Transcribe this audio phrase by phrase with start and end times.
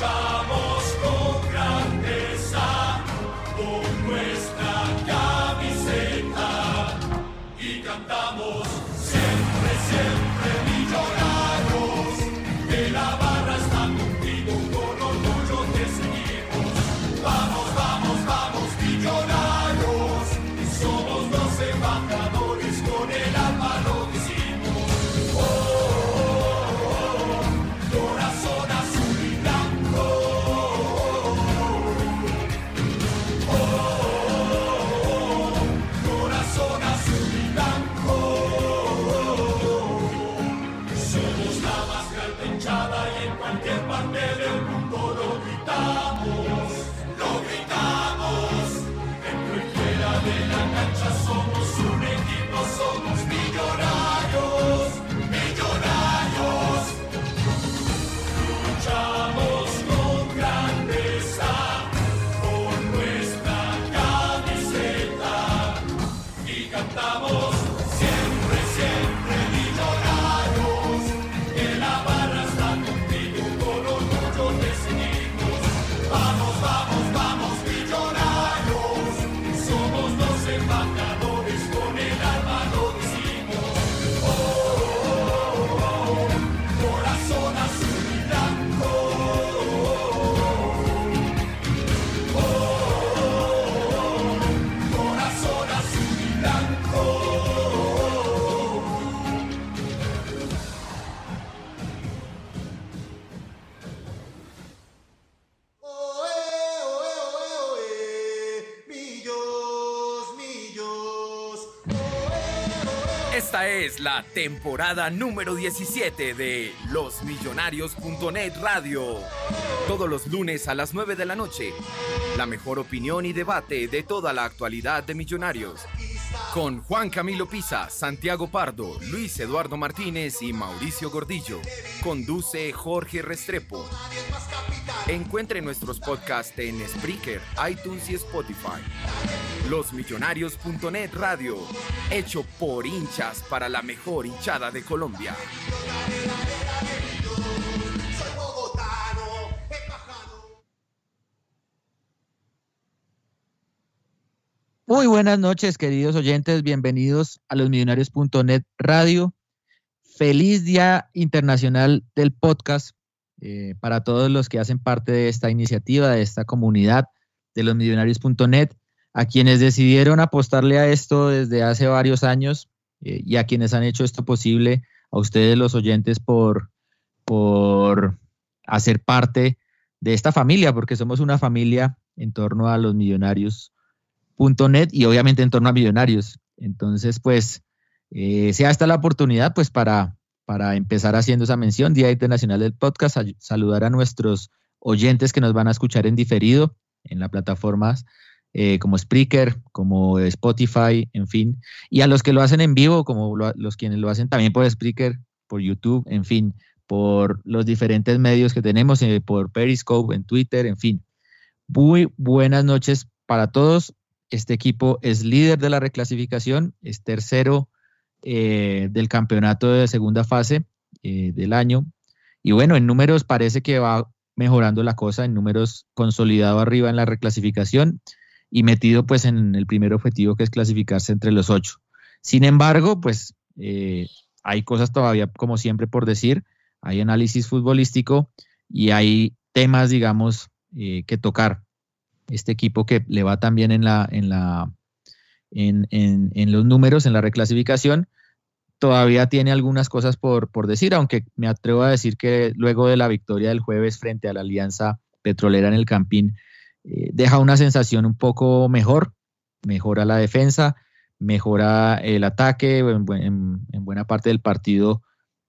[0.00, 0.49] Shama.
[113.90, 119.18] Es la temporada número 17 de losmillonarios.net Radio.
[119.88, 121.72] Todos los lunes a las 9 de la noche.
[122.36, 125.80] La mejor opinión y debate de toda la actualidad de Millonarios.
[126.54, 131.60] Con Juan Camilo Pisa, Santiago Pardo, Luis Eduardo Martínez y Mauricio Gordillo.
[132.02, 133.88] Conduce Jorge Restrepo.
[135.10, 138.80] Encuentre nuestros podcasts en Spreaker, iTunes y Spotify.
[139.68, 141.56] Losmillonarios.net Radio,
[142.12, 145.34] hecho por hinchas para la mejor hinchada de Colombia.
[154.86, 156.62] Muy buenas noches, queridos oyentes.
[156.62, 159.34] Bienvenidos a losmillonarios.net Radio.
[160.16, 162.92] Feliz Día Internacional del Podcast
[163.40, 167.06] eh, para todos los que hacen parte de esta iniciativa, de esta comunidad
[167.54, 168.70] de losmillonarios.net,
[169.12, 172.70] a quienes decidieron apostarle a esto desde hace varios años
[173.00, 176.70] eh, y a quienes han hecho esto posible, a ustedes los oyentes por,
[177.24, 178.18] por
[178.66, 179.58] hacer parte
[180.00, 183.72] de esta familia, porque somos una familia en torno a los millonarios
[184.68, 186.40] net y obviamente en torno a millonarios.
[186.56, 187.62] Entonces, pues,
[188.10, 190.16] eh, sea esta la oportunidad, pues, para,
[190.50, 194.50] para empezar haciendo esa mención, Día Internacional del Podcast, saludar a nuestros
[194.80, 196.74] oyentes que nos van a escuchar en diferido
[197.04, 198.04] en las plataformas
[198.52, 201.60] eh, como Spreaker, como Spotify, en fin.
[201.88, 204.68] Y a los que lo hacen en vivo, como los quienes lo hacen también por
[204.68, 206.52] Spreaker, por YouTube, en fin,
[206.88, 211.04] por los diferentes medios que tenemos, eh, por Periscope, en Twitter, en fin.
[211.68, 213.94] Muy buenas noches para todos.
[214.30, 217.68] Este equipo es líder de la reclasificación, es tercero
[218.22, 220.64] eh, del campeonato de segunda fase
[221.02, 221.86] del año.
[222.42, 226.96] Y bueno, en números parece que va mejorando la cosa, en números consolidado arriba en
[226.96, 228.00] la reclasificación
[228.50, 231.76] y metido pues en el primer objetivo que es clasificarse entre los ocho.
[232.22, 234.08] Sin embargo, pues eh,
[234.42, 236.44] hay cosas todavía como siempre por decir,
[236.80, 238.30] hay análisis futbolístico
[238.68, 241.62] y hay temas, digamos, eh, que tocar.
[242.28, 244.72] Este equipo que le va también en la, en la,
[245.50, 248.08] en, en, los números, en la reclasificación,
[248.78, 252.96] todavía tiene algunas cosas por, por decir, aunque me atrevo a decir que luego de
[252.96, 256.36] la victoria del jueves frente a la Alianza Petrolera en el Campín,
[256.84, 259.12] eh, deja una sensación un poco mejor,
[259.66, 260.76] mejora la defensa,
[261.18, 265.02] mejora el ataque, en, buena parte del partido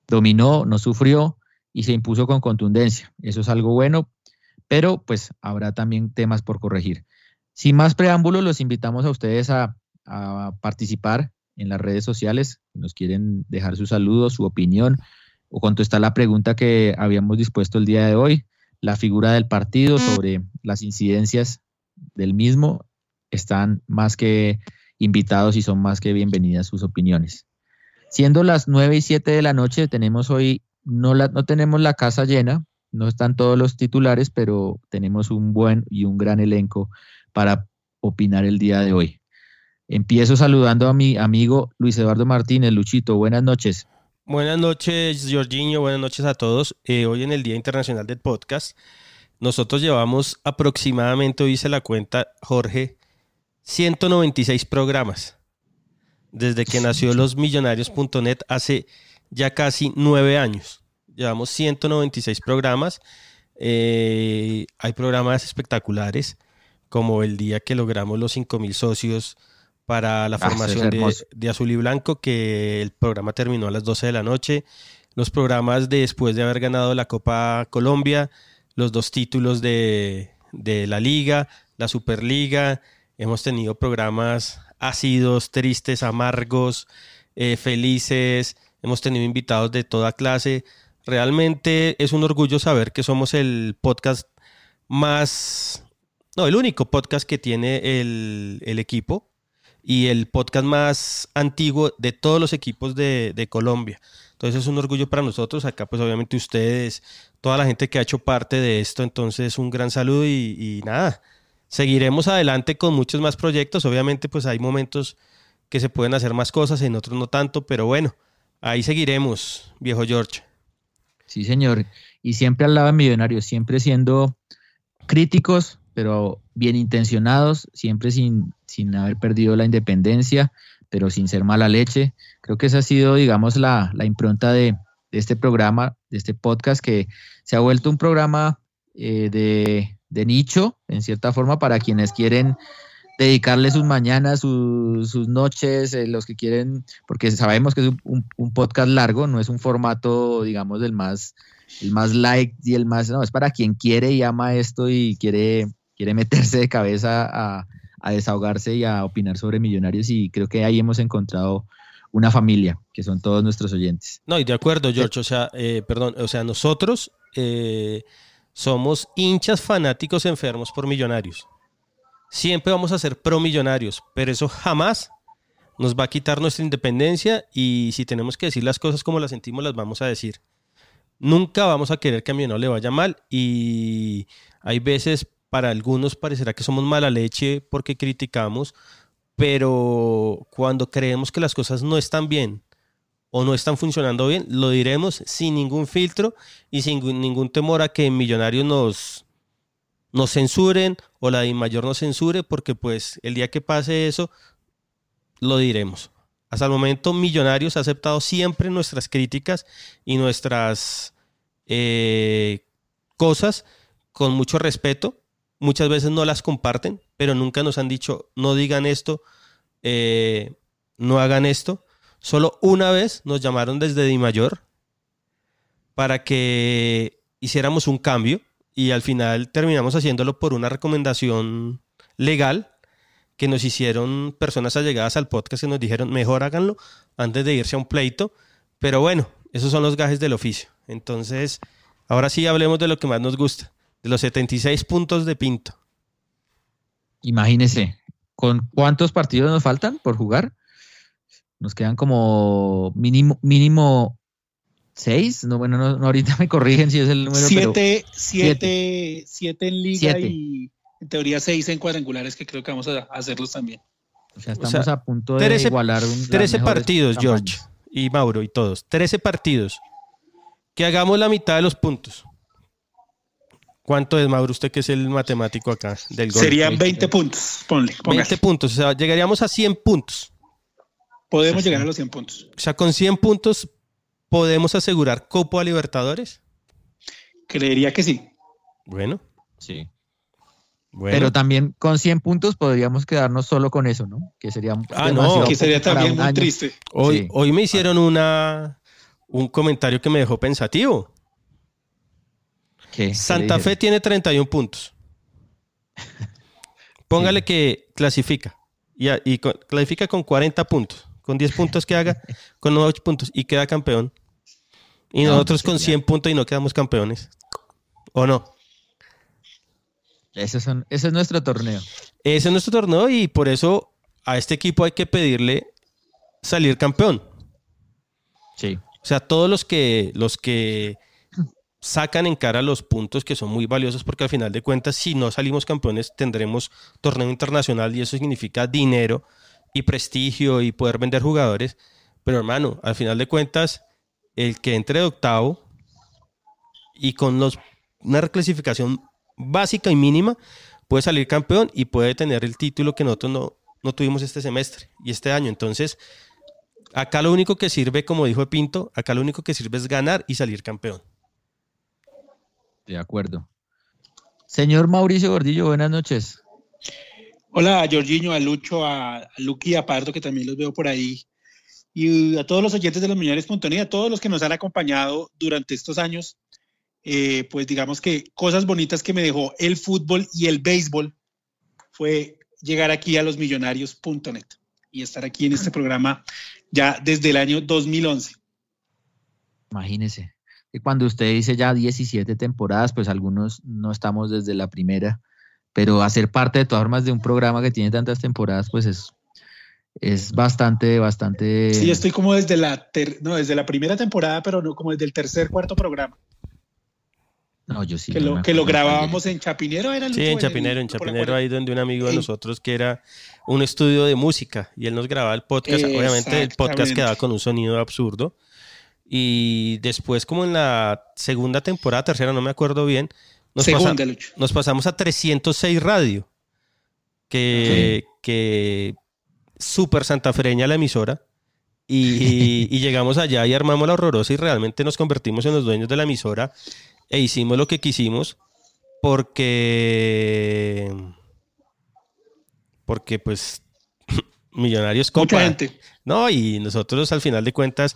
[0.08, 1.38] dominó, no sufrió
[1.72, 3.14] y se impuso con contundencia.
[3.22, 4.10] Eso es algo bueno,
[4.68, 7.06] pero pues habrá también temas por corregir.
[7.54, 12.94] Sin más preámbulos, los invitamos a ustedes a, a participar en las redes sociales, nos
[12.94, 14.98] quieren dejar su saludo, su opinión
[15.50, 18.46] o contestar la pregunta que habíamos dispuesto el día de hoy
[18.82, 21.62] la figura del partido, sobre las incidencias
[22.16, 22.86] del mismo,
[23.30, 24.60] están más que
[24.98, 27.46] invitados y son más que bienvenidas sus opiniones.
[28.10, 31.94] Siendo las 9 y 7 de la noche, tenemos hoy, no, la, no tenemos la
[31.94, 36.90] casa llena, no están todos los titulares, pero tenemos un buen y un gran elenco
[37.32, 37.68] para
[38.02, 39.21] opinar el día de hoy.
[39.94, 42.72] Empiezo saludando a mi amigo Luis Eduardo Martínez.
[42.72, 43.88] Luchito, buenas noches.
[44.24, 45.82] Buenas noches, Jorginho.
[45.82, 46.78] Buenas noches a todos.
[46.86, 48.78] Eh, hoy en el Día Internacional del Podcast,
[49.42, 52.96] nosotros llevamos aproximadamente, hoy hice la cuenta, Jorge,
[53.64, 55.38] 196 programas.
[56.32, 58.86] Desde que nació losmillonarios.net hace
[59.30, 60.86] ya casi nueve años.
[61.14, 63.02] Llevamos 196 programas.
[63.56, 66.38] Eh, hay programas espectaculares,
[66.88, 69.36] como el día que logramos los 5.000 socios
[69.86, 74.08] para la ah, formación de, Azul y Blanco, que el programa terminó a las 12
[74.08, 74.64] de la noche.
[75.16, 78.30] Los programas después de haber ganado la Copa Colombia,
[78.76, 82.82] los dos títulos de, la Liga, la Superliga.
[83.18, 86.88] Hemos tenido programas ácidos, tristes, amargos,
[87.36, 88.56] eh, felices.
[88.82, 90.64] Hemos tenido invitados de toda clase.
[91.06, 94.28] Realmente es un orgullo saber que somos el podcast
[94.88, 95.84] más,
[96.38, 99.31] no, el único podcast que tiene el, el equipo
[99.84, 104.00] y el podcast más antiguo de todos los equipos de, Colombia.
[104.34, 105.66] Entonces es un orgullo para nosotros.
[105.66, 107.04] Acá pues obviamente ustedes,
[107.42, 109.04] toda la gente que ha hecho parte de esto.
[109.04, 111.22] Entonces un gran saludo y, nada,
[111.68, 113.86] seguiremos adelante con muchos más proyectos.
[113.86, 115.18] Obviamente pues hay momentos
[115.70, 118.14] que se pueden hacer más cosas, en otros no tanto, pero bueno,
[118.60, 120.44] ahí seguiremos, viejo George.
[121.26, 121.86] Sí, señor.
[122.22, 124.38] Y siempre al lado de Millonarios, siempre siendo
[125.08, 130.52] críticos, pero bien intencionados, siempre sin, sin haber perdido la independencia,
[130.90, 132.14] pero sin ser mala leche.
[132.42, 134.76] Creo que esa ha sido, digamos, la, impronta de,
[135.12, 137.08] este programa, de este podcast, que
[137.44, 138.60] se ha vuelto un programa
[138.94, 142.58] eh, de, nicho, en cierta forma, para quienes quieren
[143.18, 148.54] dedicarle sus mañanas, sus, noches, eh, los que quieren, porque sabemos que es un, un,
[148.54, 151.36] podcast largo, no es un formato, digamos, del más,
[151.82, 155.18] el más like y el más, no, es para quien quiere y ama esto y
[155.20, 155.68] quiere
[156.02, 157.68] quiere meterse de cabeza a,
[158.12, 161.68] desahogarse y a opinar sobre millonarios y creo que ahí hemos encontrado
[162.12, 164.24] una familia, que son todos nuestros oyentes.
[164.26, 168.02] No, y de acuerdo, George, o sea, eh, perdón, o sea, nosotros eh,
[168.52, 171.48] somos hinchas fanáticos enfermos por millonarios.
[172.32, 175.12] Siempre vamos a ser pro millonarios, pero eso jamás
[175.78, 179.30] nos va a quitar nuestra independencia y si tenemos que decir las cosas como las
[179.30, 180.42] sentimos, las vamos a decir.
[181.20, 184.26] Nunca vamos a querer que a mi no le vaya mal y
[184.62, 188.74] hay veces para algunos parecerá que somos mala leche porque criticamos,
[189.36, 192.64] pero cuando creemos que las cosas no están bien
[193.32, 196.36] o no están funcionando bien, lo diremos sin ningún filtro
[196.70, 199.26] y sin ningún temor a que Millonarios nos,
[200.14, 204.32] nos censuren o la de mayor nos censure, porque pues el día que pase eso,
[205.42, 206.12] lo diremos.
[206.50, 209.66] Hasta el momento, Millonarios ha aceptado siempre nuestras críticas
[210.06, 211.14] y nuestras
[211.66, 212.66] eh,
[213.18, 213.66] cosas
[214.14, 215.21] con mucho respeto
[215.62, 219.22] muchas veces no las comparten, pero nunca nos han dicho, no digan esto,
[219.84, 220.56] eh,
[220.98, 221.86] no hagan esto.
[222.20, 224.64] Solo una vez nos llamaron desde Di Mayor
[225.94, 228.42] para que hiciéramos un cambio
[228.74, 231.82] y al final terminamos haciéndolo por una recomendación
[232.18, 232.72] legal
[233.38, 236.78] que nos hicieron personas allegadas al podcast que nos dijeron mejor háganlo
[237.18, 238.34] antes de irse a un pleito.
[238.80, 240.70] Pero bueno, esos son los gajes del oficio.
[240.88, 241.60] Entonces,
[242.08, 243.72] ahora sí hablemos de lo que más nos gusta,
[244.04, 245.78] de los 76 puntos de Pinto.
[247.22, 247.98] Imagínese,
[248.36, 250.54] ¿con cuántos partidos nos faltan por jugar?
[251.60, 254.18] Nos quedan como mínimo, mínimo
[254.96, 255.44] seis.
[255.44, 257.48] No, bueno, no, no, ahorita me corrigen si es el número.
[257.48, 260.28] Siete, pero siete, siete en liga Siete.
[260.28, 263.80] y en teoría seis en cuadrangulares que creo que vamos a hacerlos también.
[264.36, 267.18] o sea, o estamos sea, a punto de 13 igualar un, las 13 mejores partidos,
[267.20, 267.58] George
[267.92, 268.86] y Mauro y todos.
[268.88, 269.80] 13 partidos.
[270.74, 272.24] Que hagamos la mitad de los puntos.
[273.84, 274.52] ¿Cuánto es, Mauro?
[274.52, 276.42] Usted que es el matemático acá del gol.
[276.44, 277.08] Serían veinte.
[277.08, 277.88] 20 puntos, ponle.
[277.94, 278.38] 20 póngale.
[278.38, 278.74] puntos.
[278.74, 280.32] O sea, llegaríamos a 100 puntos.
[281.30, 282.48] Podemos llegar a los 100 puntos.
[282.56, 283.70] O sea, con 100 puntos
[284.30, 286.42] podemos asegurar Copa Libertadores.
[287.48, 288.30] Creería que sí.
[288.86, 289.20] Bueno,
[289.58, 289.88] Sí.
[290.92, 291.16] bueno.
[291.18, 294.34] Pero también con 100 puntos podríamos quedarnos solo con eso, ¿no?
[294.40, 295.44] Que sería Ah, no.
[295.46, 296.34] Que sería también muy año.
[296.34, 296.74] triste.
[296.94, 297.28] hoy, sí.
[297.32, 298.80] hoy me hicieron una
[299.28, 301.11] un comentario que me dejó pensativo.
[302.92, 303.08] ¿Qué?
[303.10, 304.94] ¿Qué Santa Fe tiene 31 puntos.
[307.08, 308.58] Póngale que clasifica.
[308.96, 311.08] Y, con- clasifica con 40 puntos.
[311.22, 312.22] Con 10 puntos que haga,
[312.60, 313.32] con 8 puntos.
[313.34, 314.14] Y queda campeón.
[315.12, 317.30] Y No, nosotros pues con sería- 100 puntos y no quedamos campeones.
[318.14, 318.46] ¿O no?
[320.34, 321.82] Ese, son- ese es nuestro torneo.
[322.24, 323.92] Ese es nuestro torneo y por eso
[324.26, 325.68] a este equipo hay que pedirle
[326.42, 327.22] salir campeón.
[328.56, 328.78] Sí.
[329.02, 330.98] O sea, todos los que, los que
[331.82, 335.16] sacan en cara los puntos que son muy valiosos porque al final de cuentas si
[335.16, 336.72] no salimos campeones tendremos
[337.02, 339.24] torneo internacional y eso significa dinero
[339.74, 341.78] y prestigio y poder vender jugadores.
[342.24, 343.84] Pero hermano, al final de cuentas
[344.36, 345.60] el que entre de octavo
[346.94, 347.58] y con los,
[348.00, 349.02] una reclasificación
[349.36, 350.38] básica y mínima
[350.88, 354.90] puede salir campeón y puede tener el título que nosotros no, no tuvimos este semestre
[355.04, 355.50] y este año.
[355.50, 355.98] Entonces,
[356.94, 360.26] acá lo único que sirve, como dijo Pinto, acá lo único que sirve es ganar
[360.28, 361.02] y salir campeón.
[362.86, 363.48] De acuerdo.
[364.48, 366.42] Señor Mauricio Gordillo, buenas noches.
[367.52, 370.88] Hola a Jorginho, a Lucho, a, Luqui y a Pardo, que también los veo por
[370.88, 371.22] ahí.
[371.94, 375.30] Y a todos los oyentes de los Millonarios.net, a todos los que nos han acompañado
[375.38, 376.38] durante estos años.
[377.04, 381.16] Eh, pues digamos que cosas bonitas que me dejó el fútbol y el béisbol
[381.92, 384.46] fue llegar aquí a los millonarios.net
[384.92, 386.24] y estar aquí en este programa
[386.72, 388.36] ya desde el año 2011.
[389.72, 390.36] Imagínese.
[390.80, 395.20] Cuando usted dice ya 17 temporadas, pues algunos no estamos desde la primera,
[395.74, 399.12] pero hacer parte de todas formas de un programa que tiene tantas temporadas, pues es,
[400.00, 401.74] es bastante, bastante...
[401.74, 405.06] Sí, estoy como desde la, ter- no, desde la primera temporada, pero no como desde
[405.06, 406.18] el tercer, cuarto programa.
[407.68, 408.12] No, yo sí.
[408.12, 411.48] que, no lo, que grabábamos en Chapinero, era Sí, Lucho, en Chapinero, en Chapinero, ahí
[411.48, 413.02] donde un amigo de nosotros que era
[413.48, 415.84] un estudio de música y él nos grababa el podcast.
[415.84, 418.36] Obviamente el podcast quedaba con un sonido absurdo.
[419.14, 423.10] Y después, como en la segunda temporada, tercera, no me acuerdo bien,
[423.54, 424.30] nos, pasa- Segunda, Lucho.
[424.38, 426.30] nos pasamos a 306 Radio.
[427.28, 428.96] Que, que
[429.60, 431.24] súper santafereña la emisora.
[431.88, 435.90] Y, y llegamos allá y armamos la horrorosa y realmente nos convertimos en los dueños
[435.90, 436.54] de la emisora
[437.10, 438.38] e hicimos lo que quisimos
[439.02, 440.96] porque
[442.86, 443.62] porque pues
[444.54, 445.80] millonarios Mucha copa gente.
[446.06, 447.96] no y nosotros al final de cuentas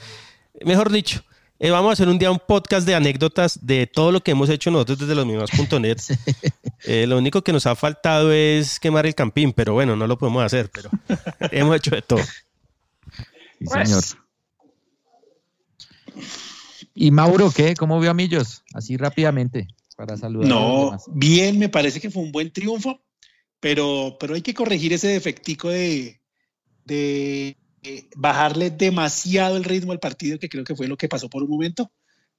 [0.64, 1.24] mejor dicho
[1.60, 4.50] eh, vamos a hacer un día un podcast de anécdotas de todo lo que hemos
[4.50, 5.98] hecho nosotros desde los mismos.net
[6.88, 10.18] Eh, lo único que nos ha faltado es quemar el campín pero bueno no lo
[10.18, 10.90] podemos hacer pero
[11.52, 12.20] hemos hecho de todo
[13.58, 13.88] Sí, Pues.
[13.88, 14.04] señor.
[16.94, 17.74] ¿Y Mauro qué?
[17.76, 18.64] ¿Cómo vio a Millos?
[18.74, 21.04] Así rápidamente, para saludar a los No, demás.
[21.08, 23.02] bien, me parece que fue un buen triunfo,
[23.60, 26.22] pero, pero hay que corregir ese defectico de,
[26.86, 31.30] de eh, bajarle demasiado el ritmo al partido, que creo que fue lo que pasó
[31.30, 31.92] por un momento,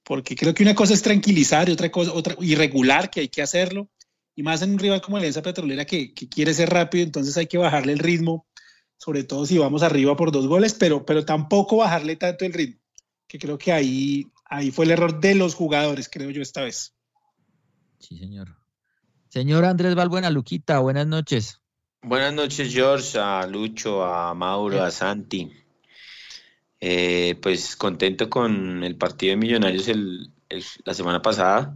[0.03, 3.41] porque creo que una cosa es tranquilizar y otra cosa, otra irregular, que hay que
[3.41, 3.89] hacerlo,
[4.35, 7.47] y más en un rival como Alianza Petrolera que, que quiere ser rápido, entonces hay
[7.47, 8.45] que bajarle el ritmo,
[8.97, 12.81] sobre todo si vamos arriba por dos goles, pero, pero tampoco bajarle tanto el ritmo,
[13.27, 16.93] que creo que ahí, ahí fue el error de los jugadores, creo yo, esta vez.
[17.99, 18.57] Sí, señor.
[19.29, 21.61] Señor Andrés Balbuena, Luquita, buenas noches.
[22.07, 25.51] Buenas noches, George, a Lucho, a Mauro, a Santi.
[26.79, 30.31] Eh, pues contento con el partido de Millonarios el-
[30.85, 31.75] la semana pasada.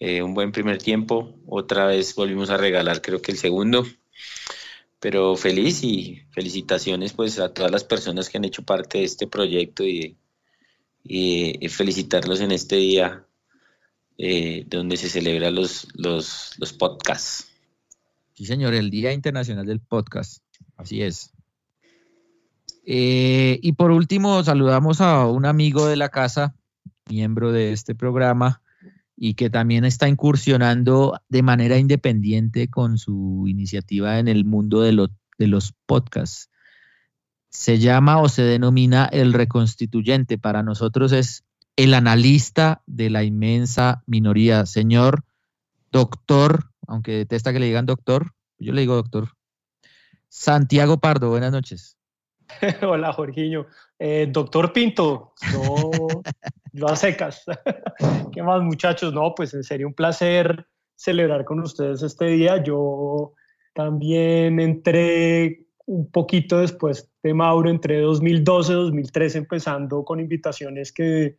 [0.00, 1.34] Eh, un buen primer tiempo.
[1.46, 3.86] Otra vez volvimos a regalar, creo que el segundo.
[5.00, 9.26] Pero feliz y felicitaciones pues a todas las personas que han hecho parte de este
[9.26, 10.16] proyecto y,
[11.04, 13.24] y- y felicitarlos en este día
[14.18, 17.46] eh, donde se celebran los, los, los podcasts.
[18.38, 20.44] Sí, señor, el Día Internacional del Podcast.
[20.76, 21.32] Así es.
[22.86, 26.54] Eh, y por último, saludamos a un amigo de la casa,
[27.10, 28.62] miembro de este programa,
[29.16, 35.08] y que también está incursionando de manera independiente con su iniciativa en el mundo de,
[35.36, 36.48] de los podcasts.
[37.48, 40.38] Se llama o se denomina el reconstituyente.
[40.38, 41.42] Para nosotros es
[41.74, 44.64] el analista de la inmensa minoría.
[44.64, 45.24] Señor
[45.90, 49.28] doctor, aunque detesta que le digan doctor, yo le digo doctor.
[50.28, 51.96] Santiago Pardo, buenas noches.
[52.82, 53.66] Hola, Jorginho.
[53.98, 55.90] Eh, doctor Pinto, yo,
[56.72, 57.44] yo a secas.
[58.32, 59.12] ¿Qué más, muchachos?
[59.12, 60.66] No, pues en serio, un placer
[60.96, 62.62] celebrar con ustedes este día.
[62.62, 63.34] Yo
[63.74, 71.36] también entré un poquito después de Mauro, entre 2012 y 2013, empezando con invitaciones que,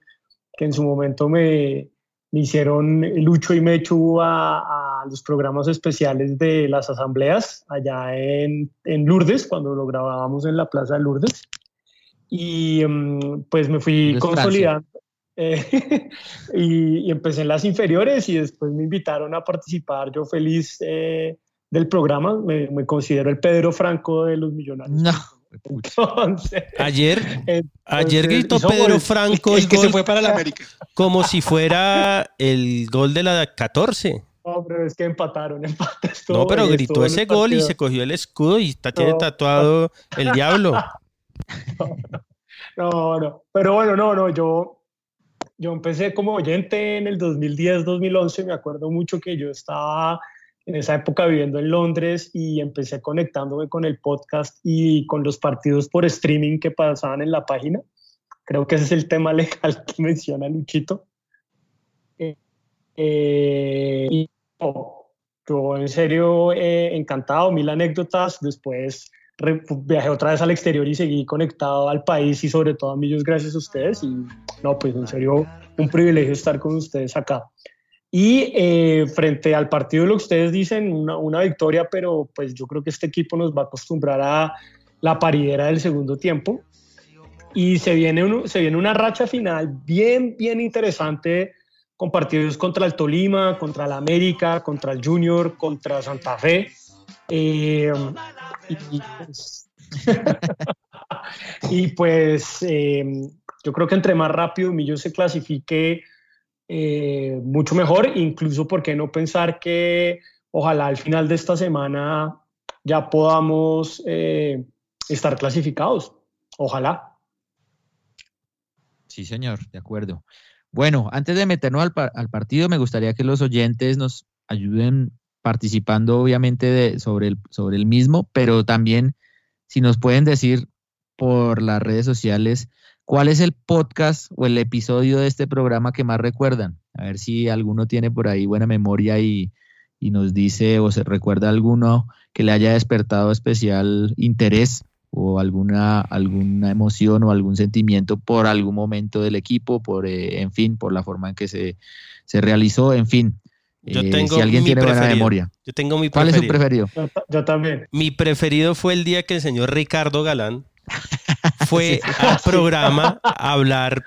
[0.58, 1.90] que en su momento me,
[2.32, 8.72] me hicieron Lucho y Mechu a, a, los programas especiales de las asambleas allá en,
[8.84, 11.44] en, Lourdes, cuando lo grabábamos en la Plaza de Lourdes.
[12.30, 14.88] Y um, pues me fui consolidando.
[15.36, 16.10] Eh,
[16.54, 20.12] y, y, empecé en las inferiores y después me invitaron a participar.
[20.12, 21.38] Yo feliz eh,
[21.70, 25.02] del programa, me, me, considero el Pedro Franco de los millonarios.
[25.02, 25.14] No.
[25.64, 30.64] Entonces, ayer, entonces, ayer gritó Pedro Franco el, el que se fue para la América.
[30.94, 34.24] Como si fuera el gol de la 14.
[34.46, 38.12] No, pero es que empataron, empates No, pero gritó ese gol y se cogió el
[38.12, 39.18] escudo y está, tiene no.
[39.18, 40.74] tatuado el diablo.
[42.78, 44.82] No, no, pero bueno, no, no, yo,
[45.58, 50.20] yo empecé como oyente en el 2010-2011, me acuerdo mucho que yo estaba
[50.66, 55.38] en esa época viviendo en Londres y empecé conectándome con el podcast y con los
[55.38, 57.82] partidos por streaming que pasaban en la página.
[58.46, 61.09] Creo que ese es el tema legal que menciona Luchito.
[63.02, 64.30] Eh, y
[65.48, 68.40] yo en serio eh, encantado, mil anécdotas.
[68.42, 72.92] Después re, viajé otra vez al exterior y seguí conectado al país y sobre todo
[72.92, 74.04] a millos gracias a ustedes.
[74.04, 74.14] Y
[74.64, 77.46] no, pues en serio un privilegio estar con ustedes acá.
[78.12, 82.66] Y eh, frente al partido, lo que ustedes dicen, una, una, victoria, pero pues yo
[82.66, 84.54] creo que este equipo nos va a acostumbrar a
[85.00, 86.62] la paridera del segundo tiempo.
[87.54, 91.54] Y se viene, se viene una racha final bien, bien interesante
[92.00, 96.72] con partidos contra el Tolima, contra el América, contra el Junior, contra Santa Fe.
[97.28, 97.92] Eh,
[98.70, 99.70] y, pues,
[101.98, 103.04] pues eh,
[103.66, 106.04] yo creo que entre más rápido Millo se clasifique
[106.70, 112.40] eh, mucho mejor, incluso por qué no pensar que ojalá al final de esta semana
[112.82, 116.14] ya podamos estar clasificados.
[116.58, 117.18] Ojalá.
[119.08, 120.24] Sí, señor, de acuerdo.
[120.72, 126.20] Bueno, antes de meternos al, al partido, me gustaría que los oyentes nos ayuden participando,
[126.20, 129.16] obviamente, de, sobre, el, sobre el mismo, pero también
[129.68, 130.68] si nos pueden decir
[131.16, 132.70] por las redes sociales
[133.10, 136.78] ¿Cuál es el podcast o el episodio de este programa que más recuerdan?
[136.94, 139.52] A ver si alguno tiene por ahí buena memoria y,
[140.00, 146.02] y nos dice o se recuerda alguno que le haya despertado especial interés o alguna,
[146.02, 150.94] alguna emoción o algún sentimiento por algún momento del equipo, por eh, en fin, por
[150.94, 151.78] la forma en que se,
[152.26, 153.40] se realizó, en fin.
[153.82, 155.02] Yo tengo eh, si alguien mi tiene preferido.
[155.02, 155.52] buena memoria.
[155.66, 156.88] Yo tengo mi ¿Cuál es su preferido.
[156.88, 157.24] preferido?
[157.30, 157.88] Yo, yo, también.
[157.92, 160.66] Mi preferido fue el día que el señor Ricardo Galán
[161.68, 164.04] fue al programa a hablar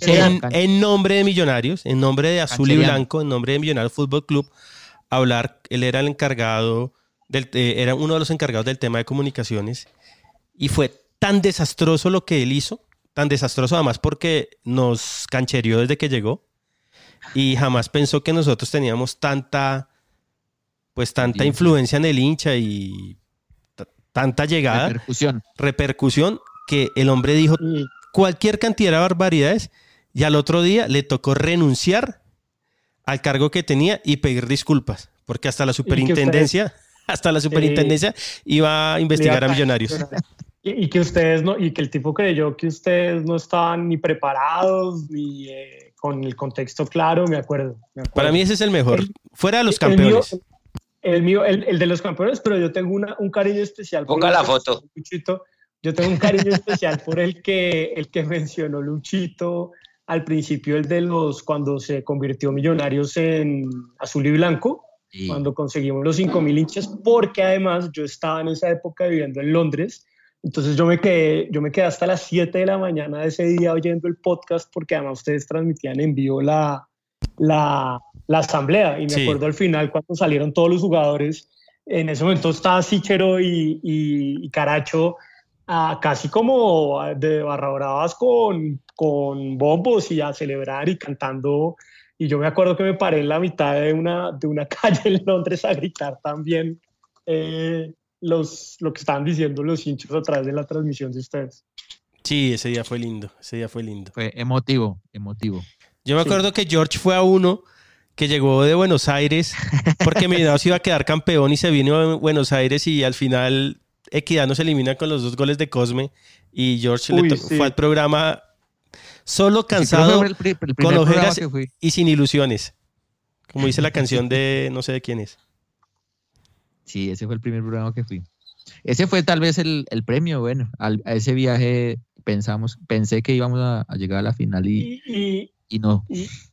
[0.00, 3.92] en, en, nombre de Millonarios, en nombre de Azul y Blanco, en nombre de Millonarios
[3.92, 4.50] Fútbol Club,
[5.10, 6.92] hablar, él era el encargado,
[7.28, 9.88] del, eh, era uno de los encargados del tema de comunicaciones,
[10.56, 15.96] y fue tan desastroso lo que él hizo, tan desastroso además porque nos cancherió desde
[15.98, 16.46] que llegó,
[17.34, 19.88] y jamás pensó que nosotros teníamos tanta,
[20.94, 23.18] pues tanta influencia en el hincha y
[24.12, 25.42] tanta llegada, repercusión.
[25.56, 27.56] repercusión, que el hombre dijo
[28.12, 29.70] cualquier cantidad de barbaridades
[30.12, 32.22] y al otro día le tocó renunciar
[33.04, 36.74] al cargo que tenía y pedir disculpas, porque hasta la superintendencia,
[37.06, 39.96] hasta la superintendencia eh, iba a investigar a millonarios.
[40.66, 43.98] Y, y, que ustedes no, y que el tipo creyó que ustedes no estaban ni
[43.98, 48.60] preparados ni eh, con el contexto claro, me acuerdo, me acuerdo, Para mí ese es
[48.60, 50.32] el mejor, el, fuera de los campeones.
[50.32, 50.44] El mío,
[51.02, 54.06] el, mío, el, el, de los campeones, pero yo tengo una, un cariño especial.
[54.06, 54.82] Ponga la foto.
[54.96, 55.44] Luchito.
[55.84, 59.70] Yo tengo un cariño especial por el que, el que mencionó Luchito
[60.06, 65.28] al principio, el de los, cuando se convirtió Millonarios en azul y blanco, sí.
[65.28, 70.04] cuando conseguimos los 5.000 hinchas, porque además yo estaba en esa época viviendo en Londres,
[70.42, 73.44] entonces yo me quedé, yo me quedé hasta las 7 de la mañana de ese
[73.44, 76.86] día oyendo el podcast, porque además ustedes transmitían en vivo la,
[77.38, 79.22] la, la asamblea, y me sí.
[79.22, 81.48] acuerdo al final cuando salieron todos los jugadores,
[81.86, 85.16] en ese momento estaba Sichero y, y, Caracho
[85.68, 91.76] ah, casi como de barra con, con bombos y a celebrar y cantando.
[92.18, 95.00] Y yo me acuerdo que me paré en la mitad de una, de una calle
[95.04, 96.80] en Londres a gritar también
[97.24, 97.92] eh,
[98.26, 101.64] los, lo que estaban diciendo los hinchos a través de la transmisión de ustedes.
[102.24, 104.10] Sí, ese día fue lindo, ese día fue lindo.
[104.12, 105.64] Fue emotivo, emotivo.
[106.04, 107.62] Yo me acuerdo que George fue a uno
[108.16, 109.54] que llegó de Buenos Aires
[110.02, 113.80] porque Millonarios iba a quedar campeón y se vino a Buenos Aires y al final
[114.10, 116.10] Equidad nos elimina con los dos goles de Cosme
[116.52, 118.42] y George fue al programa
[119.24, 120.24] solo cansado,
[120.80, 121.40] con ojeras
[121.80, 122.74] y sin ilusiones.
[123.52, 125.38] Como dice la canción de no sé de quién es.
[126.86, 128.22] Sí, ese fue el primer programa que fui.
[128.84, 133.86] Ese fue tal vez el, premio, bueno, a ese viaje pensamos, pensé que íbamos a,
[133.96, 135.00] llegar a la final y,
[135.68, 136.04] y, no.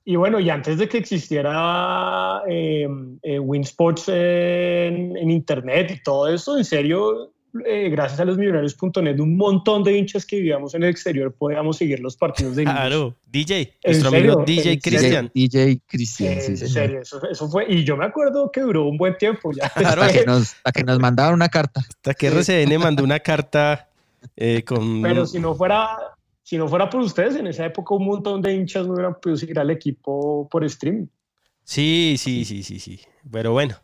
[0.06, 2.88] Y, bueno, y antes de que existiera eh,
[3.24, 7.34] eh Winsports en, en, internet y todo eso, en serio,
[7.66, 11.78] eh, gracias a los millonarios.net, un montón de hinchas que vivíamos en el exterior podíamos
[11.78, 15.32] seguir los partidos de Claro, DJ, nuestro amigo DJ Cristian.
[15.34, 19.18] DJ Cristian, sí, En serio, eso, fue, y yo me acuerdo que duró un buen
[19.18, 19.68] tiempo ya.
[19.68, 21.82] Hasta, que nos, que nos mandaron una carta.
[21.82, 23.90] Hasta que RCN mandó una carta
[24.36, 25.02] eh, con...
[25.02, 25.98] Pero si no fuera...
[26.46, 29.38] Si no fuera por ustedes, en esa época un montón de hinchas no hubieran podido
[29.38, 31.08] seguir al equipo por stream.
[31.64, 33.00] Sí, sí, sí, sí, sí.
[33.32, 33.76] Pero bueno,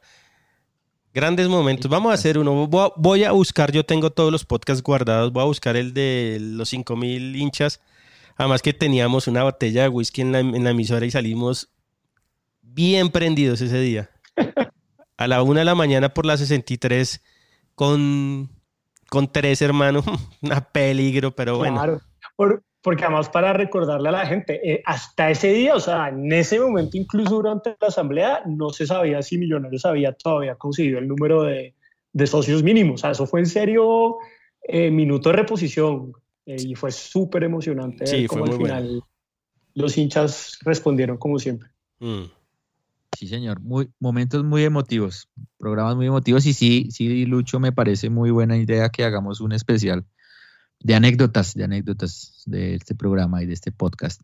[1.13, 1.89] Grandes momentos.
[1.89, 2.67] Vamos a hacer uno.
[2.67, 5.31] Voy a buscar, yo tengo todos los podcasts guardados.
[5.33, 7.81] Voy a buscar el de los 5000 hinchas.
[8.37, 11.69] Además que teníamos una botella de whisky en la, emisora y salimos
[12.61, 14.11] bien prendidos ese día.
[15.17, 17.21] A la una de la mañana por la 63
[17.75, 18.49] con,
[19.09, 20.05] con tres hermanos.
[20.41, 21.75] Una peligro, pero bueno.
[21.75, 22.01] Claro.
[22.37, 26.31] Por, porque además para recordarle a la gente, eh, hasta ese día, o sea, en
[26.31, 31.07] ese momento, incluso durante la asamblea, no se sabía si Millonarios había todavía conseguido el
[31.07, 31.75] número de,
[32.13, 32.95] de socios mínimos.
[32.95, 34.17] O sea, eso fue en serio
[34.63, 36.13] eh, minuto de reposición
[36.45, 38.07] eh, y fue súper emocionante.
[38.07, 39.03] Sí, como al final
[39.73, 41.69] los hinchas respondieron como siempre.
[41.99, 42.25] Mm.
[43.17, 43.59] Sí, señor.
[43.59, 48.55] Muy, momentos muy emotivos, programas muy emotivos y sí, sí, Lucho, me parece muy buena
[48.55, 50.05] idea que hagamos un especial
[50.79, 54.21] de anécdotas, de anécdotas de este programa y de este podcast.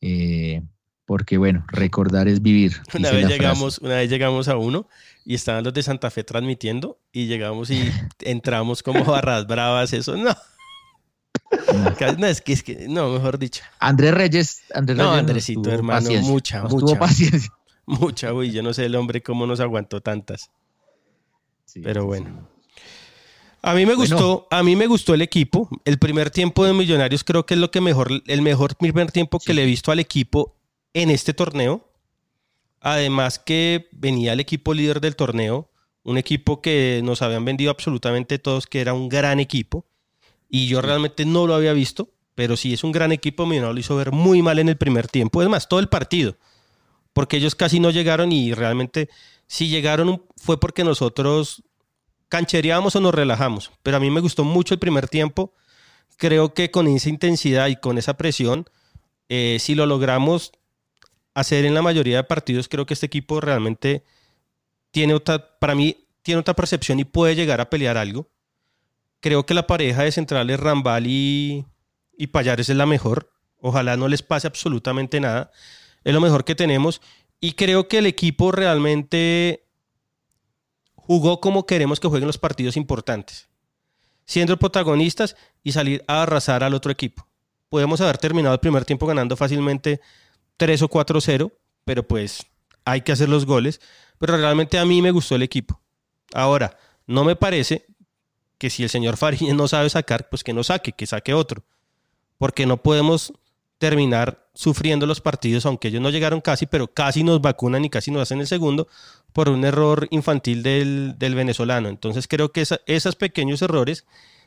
[0.00, 0.62] Eh,
[1.04, 2.76] porque bueno, recordar es vivir.
[2.94, 4.88] Una vez, llegamos, una vez llegamos a uno
[5.24, 10.16] y estaban los de Santa Fe transmitiendo y llegamos y entramos como barras bravas, eso
[10.16, 10.34] no.
[12.18, 13.62] No, es que, es que, no, mejor dicho.
[13.78, 16.98] Andrés Reyes, Andrés no, Andresito, hermano, mucha, mucha.
[16.98, 17.50] paciencia.
[17.86, 20.50] Mucha, uy, yo no sé el hombre cómo nos aguantó tantas.
[21.82, 22.48] Pero bueno.
[23.68, 25.68] A mí me gustó, a mí me gustó el equipo.
[25.84, 29.38] El primer tiempo de Millonarios creo que es lo que mejor, el mejor primer tiempo
[29.38, 30.56] que le he visto al equipo
[30.94, 31.86] en este torneo.
[32.80, 35.68] Además que venía el equipo líder del torneo,
[36.02, 39.84] un equipo que nos habían vendido absolutamente todos que era un gran equipo.
[40.48, 43.44] Y yo realmente no lo había visto, pero sí es un gran equipo.
[43.44, 45.42] Millonarios lo hizo ver muy mal en el primer tiempo.
[45.42, 46.38] Es más, todo el partido.
[47.12, 49.10] Porque ellos casi no llegaron y realmente
[49.46, 51.64] si llegaron fue porque nosotros
[52.28, 55.52] canchereamos o nos relajamos, pero a mí me gustó mucho el primer tiempo.
[56.16, 58.68] Creo que con esa intensidad y con esa presión,
[59.28, 60.52] eh, si lo logramos
[61.34, 64.04] hacer en la mayoría de partidos, creo que este equipo realmente
[64.90, 68.28] tiene otra, para mí, tiene otra percepción y puede llegar a pelear algo.
[69.20, 71.64] Creo que la pareja de centrales Rambal y,
[72.16, 73.30] y Payares es la mejor.
[73.60, 75.50] Ojalá no les pase absolutamente nada.
[76.04, 77.00] Es lo mejor que tenemos.
[77.40, 79.67] Y creo que el equipo realmente
[81.08, 83.48] jugó como queremos que jueguen los partidos importantes,
[84.26, 87.26] siendo protagonistas y salir a arrasar al otro equipo.
[87.70, 90.02] Podemos haber terminado el primer tiempo ganando fácilmente
[90.58, 91.50] 3 o 4-0,
[91.86, 92.44] pero pues
[92.84, 93.80] hay que hacer los goles.
[94.18, 95.80] Pero realmente a mí me gustó el equipo.
[96.34, 97.86] Ahora, no me parece
[98.58, 101.64] que si el señor Fariñez no sabe sacar, pues que no saque, que saque otro.
[102.36, 103.32] Porque no podemos
[103.78, 108.10] terminar sufriendo los partidos, aunque ellos no llegaron casi, pero casi nos vacunan y casi
[108.10, 108.88] nos hacen el segundo
[109.32, 111.88] por un error infantil del, venezolano.
[111.88, 114.04] Entonces creo que esos pequeños errores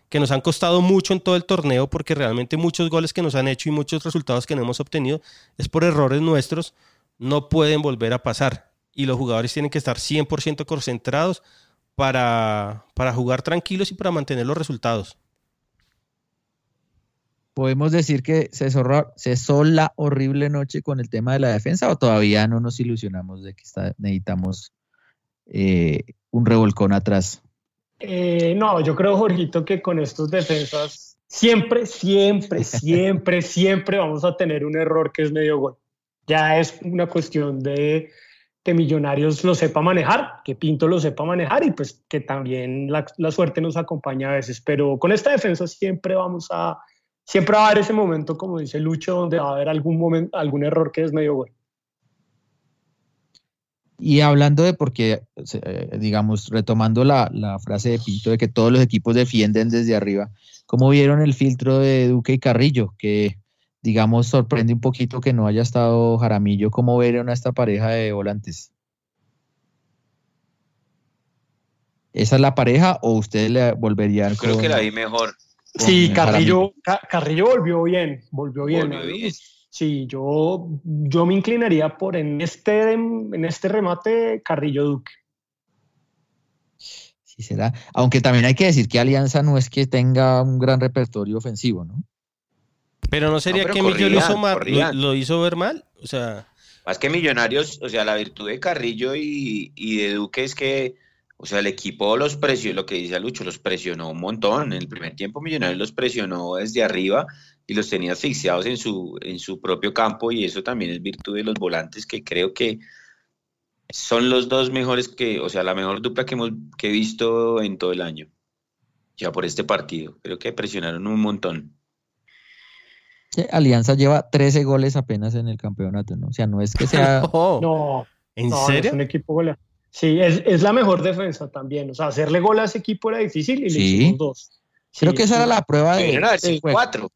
[0.09, 3.35] que nos han costado mucho en todo el torneo, porque realmente muchos goles que nos
[3.35, 5.21] han hecho y muchos resultados que no hemos obtenido
[5.57, 6.73] es por errores nuestros,
[7.17, 8.69] no pueden volver a pasar.
[8.93, 11.41] Y los jugadores tienen que estar 100% concentrados
[11.95, 15.15] para, para jugar tranquilos y para mantener los resultados
[17.53, 21.97] podemos decir que se cesó la horrible noche con el tema de la defensa o
[21.97, 23.63] todavía no nos ilusionamos de que
[23.97, 24.73] necesitamos
[25.47, 27.43] eh, un revolcón atrás?
[27.99, 34.35] Eh, no, yo creo, Jorgito, que con estos defensas siempre, siempre, siempre, siempre vamos a
[34.35, 35.77] tener un error que es medio gol.
[36.27, 38.11] Ya es una cuestión de,
[38.63, 43.05] que Millonarios lo sepa manejar, que Pinto lo sepa manejar y pues que también la,
[43.17, 44.61] la, suerte nos acompaña a veces.
[44.61, 46.79] Pero con esta defensa siempre vamos a,
[47.31, 50.37] siempre va a haber ese momento, como dice Lucho, donde va a haber algún, momento,
[50.37, 51.51] algún error que es medio gol.
[53.97, 58.69] Y hablando de porque, eh, digamos, retomando la, la, frase de Pinto de que todos
[58.69, 60.29] los equipos defienden desde arriba,
[60.65, 62.95] ¿cómo vieron el filtro de Duque y Carrillo?
[62.97, 63.37] Que,
[63.81, 66.69] digamos, sorprende un poquito que no haya estado Jaramillo.
[66.69, 68.73] ¿Cómo vieron a esta pareja de volantes?
[72.11, 74.35] ¿Esa es la pareja o ustedes le volverían?
[74.35, 75.33] Creo con, que la vi mejor.
[75.75, 76.73] Sí, Carrillo,
[77.09, 78.89] Carrillo volvió bien, volvió bien.
[78.89, 79.31] Volvió bien.
[79.69, 85.13] Sí, yo, yo me inclinaría por en este, en este remate Carrillo Duque.
[86.77, 87.73] Sí, será.
[87.93, 91.85] Aunque también hay que decir que Alianza no es que tenga un gran repertorio ofensivo,
[91.85, 92.03] ¿no?
[93.09, 95.85] Pero no sería no, pero que lo, lo, hizo ver mal.
[96.03, 96.47] O sea.
[96.85, 100.95] Más que Millonarios, o sea, la virtud de Carrillo y, y de Duque es que,
[101.41, 104.73] o sea, el equipo los presionó, lo que dice Lucho, los presionó un montón.
[104.73, 107.25] En el primer tiempo Millonarios los presionó desde arriba
[107.65, 111.35] y los tenía asfixiados en su, en su propio campo y eso también es virtud
[111.35, 112.77] de los volantes que creo que
[113.89, 117.59] son los dos mejores que, o sea, la mejor dupla que hemos que he visto
[117.59, 118.27] en todo el año,
[119.17, 120.19] ya por este partido.
[120.21, 121.75] Creo que presionaron un montón.
[123.51, 126.27] Alianza lleva 13 goles apenas en el campeonato, ¿no?
[126.27, 127.21] O sea, no es que sea...
[127.33, 128.89] no, no, ¿En no, serio?
[128.89, 129.57] es un equipo goleado.
[129.91, 131.91] Sí, es, es, la mejor defensa también.
[131.91, 133.81] O sea, hacerle gol a ese equipo era difícil y le Sí.
[133.97, 134.61] hicimos dos.
[134.97, 136.11] Creo Sí, que esa era la prueba de...
[136.13, 136.75] Sido del juego.
[136.75, 137.11] cuatro.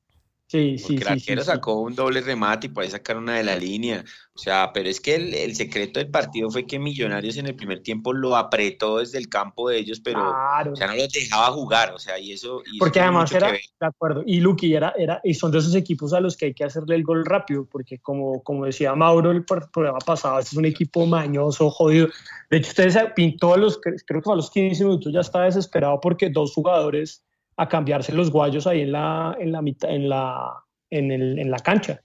[0.47, 1.53] Sí, sí, el arquero sí, sí.
[1.53, 4.05] sacó un doble remate y por ahí sacar una de la línea.
[4.35, 7.55] O sea, pero es que el, el secreto del partido fue que Millonarios en el
[7.55, 10.73] primer tiempo lo apretó desde el campo de ellos, pero Claro.
[10.73, 11.93] o sea, no los dejaba jugar.
[11.93, 12.61] O sea, y eso.
[12.71, 16.13] Y Porque además era, de acuerdo, y Lucky era, era, y son de esos equipos
[16.13, 19.45] a los que hay que hacerle el gol rápido, porque como, como decía Mauro el
[19.45, 22.07] programa pasado, este es un equipo mañoso, jodido.
[22.51, 25.99] De hecho, ustedes pintó a los, creo que a los 15 minutos ya estaba desesperado
[25.99, 27.24] porque dos jugadores
[27.57, 30.51] a cambiarse los guayos ahí en la, en la mitad, en la,
[30.89, 32.01] en, el, en la cancha.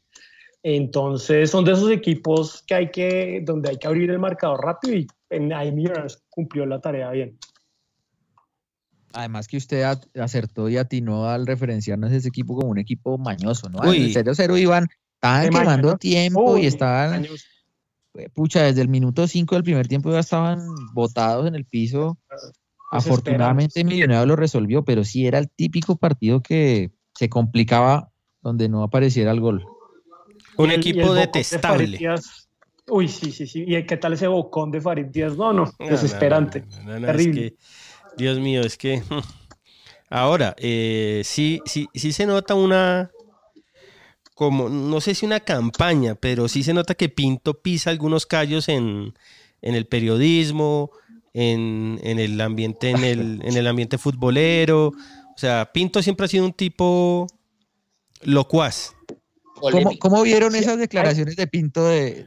[0.62, 4.96] Entonces son de esos equipos que hay que, donde hay que abrir el marcador rápido
[4.96, 7.38] y en, ahí Millonarios cumplió la tarea bien.
[9.12, 9.84] Además que usted
[10.20, 13.80] acertó y atinó al referenciarnos ese equipo como un equipo mañoso, ¿no?
[13.80, 13.96] Uy.
[13.96, 15.98] En el 0-0 iban, estaban De quemando ¿no?
[15.98, 17.24] tiempo Uy, y estaban,
[18.14, 20.60] eh, pucha, desde el minuto 5 del primer tiempo ya estaban
[20.92, 22.18] botados en el piso.
[22.90, 28.10] Afortunadamente Millonarios lo resolvió, pero sí era el típico partido que se complicaba
[28.42, 29.64] donde no apareciera el gol.
[30.56, 31.98] Un el- equipo de detestable.
[32.88, 33.64] Uy, sí, sí, sí.
[33.66, 35.36] ¿Y qué tal ese bocón de Farid Díaz?
[35.36, 36.64] No, no, desesperante.
[36.68, 37.50] no, no, no, es Terrible.
[37.50, 37.56] que,
[38.16, 39.02] Dios mío, es que.
[40.10, 43.10] Ahora, eh, sí, sí, sí se nota una.
[44.34, 48.68] Como, no sé si una campaña, pero sí se nota que Pinto pisa algunos callos
[48.68, 49.12] en,
[49.60, 50.90] en el periodismo,
[51.34, 54.88] en, en el ambiente, en el, en el ambiente futbolero.
[54.88, 57.26] O sea, Pinto siempre ha sido un tipo
[58.22, 58.94] locuaz.
[59.60, 62.26] ¿Cómo, cómo vieron esas declaraciones de Pinto de,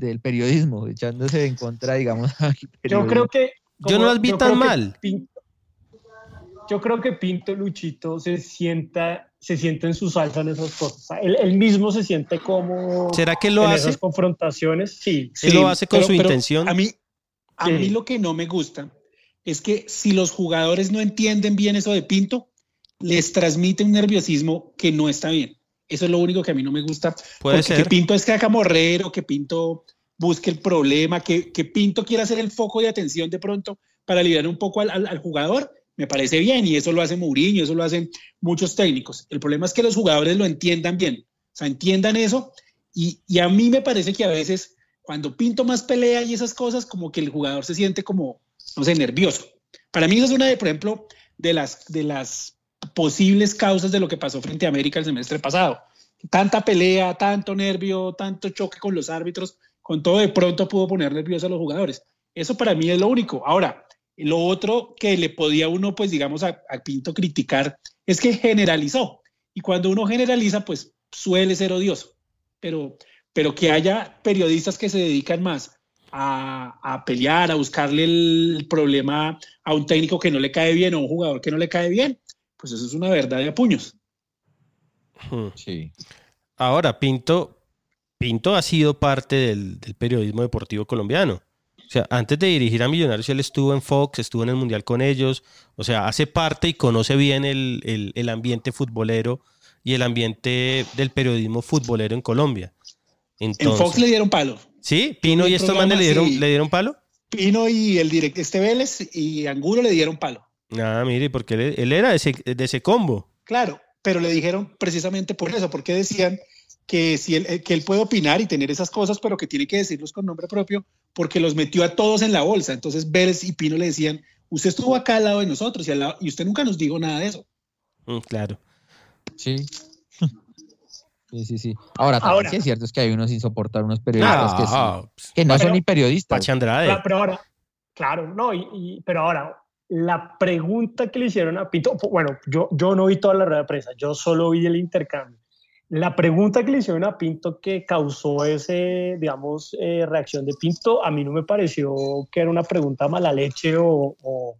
[0.00, 2.30] del periodismo, echándose en contra, digamos?
[2.84, 3.50] Yo creo que.
[3.80, 4.96] Yo no las vi tan mal.
[5.00, 5.30] Pinto-
[6.70, 10.98] yo creo que Pinto Luchito se sienta, se siente en su salsa en esas cosas.
[10.98, 13.88] O sea, él, él mismo se siente como ¿Será que lo en hace?
[13.88, 14.98] esas confrontaciones.
[15.00, 15.32] Sí.
[15.44, 16.68] Él lo hace con pero- su pero intención.
[16.68, 16.90] A mí,
[17.58, 17.72] a Sí.
[17.72, 18.92] mí lo que no me gusta
[19.44, 22.50] es que si los jugadores no entienden bien eso de Pinto,
[23.00, 25.56] les transmite un nerviosismo que no está bien.
[25.88, 27.14] Eso es lo único que a mí no me gusta.
[27.40, 27.82] Puede porque ser.
[27.84, 29.84] que Pinto es cacamorrero, que Pinto
[30.18, 34.20] busque el problema, que, que Pinto quiera ser el foco de atención de pronto para
[34.20, 37.62] aliviar un poco al, al- al jugador, me parece bien y eso lo hace Mourinho,
[37.64, 39.26] eso lo hacen muchos técnicos.
[39.30, 42.52] El problema es que los jugadores lo entiendan bien, o sea, entiendan eso
[42.92, 44.74] y, y a mí me parece que a veces
[45.08, 48.42] cuando Pinto más pelea y esas cosas, como que el jugador se siente como,
[48.76, 49.46] no sé, nervioso.
[49.90, 52.58] Para mí eso es una de, por ejemplo, de las, de las
[52.92, 55.80] posibles causas de lo que pasó frente a América el semestre pasado.
[56.28, 61.10] Tanta pelea, tanto nervio, tanto choque con los árbitros, con todo de pronto pudo poner
[61.10, 62.02] nervioso a los jugadores.
[62.34, 63.42] Eso para mí es lo único.
[63.46, 68.34] Ahora, lo otro que le podía uno, pues digamos, a, a Pinto criticar es que
[68.34, 69.22] generalizó.
[69.54, 72.10] Y cuando uno generaliza, pues suele ser odioso.
[72.60, 72.98] Pero,
[73.32, 75.76] pero que haya periodistas que se dedican más
[76.10, 80.94] a, a pelear, a buscarle el problema a un técnico que no le cae bien
[80.94, 82.18] o a un jugador que no le cae bien,
[82.56, 83.94] pues eso es una verdad de a puños.
[85.30, 85.48] Hmm.
[85.54, 85.92] Sí.
[86.56, 87.58] Ahora, Pinto,
[88.18, 91.42] Pinto ha sido parte del, del periodismo deportivo colombiano.
[91.78, 94.84] O sea, antes de dirigir a Millonarios, él estuvo en Fox, estuvo en el Mundial
[94.84, 95.42] con ellos.
[95.76, 99.40] O sea, hace parte y conoce bien el, el- el ambiente futbolero
[99.84, 102.74] y el ambiente del periodismo futbolero en Colombia.
[103.40, 104.58] En Fox le dieron palo.
[104.80, 105.18] ¿Sí?
[105.20, 106.38] ¿Pino y estos manes le dieron, sí.
[106.38, 106.96] le dieron palo?
[107.28, 110.44] Pino y el directo este Vélez y Angulo le dieron palo.
[110.78, 113.30] Ah, mire, porque él, él era de ese, de ese combo.
[113.44, 116.38] Claro, pero le dijeron precisamente por eso, porque decían
[116.86, 119.66] que, si él, eh, que él puede opinar y tener esas cosas, pero que tiene
[119.66, 122.72] que decirlos con nombre propio, porque los metió a todos en la bolsa.
[122.72, 126.00] Entonces Vélez y Pino le decían, usted estuvo acá al lado de nosotros y, al
[126.00, 127.46] lado- y usted nunca nos dijo nada de eso.
[128.06, 128.58] Mm, claro.
[129.36, 129.56] Sí.
[131.30, 131.74] Sí, sí, sí.
[131.98, 132.50] Ahora, también Ahora.
[132.50, 135.02] sí es cierto es que hay unos insoportables, unos periodistas que, sí- Ah,
[135.34, 136.38] que no son Pero- ni periodistas.
[136.38, 136.86] Pache Andrade.
[136.86, 137.40] Claro, pero ahora,
[137.94, 139.56] claro, no, y, y- pero ahora,
[139.90, 143.60] la pregunta que le hicieron a Pinto, bueno, yo, yo no vi toda la rueda
[143.62, 145.38] de prensa, yo solo vi el intercambio.
[145.90, 151.02] La pregunta que le hicieron a Pinto que causó ese, digamos, eh, reacción de Pinto,
[151.04, 151.94] a mí no me pareció
[152.30, 154.56] que era una pregunta mala leche o, o-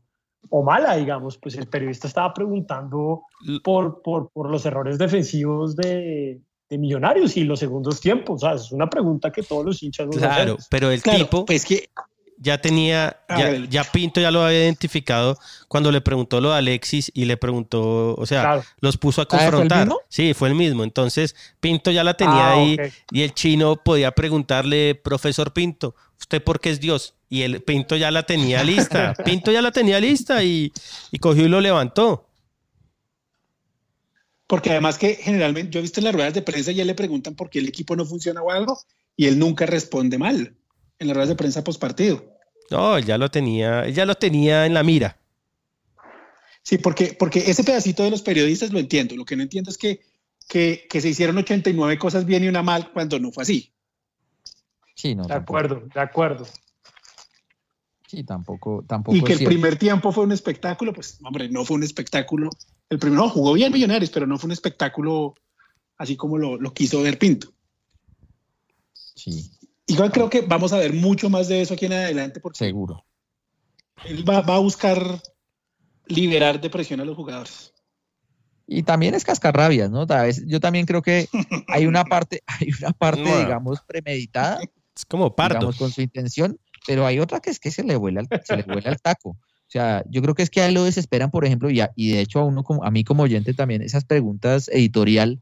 [0.51, 3.23] o mala, digamos, pues el periodista estaba preguntando
[3.63, 8.55] por, por, por los errores defensivos de, de Millonarios y los segundos tiempos, o sea,
[8.57, 10.67] es una pregunta que todos los hinchas nos Claro, hacemos.
[10.71, 11.89] pero el Claro, tipo pues que
[12.41, 17.11] ya tenía, Ah, ya, Pinto ya lo había identificado cuando le preguntó lo de Alexis
[17.15, 18.63] y le preguntó, o sea, Claro.
[18.81, 19.89] los puso a ¿fue el confrontar.
[20.09, 20.85] Sí, fue el mismo.
[20.85, 22.93] Entonces, Pinto ya la tenía Ah, ahí ok.
[23.11, 27.15] y el chino podía preguntarle, profesor Pinto, ¿usted por qué es Dios?
[27.29, 29.15] Y el Pinto ya la tenía lista.
[29.25, 30.73] Pinto ya la tenía lista y,
[31.11, 32.28] y cogió y lo levantó.
[34.49, 36.95] Porque además que generalmente yo he visto en las ruedas de prensa y él le
[36.95, 38.81] preguntan por qué el equipo no funciona o algo
[39.15, 40.57] y él nunca responde mal
[40.99, 42.25] en las ruedas de prensa post partido.
[42.71, 45.17] No, él ya lo tenía, él ya lo tenía en la mira.
[46.63, 49.15] Sí, porque, porque ese pedacito de los periodistas lo entiendo.
[49.17, 50.01] Lo que no entiendo es que,
[50.49, 53.73] que, que se hicieron 89 cosas bien y una mal cuando no fue así.
[54.95, 56.47] Sí, no, De tampoco, acuerdo, de acuerdo.
[58.07, 59.51] sí, tampoco, tampoco Y que es el cierto.
[59.55, 62.51] primer tiempo fue un espectáculo, pues hombre, no fue un espectáculo.
[62.91, 65.35] El primero jugó bien Millonarios, pero no fue un espectáculo
[65.97, 67.53] así como lo, lo quiso ver Pinto.
[68.95, 69.51] Sí,
[69.89, 73.05] Igual creo que vamos a ver mucho más de eso aquí en adelante porque seguro.
[74.05, 75.21] él va, va a buscar
[76.07, 77.73] liberar de presión a los jugadores.
[78.67, 80.07] Y también es cascarrabias, ¿no?
[80.47, 81.27] Yo también creo que
[81.69, 84.61] hay una parte, hay una parte, digamos, premeditada,
[84.95, 85.55] Es como parto.
[85.55, 88.57] digamos, con su intención, pero hay otra que es que se le vuela el, se
[88.59, 89.39] le vuela el taco.
[89.69, 91.93] O sea, yo creo que es que a él lo desesperan, por ejemplo, y, a-
[91.95, 95.41] y de hecho a uno como, a mí como oyente también, esas preguntas editorial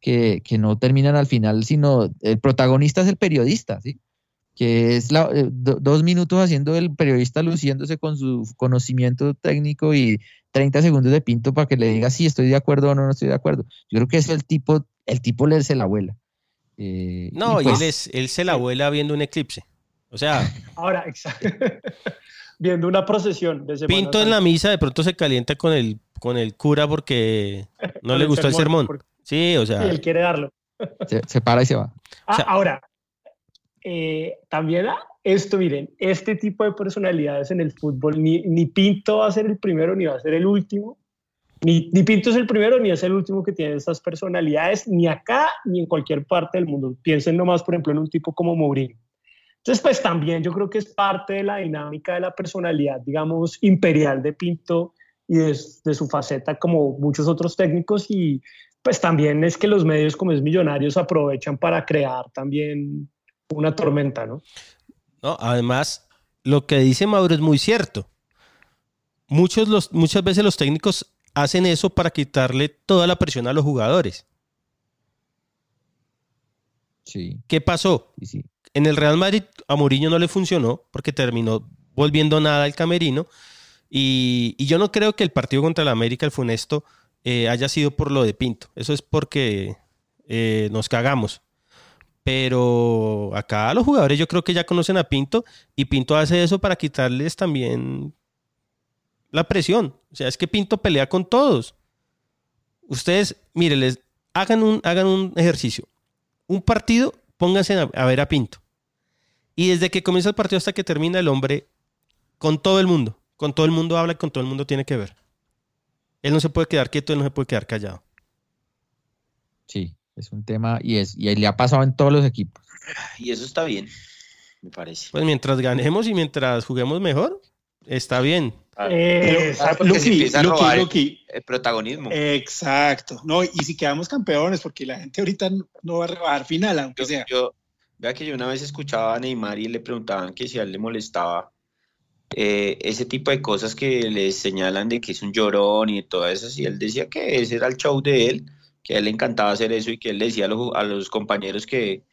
[0.00, 4.00] que, que no terminan al final, sino el protagonista es el periodista, ¿sí?
[4.56, 9.94] Que es la- eh, do- dos minutos haciendo el periodista luciéndose con su conocimiento técnico
[9.94, 10.18] y
[10.50, 13.12] 30 segundos de pinto para que le diga si estoy de acuerdo o no, no
[13.12, 13.64] estoy de acuerdo.
[13.90, 16.16] Yo creo que eso el tipo, el tipo le se la vuela.
[16.76, 19.64] Eh, No, y, pues, él, es, él se la vuela viendo un eclipse.
[20.10, 20.40] O sea,
[20.76, 21.48] Ahora, exacto.
[22.58, 25.98] Viendo una procesión de Semana Pinto en la misa de pronto se calienta con el,
[26.18, 27.66] con el cura porque
[28.02, 28.86] no le gustó el sermón.
[28.86, 30.50] porque- Sí, o y sea, él quiere darlo.
[31.06, 31.92] se, se para y se va.
[32.26, 32.80] Ah, sea- ahora,
[33.84, 39.18] eh, también ah, esto, miren, este tipo de personalidades en el fútbol, ni, ni Pinto
[39.18, 40.96] va a ser el primero ni va a ser el último.
[41.64, 45.06] Ni, ni Pinto es el primero ni es el último que tiene estas personalidades, ni
[45.08, 46.94] acá ni en cualquier parte del mundo.
[47.02, 48.96] Piensen nomás, por ejemplo, en un tipo como Mourinho.
[49.68, 53.58] Entonces, pues también yo creo que es parte de la dinámica de la personalidad, digamos,
[53.60, 54.94] imperial de Pinto
[55.26, 55.54] y de,
[55.84, 58.40] de su faceta como muchos otros técnicos y
[58.80, 63.10] pues también es que los medios como es Millonarios aprovechan para crear también
[63.50, 64.40] una tormenta, ¿no?
[65.22, 66.08] no, además,
[66.44, 68.08] lo que dice Mauro es muy cierto.
[69.26, 73.64] Muchos los, muchas veces los técnicos hacen eso para quitarle toda la presión a los
[73.64, 74.26] jugadores.
[77.04, 78.14] Sí, ¿Qué pasó?
[78.18, 78.44] sí, sí.
[78.74, 83.26] En el Real Madrid a Mourinho no le funcionó porque terminó volviendo nada al camerino.
[83.90, 86.84] Y, yo no creo que el partido contra el América, el Funesto,
[87.24, 88.68] eh, haya sido por lo de Pinto.
[88.74, 89.76] Eso es porque
[90.26, 91.40] eh, nos cagamos.
[92.22, 96.58] Pero acá los jugadores yo creo que ya conocen a Pinto y Pinto hace eso
[96.58, 98.14] para quitarles también
[99.30, 99.94] la presión.
[100.12, 101.74] O sea, es que Pinto pelea con todos.
[102.86, 104.00] Ustedes, miren, les,
[104.34, 105.88] hagan, un, hagan un ejercicio.
[106.46, 108.58] Un partido, pónganse a, a ver a Pinto.
[109.56, 111.68] Y desde que comienza el partido hasta que termina el hombre,
[112.36, 114.84] con todo el mundo, con todo el mundo habla y con todo el mundo tiene
[114.84, 115.16] que ver.
[116.22, 118.02] Él no se puede quedar quieto, él no se puede quedar callado.
[119.66, 122.64] Sí, es un tema y es y le ha pasado en todos los equipos.
[123.18, 123.88] Y eso está bien,
[124.62, 125.10] me parece.
[125.10, 127.42] Pues mientras ganemos y mientras juguemos mejor,
[127.88, 128.54] está bien.
[128.76, 130.78] Ah, Eh, claro, porque se Luqui, empieza a Luqui, robar
[131.28, 132.10] el- protagonismo.
[132.12, 133.20] Exacto.
[133.24, 135.50] No, y si quedamos campeones, porque la gente ahorita
[135.82, 137.26] no- va a rebajar final, aunque Yo, sea.
[137.28, 137.54] yo-
[137.98, 140.72] vea que yo una vez escuchaba a Neymar y le preguntaban que si a él
[140.72, 141.50] le molestaba
[142.36, 146.28] eh, ese tipo de cosas que le señalan de que es un llorón y todo
[146.28, 148.46] eso, y él decía que ese era el show de él,
[148.82, 150.82] que a él le encantaba hacer eso y que él le decía a los, a
[150.82, 152.04] los compañeros que,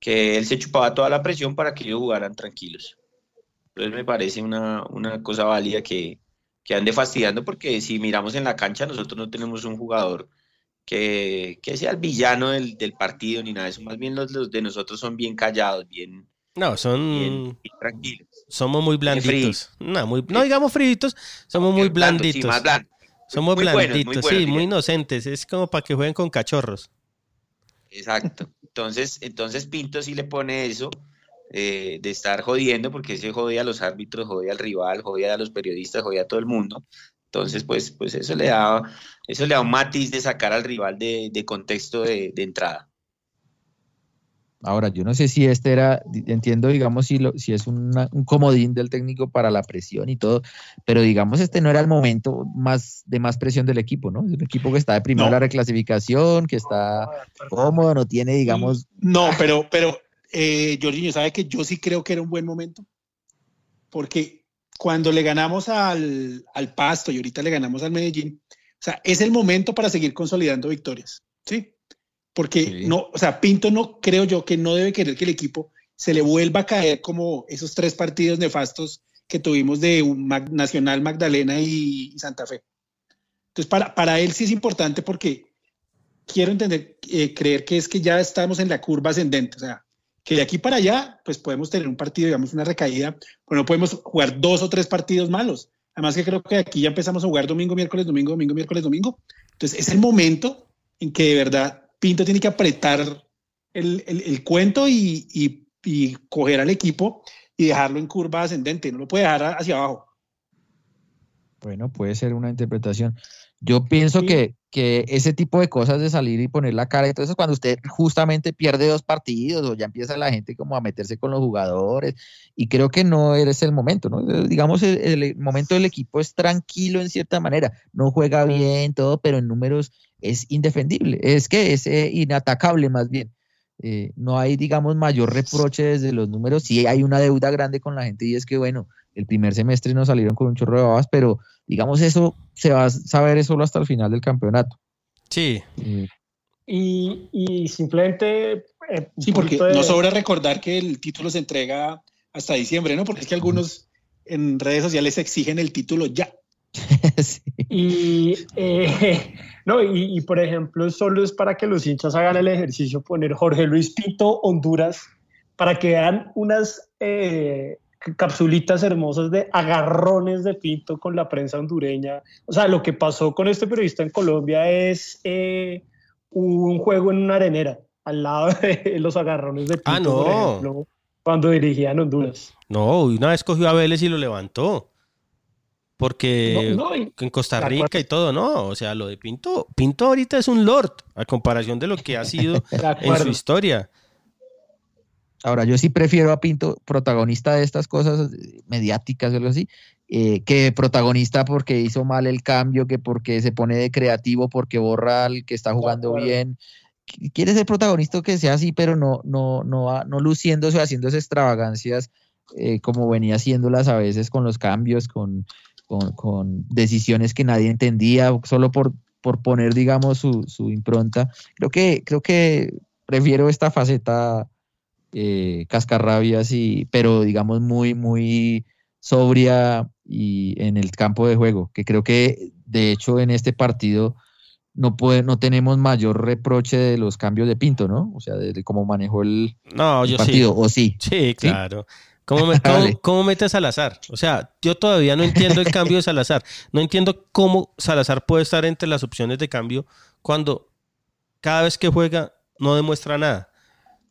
[0.00, 2.96] que él se chupaba toda la presión para que ellos jugaran tranquilos.
[3.74, 6.18] Entonces me parece una, una cosa válida que,
[6.64, 10.28] que ande fastidiando porque si miramos en la cancha nosotros no tenemos un jugador
[10.84, 14.32] que, que sea el villano del, del, partido ni nada de eso, más bien los,
[14.32, 16.28] los, de nosotros son bien callados, bien...
[16.56, 16.98] No, son...
[16.98, 18.28] Bien, bien tranquilos.
[18.48, 19.70] Somos muy blanditos.
[19.78, 21.16] No, muy, no digamos fritos,
[21.46, 22.42] somos muy blanditos.
[22.42, 22.90] Sí, más blando.
[23.30, 25.24] Somos Muy blanditos, buenos, muy buenos, sí, muy inocentes.
[25.24, 26.90] Es como para que jueguen con cachorros.
[27.88, 28.52] Exacto.
[28.60, 30.90] Entonces, entonces Pinto sí le pone eso
[31.50, 35.36] eh, de estar jodiendo, porque se jode a los árbitros, jode al rival, jode a
[35.36, 36.84] los periodistas, jode a todo el mundo.
[37.26, 38.82] Entonces, pues, pues eso le da,
[39.26, 42.88] eso le da un matiz de sacar al rival de, de contexto de, de entrada.
[44.62, 48.24] Ahora, yo no sé si este era, entiendo, digamos, si, lo, si es una, un
[48.24, 50.42] comodín del técnico para la presión y todo,
[50.84, 54.22] pero digamos, este no era el momento más de más presión del equipo, ¿no?
[54.26, 55.28] Es un equipo que está de primero No.
[55.28, 57.08] en la reclasificación, que está
[57.48, 59.96] cómodo, no tiene, digamos, No, pero, pero,
[60.32, 62.84] eh, Jorginho, ¿sabe que yo sí creo que era un buen momento?
[63.90, 64.46] Porque
[64.78, 69.20] cuando le ganamos al, al Pasto y ahorita le ganamos al Medellín, o sea, es
[69.20, 71.74] el momento para seguir consolidando victorias, ¿sí?
[72.32, 72.86] Porque Sí.
[72.86, 76.14] no, o sea, Pinto no creo yo que no debe querer que el equipo se
[76.14, 81.60] le vuelva a caer como esos tres partidos nefastos que tuvimos de un Nacional, Magdalena
[81.60, 82.62] y, y Santa Fe.
[83.48, 85.44] Entonces, para, para él sí es importante porque
[86.24, 89.84] quiero entender, eh, creer que es que ya estamos en la curva ascendente, o sea,
[90.24, 93.16] que de aquí para allá, pues podemos tener un partido, digamos, una recaída,
[93.48, 95.70] pero no podemos jugar dos o tres partidos malos.
[95.94, 99.18] Además que creo que aquí ya empezamos a jugar domingo, miércoles, domingo, domingo, miércoles, domingo.
[99.52, 100.68] Entonces, es el momento
[101.00, 103.00] en que de verdad Pinto tiene que apretar
[103.74, 107.22] el, el- el cuento y, y- y coger al equipo
[107.56, 110.06] y dejarlo en curva ascendente, no lo puede dejar hacia abajo.
[111.60, 113.16] Bueno, puede ser una interpretación.
[113.60, 114.26] Yo pienso Sí.
[114.26, 117.34] que, que ese tipo de cosas de salir y poner la cara y todo eso,
[117.34, 121.32] cuando usted justamente pierde dos partidos o ya empieza la gente como a meterse con
[121.32, 122.14] los jugadores,
[122.54, 124.20] y creo que no eres el momento, ¿no?
[124.30, 128.94] Eh, Digamos, el, el momento del equipo es tranquilo en cierta manera, no juega bien,
[128.94, 133.32] todo, pero en números es indefendible, es que es eh, inatacable más bien.
[133.82, 137.94] Eh, no hay, digamos, mayor reproche desde los números, sí hay una deuda grande con
[137.94, 140.86] la gente y es que, bueno, el primer semestre nos salieron con un chorro de
[140.86, 144.78] babas, pero digamos eso se va a saber solo hasta el final del campeonato.
[145.28, 146.06] Sí, Eh,
[146.66, 148.52] Y, y simplemente...
[148.88, 152.02] eh, Sí, porque de- no sobra recordar que el título se entrega
[152.32, 153.04] hasta diciembre, ¿no?
[153.04, 153.88] Porque es que algunos
[154.24, 156.32] en redes sociales exigen el título ya.
[157.18, 157.40] sí.
[157.68, 159.34] Y, eh,
[159.66, 163.32] no, y, y, por ejemplo, solo es para que los hinchas hagan el ejercicio, poner
[163.32, 165.00] Jorge Luis Pinto, Honduras,
[165.56, 167.78] para que vean unas eh,
[168.16, 172.22] capsulitas hermosas de agarrones de Pinto con la prensa hondureña.
[172.46, 175.84] O sea, lo que pasó con este periodista en Colombia es eh,
[176.30, 180.14] un juego en una arenera, al lado de los agarrones de Pinto, Ah, no.
[180.16, 180.86] por ejemplo,
[181.22, 182.54] cuando dirigían Honduras.
[182.68, 184.86] no, una vez cogió a Vélez y lo levantó.
[185.96, 187.60] Porque No, no, y- en Costa.
[187.60, 188.68] Rica y todo, no.
[188.68, 192.16] O sea, lo de Pinto, Pinto ahorita es un lord, a comparación de lo que
[192.16, 192.62] ha sido
[193.02, 193.90] en su historia.
[195.42, 198.30] Ahora, yo sí prefiero a Pinto, protagonista de estas cosas
[198.66, 199.68] mediáticas o algo así,
[200.08, 204.78] eh, que protagonista porque hizo mal el cambio, que porque se pone de creativo, porque
[204.78, 206.26] borra al que está jugando acuerdo.
[206.26, 206.58] bien.
[207.06, 211.16] Qu- Quiere ser protagonista que sea así, pero no, no, no, no luciéndose o haciéndose
[211.18, 212.10] extravagancias
[212.56, 215.46] eh, como venía haciéndolas a veces con los cambios, con,
[215.86, 221.30] con, con decisiones que nadie entendía, solo por, por poner, digamos, su, su impronta.
[221.54, 222.74] Creo que, creo que
[223.06, 224.48] prefiero esta faceta
[225.12, 228.64] eh, cascarrabias, y, pero digamos muy, muy
[229.00, 234.16] sobria y en el campo de juego, que creo que de hecho en este partido
[234.74, 238.12] no, puede, no tenemos mayor reproche de los cambios de Pinto, ¿no?
[238.14, 240.56] O sea, de, cómo manejó el, No, el yo partido, sí.
[240.56, 240.96] o sí.
[241.00, 241.86] Sí, claro.
[242.24, 244.00] ¿Cómo, me- cómo- cómo mete a Salazar?
[244.10, 246.44] O sea, yo todavía no entiendo el cambio de Salazar.
[246.72, 249.86] No entiendo cómo Salazar puede estar entre las opciones de cambio
[250.22, 250.68] cuando
[251.40, 253.48] cada vez que juega no demuestra nada.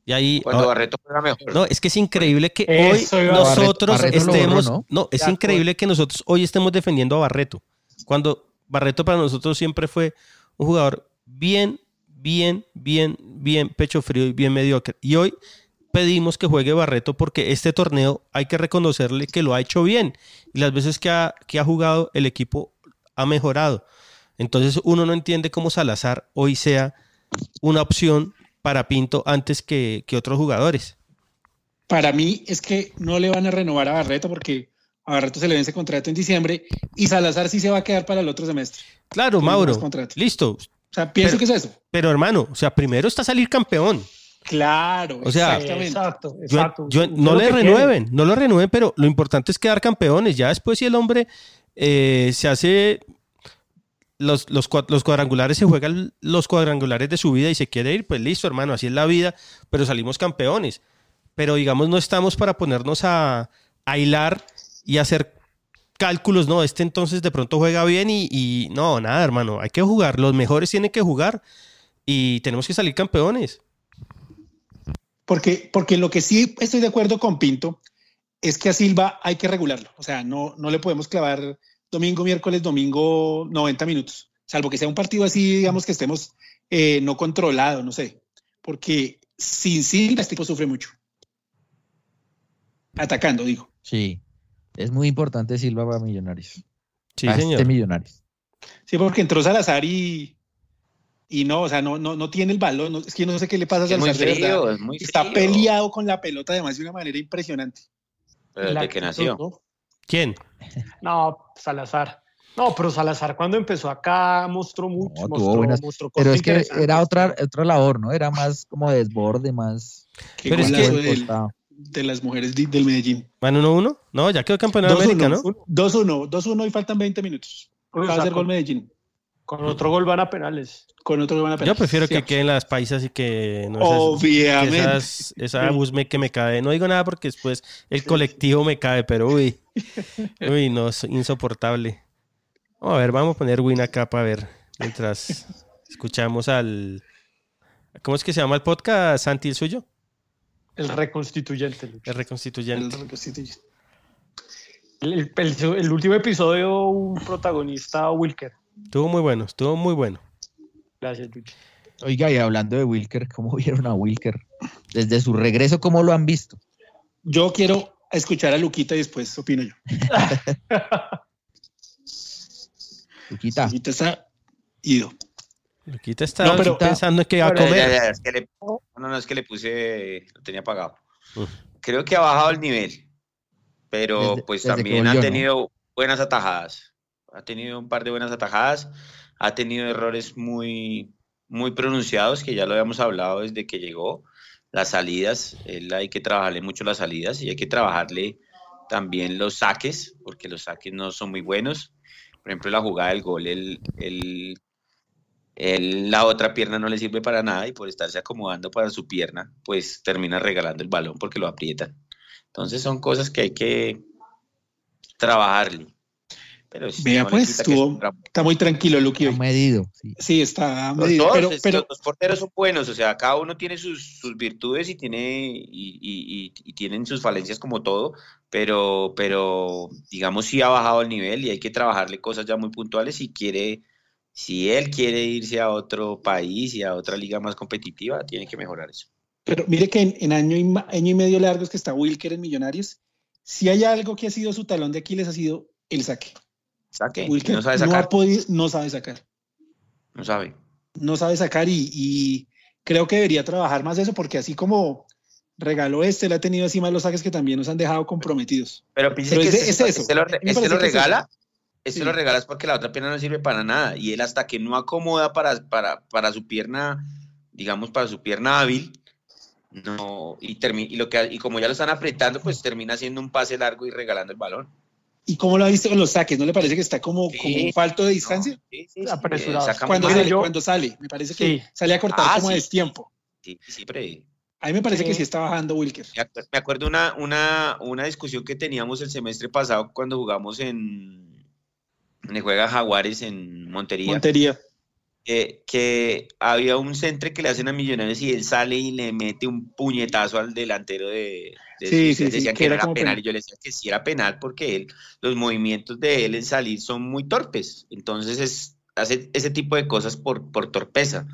[0.09, 1.53] Y ahí, Cuando ah, Barreto juega mejor.
[1.53, 5.01] no, es que es increíble que Eso hoy nosotros Barreto- Barreto lo estemos, borró, ¿no?
[5.01, 5.09] ¿no?
[5.11, 7.61] es increíble que nosotros hoy estemos defendiendo a Barreto.
[8.05, 10.15] Cuando Barreto para nosotros siempre fue
[10.57, 14.95] un jugador bien, bien, bien, bien pecho frío y bien mediocre.
[14.99, 15.31] Y hoy
[15.93, 20.17] pedimos que juegue Barreto porque este torneo hay que reconocerle que lo ha hecho bien.
[20.55, 22.73] Y las veces que ha, que ha jugado el equipo
[23.15, 23.85] ha mejorado.
[24.39, 26.95] Entonces uno no entiende cómo Salazar hoy sea
[27.61, 30.97] una opción para Pinto antes que, que otros jugadores.
[31.87, 34.69] Para mí es que no le van a renovar a Barreto porque
[35.05, 38.05] a Barreto se le vence contrato en diciembre y Salazar sí se va a quedar
[38.05, 38.81] para el otro semestre.
[39.07, 39.73] Claro, Mauro.
[40.15, 40.51] Listo.
[40.51, 40.57] O
[40.91, 41.73] sea, pienso Pero- que es eso.
[41.89, 44.03] Pero hermano, o sea, primero está salir campeón.
[44.43, 45.87] Claro, O sea, exactamente.
[45.87, 46.87] Exacto, Yo- exacto.
[46.89, 47.63] yo- no le quiere.
[47.63, 50.37] renueven, no lo renueven, pero lo importante es quedar campeones.
[50.37, 51.27] Ya después si el hombre
[51.75, 52.99] eh, se hace
[54.19, 57.93] los, los, cua- los cuadrangulares, se juegan los cuadrangulares de su vida y se quiere
[57.93, 59.33] ir, pues listo, hermano, así es la vida,
[59.71, 60.81] pero salimos campeones.
[61.33, 63.49] Pero digamos, no estamos para ponernos a,
[63.85, 64.45] a hilar
[64.83, 65.39] y hacer
[65.97, 69.81] cálculos, no, este entonces de pronto juega bien y, y no, nada, hermano, hay que
[69.81, 71.41] jugar, los mejores tienen que jugar
[72.05, 73.61] y tenemos que salir campeones.
[75.25, 77.81] Porque, porque lo que sí estoy de acuerdo con Pinto
[78.41, 79.89] es que a Silva hay que regularlo.
[79.97, 81.59] O sea, no, no le podemos clavar
[81.91, 84.31] domingo, miércoles, domingo 90 minutos.
[84.45, 86.33] Salvo que sea un partido así, digamos que estemos
[86.69, 88.21] eh, no controlado, no sé.
[88.61, 90.89] Porque sin Silva este tipo sufre mucho.
[92.97, 93.69] Atacando, digo.
[93.81, 94.21] Sí.
[94.75, 96.63] Es muy importante Silva para Millonarios.
[97.15, 97.53] Sí, a señor.
[97.53, 98.23] Este Millonarios.
[98.85, 100.35] Sí, porque entró Salazar y,
[101.27, 102.91] y no, o sea, no, no, no tiene el balón.
[102.93, 104.35] no- es que yo no sé qué le pasa a Es muy Salazar.
[104.35, 107.81] frío, es muy Está peleado con la pelota además de una manera impresionante.
[108.53, 109.61] Pero La desde que nació.
[110.09, 110.35] ¿Quién?
[111.01, 112.21] No, Salazar.
[112.57, 115.21] No, pero Salazar cuando empezó acá mostró mucho.
[115.21, 116.41] No, mostró, buenas- mostró Pero cosas es
[116.75, 118.11] que era otra, otra labor, ¿no?
[118.11, 121.27] Era más como desborde, más Qué Pero es que- del-
[121.71, 123.25] de las mujeres di- del Medellín.
[123.39, 123.97] ¿Van 1-1?
[124.11, 125.65] No, ya quedó campeón de 2-1, América, ¿no?
[125.67, 127.71] 2-1, 2-1 y faltan 20 minutos.
[127.93, 128.91] Uy, Va a o sea, hacer gol Medellín.
[129.49, 130.85] Con otro gol van a penales.
[131.03, 134.75] Con otro van a Yo prefiero que queden las paisas y que no esas- Obviamente.
[134.77, 136.61] que esas- esa bus me, que me cae.
[136.61, 139.57] No digo nada porque después el colectivo me cae, pero uy,
[140.41, 142.03] uy, no, es insoportable.
[142.79, 144.47] A ver, vamos a poner win acá para ver
[144.77, 145.47] mientras
[145.89, 147.01] escuchamos al.
[148.03, 149.83] ¿Cómo es que se llama el podcast, Santi, el suyo?
[150.75, 151.89] El reconstituyente.
[152.05, 152.95] El reconstituyente.
[155.01, 158.51] El, el- el- el último episodio, un protagonista, Wilker.
[158.83, 160.19] Estuvo muy bueno, estuvo muy bueno.
[161.01, 161.29] Gracias.
[162.01, 164.45] Oiga, y hablando de Wilker, ¿cómo vieron a Wilker?
[164.93, 166.57] Desde su regreso, ¿cómo lo han visto?
[167.23, 169.73] Yo quiero escuchar a Luquita y después opino yo.
[173.29, 174.27] Luquita, Luquita está
[174.81, 175.11] ido.
[175.85, 177.89] Luquita está No, pero- pensando en que va a ya, comer.
[177.89, 180.95] ya, es que le- no, no, es que le puse, lo tenía apagado.
[181.35, 181.43] Mm.
[181.81, 183.07] Creo que ha bajado el nivel,
[183.89, 185.21] pero Desde- pues desde también volvió, ha ¿no?
[185.21, 186.93] tenido buenas atajadas.
[187.33, 188.89] Ha tenido un par de buenas atajadas,
[189.39, 191.13] ha tenido errores muy,
[191.47, 194.23] muy pronunciados que ya lo habíamos hablado desde que llegó.
[194.71, 198.39] Las salidas, él hay que trabajarle mucho las salidas y hay que trabajarle
[198.89, 201.93] también los saques, porque los saques no son muy buenos.
[202.43, 204.55] Por ejemplo, la jugada del gol, él, él-
[205.55, 209.07] él- la otra pierna no le sirve para nada y por estarse acomodando para su
[209.07, 211.95] pierna, pues termina regalando el balón porque lo aprietan.
[212.47, 214.01] Entonces son cosas que hay que
[215.17, 215.85] trabajarle.
[216.71, 219.25] Pero sí, Vea, no pues, estuvo- Está muy tranquilo, Luqui.
[219.25, 219.37] ha hoy.
[219.39, 219.85] medido.
[219.91, 220.13] Sí.
[220.19, 221.25] Sí, está Los medido.
[221.25, 224.37] dos, Pero, es- pero los porteros son buenos, o sea, cada uno tiene sus, sus
[224.37, 228.13] virtudes y tiene y, y- y- y tienen sus falencias como todo,
[228.51, 232.69] pero, pero digamos sí ha bajado el nivel y hay que trabajarle cosas ya muy
[232.69, 233.81] puntuales si quiere,
[234.31, 238.57] si él quiere irse a otro país y a otra liga más competitiva, tiene que
[238.57, 239.07] mejorar eso.
[239.43, 242.33] Pero mire que en, en año, y, ma- año y medio largos que está Wilker
[242.33, 242.99] en Millonarios,
[243.41, 246.27] si hay algo que ha sido su talón de Aquiles ha sido el saque.
[246.89, 249.21] Saque, Wilker no sabe no, sacar, ha podido, no sabe sacar.
[250.13, 250.55] no sabe.
[250.95, 252.47] No sabe sacar y, y
[252.83, 255.05] creo que debería trabajar más eso porque así como
[255.57, 258.83] regaló este, le ha tenido encima los saques que también nos han dejado comprometidos.
[258.93, 261.29] Pero Pero que este, este lo, A mí me parece lo que es regala,
[261.83, 262.05] este Sí.
[262.05, 264.57] lo regala es porque la otra pierna no sirve para nada y él hasta que
[264.59, 267.05] no acomoda para, para, para su pierna,
[267.53, 268.91] digamos, para su pierna hábil,
[269.71, 273.21] no, y, termi- y, lo que, y como ya lo están apretando, pues termina haciendo
[273.21, 274.67] un pase largo y regalando el balón.
[275.31, 276.39] ¿Y cómo lo ha visto con los saques?
[276.39, 277.37] ¿No le parece que está como, Sí.
[277.37, 278.53] como falto de distancia?
[278.53, 279.69] No, sí, sí, sí, Apresurado.
[279.69, 281.61] eh, Cuando sale, yo- cuando sale, me parece que Sí.
[281.73, 282.55] sale a cortar Ah, como a sí.
[282.55, 283.11] destiempo.
[283.41, 284.23] Sí, siempre.
[284.59, 285.21] A mí me parece que Sí.
[285.23, 286.05] está bajando Wilker.
[286.15, 290.59] Me acuer- me acuerdo una, una, una discusión que teníamos el semestre pasado cuando jugamos
[290.59, 291.45] en,
[292.29, 294.11] el Juega Jaguares en Montería.
[294.11, 294.59] Montería.
[295.23, 299.11] que, que había un centre que le hacen a Millonarios y él sale y le
[299.13, 302.93] mete un puñetazo al delantero de, de Sí, sí, ustedes sí, decían que que, era
[302.93, 303.19] penal penal.
[303.19, 304.87] y yo le decía que sí era penal porque él,
[305.21, 309.87] los movimientos de él en salir son muy torpes, entonces es, hace ese tipo de
[309.87, 311.27] cosas por, por torpeza.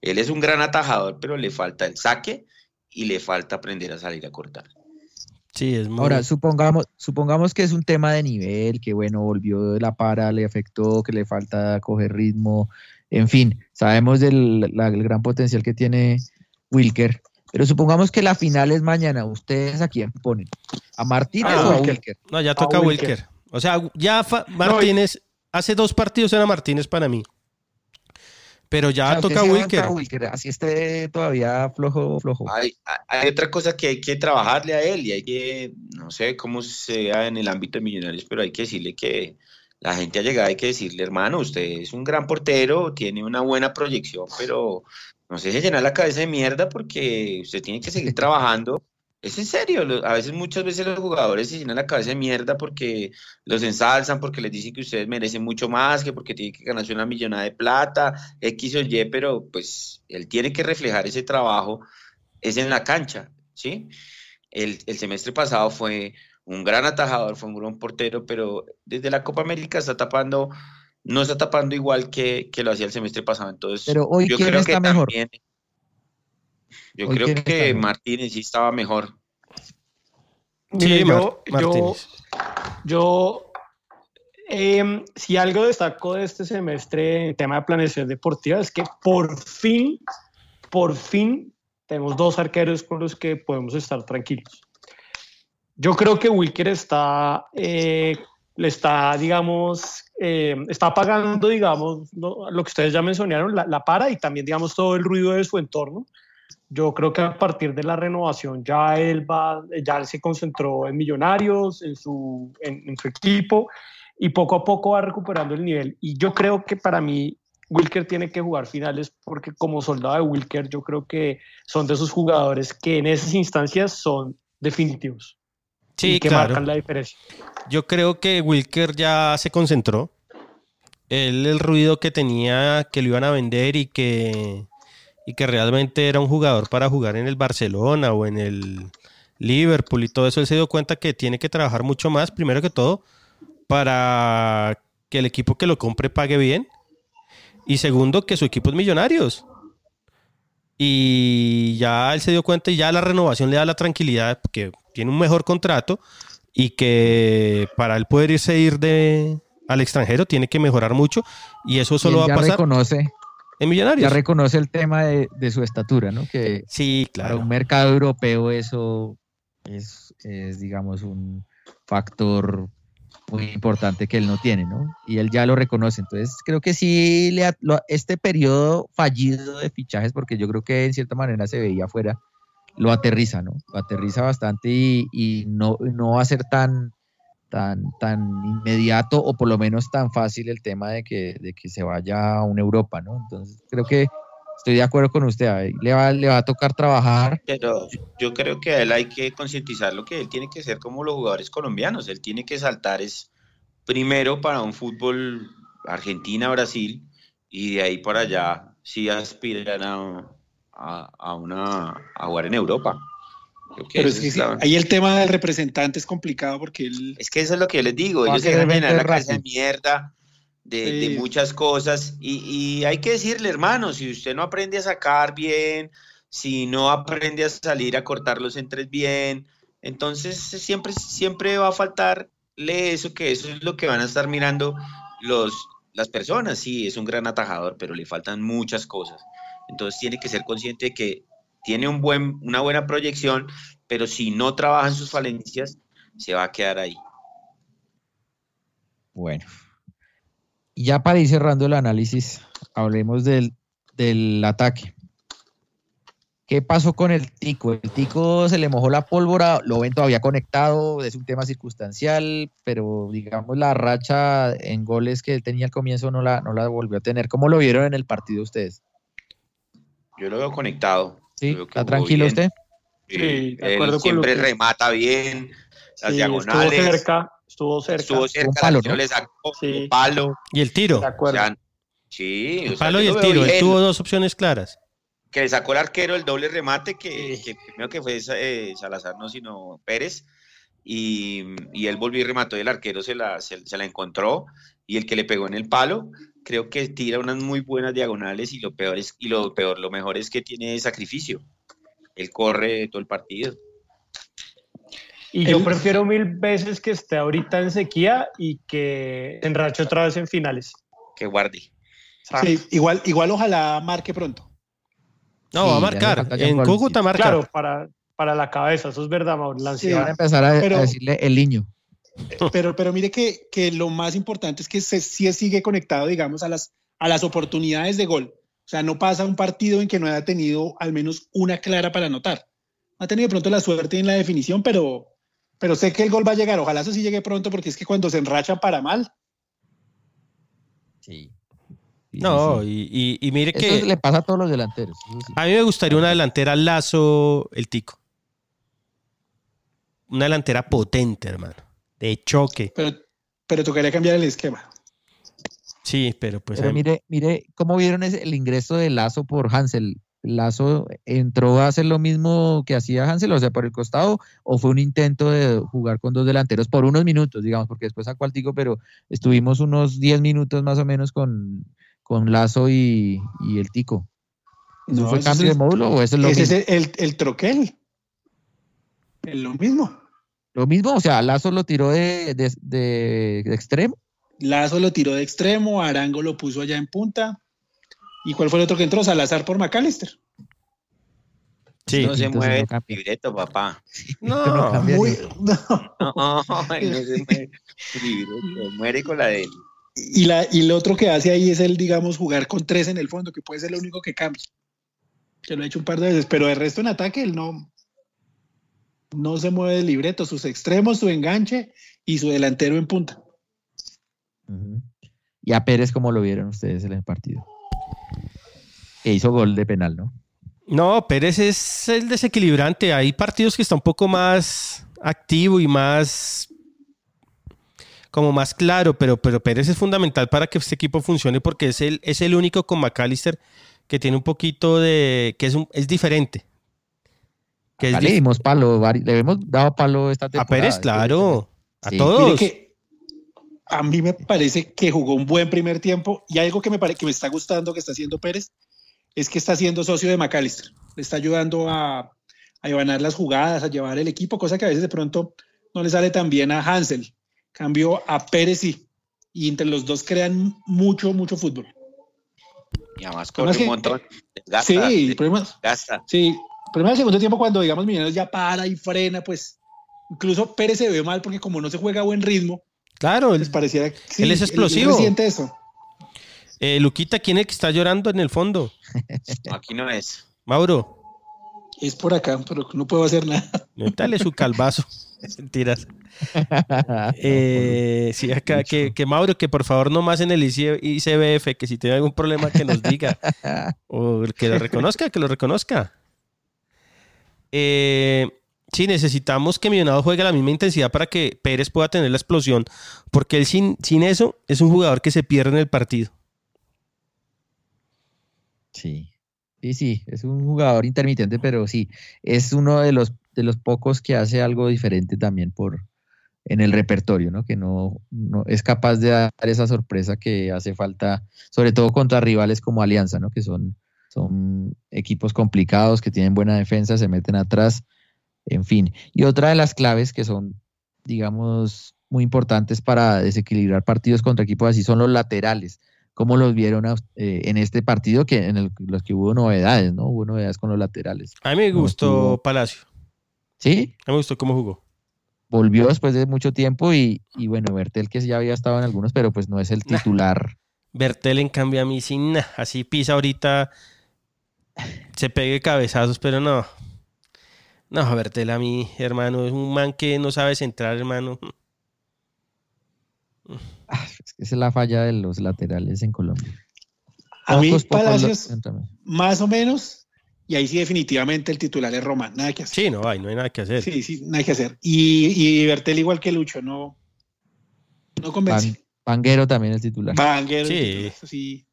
[0.00, 2.46] Él es un gran atajador, pero le falta el saque
[2.90, 4.64] y le falta aprender a salir a cortar.
[5.54, 5.98] Sí, es muy.
[6.00, 10.32] Ahora, supongamos, supongamos que es un tema de nivel, que bueno, volvió de la para,
[10.32, 12.70] le afectó, que le falta coger ritmo,
[13.10, 16.18] en fin, sabemos del la- el gran potencial que tiene
[16.70, 17.20] Wilker,
[17.52, 20.48] pero supongamos que la final es mañana, ¿ustedes a quién ponen?
[20.96, 22.16] ¿A Martínez Ah, o a Wilker.
[22.30, 23.08] No, ya toca Wilker.
[23.10, 23.26] Wilker.
[23.50, 25.20] O sea, ya fa- Martínez,
[25.52, 27.22] hace dos partidos era Martínez para mí.
[28.68, 29.86] Pero ya Claro, toca Wilker.
[29.88, 32.46] Wilker, Así esté todavía flojo, flojo.
[32.54, 32.76] Hay,
[33.08, 36.62] hay otra cosa que hay que trabajarle a él y hay que, no sé cómo
[36.62, 39.36] sea en el ámbito de millonarios, pero hay que decirle que
[39.80, 43.40] la gente ha llegado, hay que decirle, hermano, usted es un gran portero, tiene una
[43.40, 44.84] buena proyección, pero
[45.30, 48.84] no se deje llenar la cabeza de mierda porque usted tiene que seguir trabajando.
[49.22, 52.56] Es en serio, a veces, muchas veces los jugadores se llenan la cabeza de mierda
[52.56, 53.12] porque
[53.44, 56.92] los ensalzan, porque les dicen que ustedes merecen mucho más, que porque tienen que ganarse
[56.94, 61.80] una millonada de plata, X o Y, pero pues él tiene que reflejar ese trabajo,
[62.40, 63.88] es en la cancha, ¿sí?
[64.50, 66.14] El, el semestre pasado fue
[66.44, 70.48] un gran atajador, fue un gran portero, pero desde la Copa América está tapando,
[71.04, 74.36] no está tapando igual que, que lo hacía el semestre pasado, entonces Pero hoy, yo
[74.36, 75.08] ¿quién creo está que mejor?
[75.08, 75.30] también,
[76.94, 77.74] yo Hoy, creo ¿quién está que?
[77.74, 79.14] Martínez sí estaba mejor.
[80.78, 81.96] Sí, yo,
[82.84, 83.52] yo,
[84.48, 89.40] em, si algo destaco de este semestre en tema de planeación deportiva es que por
[89.42, 89.98] fin,
[90.70, 91.52] por fin
[91.86, 94.60] tenemos dos arqueros con los que podemos estar tranquilos.
[95.74, 98.16] Yo creo que Wilker está, eh,
[98.56, 104.10] le está, digamos, eh, está pagando, digamos, lo, lo que ustedes ya mencionaron, la, para
[104.10, 106.06] y también, digamos, todo el ruido de su entorno.
[106.68, 110.96] Yo creo que a partir de la renovación ya él va, ya se concentró en
[110.96, 113.68] Millonarios, en su, en, en su equipo
[114.18, 115.96] y poco a poco va recuperando el nivel.
[116.00, 117.36] Y yo creo que para mí
[117.70, 121.94] Wilker tiene que jugar finales porque como soldado de Wilker yo creo que son de
[121.94, 125.39] esos jugadores que en esas instancias son definitivos
[126.00, 126.48] Sí, y que claro.
[126.48, 127.18] marcan la diferencia.
[127.68, 130.10] Yo creo que Wilker ya se concentró.
[131.10, 134.64] Él, el ruido que tenía, que lo iban a vender y que,
[135.26, 138.90] y que realmente era un jugador para jugar en el Barcelona o en el
[139.38, 142.62] Liverpool y todo eso, él se dio cuenta que tiene que trabajar mucho más, primero
[142.62, 143.02] que todo,
[143.66, 144.78] para
[145.08, 146.68] que el equipo que lo compre pague bien.
[147.66, 149.44] Y segundo, que su equipo es millonarios.
[150.82, 154.72] Y ya él se dio cuenta y ya la renovación le da la tranquilidad que
[154.94, 156.00] tiene un mejor contrato
[156.54, 161.22] y que para él poder irse ir de al extranjero tiene que mejorar mucho
[161.66, 163.08] y eso Y solo él va a ya pasar reconoce, en
[163.60, 164.10] ya Millonarios.
[164.10, 166.26] reconoce el tema de, de su estatura, ¿no?
[166.32, 167.40] Que Sí, para claro.
[167.40, 169.18] un mercado europeo eso
[169.64, 171.44] es, es, digamos, un
[171.86, 172.70] factor
[173.30, 174.86] muy importante que él no tiene, ¿no?
[175.06, 176.00] Y él ya lo reconoce.
[176.00, 180.84] Entonces, creo que sí, le lo- este periodo fallido de fichajes, porque yo creo que
[180.86, 182.18] en cierta manera se veía afuera,
[182.76, 183.52] lo aterriza, ¿no?
[183.72, 186.92] Lo aterriza bastante y, y no, no va a ser tan,
[187.50, 191.68] tan, tan inmediato o por lo menos tan fácil el tema de que, de que
[191.68, 193.16] se vaya a una Europa, ¿no?
[193.16, 194.06] Entonces, creo que
[194.60, 195.72] estoy de acuerdo con usted.
[195.80, 197.40] Le va, le va a tocar trabajar.
[197.46, 197.88] Pero
[198.18, 201.02] yo creo que a él hay que concientizar lo que él tiene que ser como
[201.02, 202.08] los jugadores colombianos.
[202.08, 203.30] Él tiene que saltar es
[203.86, 205.50] primero para un fútbol
[205.86, 207.02] Argentina-Brasil
[207.48, 210.30] y de ahí para allá sí aspiran a,
[210.72, 212.98] a, a una, a jugar en Europa.
[213.74, 216.58] Creo que Pero es que es sí, la- ahí el tema del representante es complicado
[216.58, 217.16] porque él...
[217.18, 219.04] Es que eso es lo que yo les digo, a ellos se dejan llenar la
[219.04, 220.14] cabeza de mierda
[220.70, 222.38] de, muchas cosas y,
[222.78, 225.90] y hay que decirle, hermano, si usted no aprende a sacar bien,
[226.28, 229.46] si no aprende a salir a cortar los entres bien,
[229.82, 232.30] entonces siempre, siempre va a faltarle
[232.92, 234.74] eso, que eso es lo que van a estar mirando
[235.20, 235.52] los,
[235.92, 236.58] las personas.
[236.58, 239.20] Sí, es un gran atajador, pero le faltan muchas cosas.
[239.68, 241.24] Entonces tiene que ser consciente de que
[241.64, 243.48] tiene un buen, una buena proyección,
[243.86, 245.78] pero si no trabaja en sus falencias,
[246.16, 246.96] se va a quedar ahí.
[249.12, 249.44] Bueno.
[250.80, 252.40] Y ya para ir cerrando el análisis,
[252.72, 253.52] hablemos del,
[253.98, 254.94] del ataque.
[256.46, 257.74] ¿Qué pasó con el Tico?
[257.74, 262.50] El Tico se le mojó la pólvora, lo ven todavía conectado, es un tema circunstancial,
[262.64, 266.66] pero digamos la racha en goles que él tenía al comienzo no la, no la
[266.68, 267.28] volvió a tener.
[267.28, 268.82] ¿Cómo lo vieron en el partido ustedes?
[270.16, 271.20] Yo lo veo conectado.
[271.42, 272.28] ¿Está tranquilo bien.
[272.28, 272.50] usted?
[273.06, 275.50] Sí, de él acuerdo con siempre lo que- remata bien,
[276.00, 276.72] las Sí, diagonales.
[276.72, 278.02] Estuvo cerca, estuvo cerca.
[278.02, 278.96] Estuvo cerca, Un palo, ¿no?
[278.96, 279.82] le sacó Sí.
[279.82, 280.34] un palo.
[280.52, 281.00] Y el tiro.
[281.00, 281.38] De O acuerdo.
[281.38, 281.56] sea,
[282.08, 283.44] sí, El o sea, palo y el tiro.
[283.44, 284.78] Él tuvo dos opciones claras.
[285.30, 289.14] que le sacó el arquero el doble remate, que, que primero que fue eh, Salazar,
[289.18, 290.24] no, sino Pérez,
[290.82, 294.46] y, y él volvió y remató y el arquero se la, se, se la encontró,
[294.88, 296.10] y el que le pegó en el palo,
[296.44, 299.90] creo que tira unas muy buenas diagonales, y lo peor es, y lo peor, lo
[299.90, 301.40] mejor es que tiene sacrificio.
[302.16, 303.54] Él corre todo el partido.
[305.32, 310.16] Y yo prefiero mil veces que esté ahorita en sequía y que enrache otra vez
[310.16, 310.72] en finales.
[311.16, 311.60] Que guarde.
[312.42, 314.50] Sí, igual, igual ojalá marque pronto.
[315.52, 316.26] No, Sí, va a marcar.
[316.38, 316.62] En.
[316.64, 317.22] Cúcuta marca.
[317.22, 319.58] Claro, para, para la cabeza, eso es verdad, Mauro.
[319.58, 319.88] La Sí.
[319.88, 319.98] ansiedad.
[320.00, 321.66] Van a empezar a, a Pero- decirle el niño.
[322.52, 326.42] Pero, pero mire que, que lo más importante es que se, sí sigue conectado, digamos,
[326.42, 328.34] a las, a las oportunidades de gol.
[328.34, 331.92] O sea, no pasa un partido en que no haya tenido al menos una clara
[331.92, 332.46] para anotar.
[332.98, 335.06] Ha tenido de pronto la suerte en la definición, pero,
[335.60, 336.58] pero sé que el gol va a llegar.
[336.58, 339.12] Ojalá eso sí llegue pronto, porque es que cuando se enracha para mal.
[341.00, 341.30] Sí.
[342.10, 342.88] Sí, No, sí.
[342.90, 344.96] Y, y- y mire Eso que le pasa a todos los delanteros.
[345.06, 345.32] sí.
[345.36, 348.00] a mí me gustaría una delantera lazo el tico.
[350.08, 351.54] Una delantera potente, hermano.
[352.00, 352.72] De choque.
[352.74, 352.96] Pero,
[353.46, 354.68] pero tocaría cambiar el esquema.
[355.84, 356.60] Sí, pero pues...
[356.60, 360.00] Pero mire, mire, ¿cómo vieron ese- el ingreso de Lazo por Hansel?
[360.22, 364.58] ¿Lazo entró a hacer lo mismo que hacía Hansel, o sea, por el costado, o
[364.58, 368.24] fue un intento de jugar con dos delanteros por unos minutos, digamos, porque después sacó
[368.26, 371.64] al Tico, pero estuvimos unos 10 minutos más o menos con,
[372.02, 374.06] con Lazo y, y el Tico.
[374.88, 376.56] ¿Eso No, fue cambio es- de módulo o eso es lo Ese mismo?
[376.56, 377.78] es el, el, el troquel.
[379.22, 380.00] Es lo mismo.
[380.54, 383.96] Lo mismo, o sea, Lazo lo tiró de, de- de- de extremo.
[384.38, 387.40] Lazo lo tiró de extremo, Arango lo puso allá en punta.
[388.24, 389.02] ¿Y cuál fue el otro que entró?
[389.02, 390.10] Salazar por McAllister.
[391.86, 392.06] Sí.
[392.06, 392.84] no se mueve cambia.
[392.94, 393.82] el libreto, papá.
[394.20, 394.96] no No, cambia.
[394.96, 395.54] Muy- no.
[395.98, 399.50] No, no se mueve el libreto, muere con la de él.
[399.96, 402.96] Y, la, y lo otro que hace ahí es el, digamos, jugar con tres en
[402.96, 404.42] el fondo, que puede ser lo único que cambie.
[405.42, 407.72] Que lo ha hecho un par de veces, pero el resto en ataque él no,
[409.16, 410.26] no se mueve del libreto.
[410.26, 411.72] Sus extremos, su enganche
[412.04, 413.20] y su delantero en punta.
[415.42, 417.44] Y a Pérez, ¿cómo lo vieron ustedes en el partido?
[419.02, 420.12] Que hizo gol de penal, ¿no?
[420.66, 422.92] No, Pérez es el desequilibrante.
[422.94, 426.48] Hay partidos que está un poco más activo y más
[428.10, 431.80] como más claro, pero, pero Pérez es fundamental para que este equipo funcione porque es
[431.80, 433.38] el, es el único con McAllister
[433.86, 435.36] que tiene un poquito de.
[435.38, 436.44] que es, un- es diferente.
[437.78, 440.62] Que es le dimos palo, le hemos dado palo esta a temporada.
[440.62, 441.48] Pérez, claro.
[441.82, 441.96] A Sí.
[441.98, 442.38] Todos.
[442.38, 442.74] que
[443.66, 446.94] a mí me parece que jugó un buen primer tiempo y algo que me, pare-
[446.96, 448.50] que me está gustando que está haciendo Pérez
[449.14, 450.72] es que está siendo socio de McAllister.
[450.96, 452.10] Le está ayudando a,
[452.62, 455.34] a llevar las jugadas, a llevar el equipo, cosa que a veces de pronto
[455.74, 457.14] no le sale tan bien a Hansel.
[457.52, 458.86] Cambio a Pérez sí.
[459.32, 461.66] Y entre los dos crean mucho, mucho fútbol.
[462.98, 464.02] Y además corre que- un montón.
[464.46, 466.02] Gasta, sí, el problema, gasta.
[466.06, 469.58] sí, el problema del segundo tiempo cuando, digamos, Millonarios ya para y frena, pues
[470.10, 472.62] incluso Pérez se ve mal porque como no se juega a buen ritmo,
[472.98, 474.90] Claro, les el- pareciera sí, él es él- él explosivo.
[474.92, 475.54] resiente eso.
[476.60, 478.70] Eh, Luquita, ¿quién es el que está llorando en el fondo?
[479.50, 480.26] Aquí no es.
[480.44, 481.02] Mauro,
[481.80, 483.50] Es por acá, pero no puedo hacer nada.
[483.96, 484.84] dale su calvazo.
[485.38, 485.86] Mentiras.
[487.16, 491.56] Eh, sí, acá, que, que Mauro, que por favor no más en el IC ICBF,
[491.56, 493.18] que si tiene algún problema que nos diga.
[493.86, 495.94] o que lo reconozca, que lo reconozca.
[497.52, 498.28] Eh,
[498.72, 502.16] sí, necesitamos que Millonado juegue a la misma intensidad para que Pérez pueda tener la
[502.16, 502.64] explosión,
[503.10, 506.10] porque él sin, sin eso es un jugador que se pierde en el partido.
[508.72, 509.10] Sí,
[509.60, 511.88] sí, sí, es un jugador intermitente, pero sí,
[512.22, 515.84] es uno de los, de los pocos que hace algo diferente también por
[516.44, 517.44] en el repertorio, ¿no?
[517.44, 522.20] Que no, no es capaz de dar esa sorpresa que hace falta, sobre todo contra
[522.20, 523.30] rivales como Alianza, ¿no?
[523.30, 523.76] Que son,
[524.08, 527.84] son equipos complicados, que tienen buena defensa, se meten atrás,
[528.46, 528.92] en fin.
[529.12, 530.60] Y otra de las claves que son,
[531.04, 535.80] digamos, muy importantes para desequilibrar partidos contra equipos así son los laterales.
[536.14, 539.94] ¿Cómo los vieron a- eh, en este partido que en el- los que hubo novedades,
[539.94, 540.06] ¿no?
[540.06, 541.34] Hubo novedades con los laterales.
[541.42, 542.82] A mí me gustó Palacio.
[543.58, 544.84] Sí, A mí me gustó cómo jugó.
[545.48, 549.12] volvió después de mucho tiempo y, y bueno, Bertel que ya había estado en algunos,
[549.12, 549.98] pero pues no es el Nah.
[549.98, 550.56] titular.
[550.92, 552.46] Bertel, en cambio, a mí sin nada.
[552.56, 553.70] Así pisa ahorita,
[555.16, 556.64] se pegue cabezazos, pero no.
[557.90, 561.38] No, Bertel a mí, hermano, es un man que no sabe centrar, hermano.
[563.92, 566.52] Ah, es que esa es la falla de los laterales en Colombia.
[567.46, 568.48] A mí Pocos, Palacios,
[569.04, 570.06] más o menos,
[570.46, 572.84] y ahí sí definitivamente el titular es Román, nada que hacer.
[572.84, 573.82] Sí, no hay, no hay nada que hacer.
[573.82, 574.78] Sí, sí, nada que hacer.
[574.80, 576.96] Y, y Bertel igual que Lucho, no,
[578.22, 578.68] no convence.
[578.74, 580.14] Pan- Panguero también el titular.
[580.14, 580.74] Banguero, Sí.
[580.74, 581.66] titular, eso sí.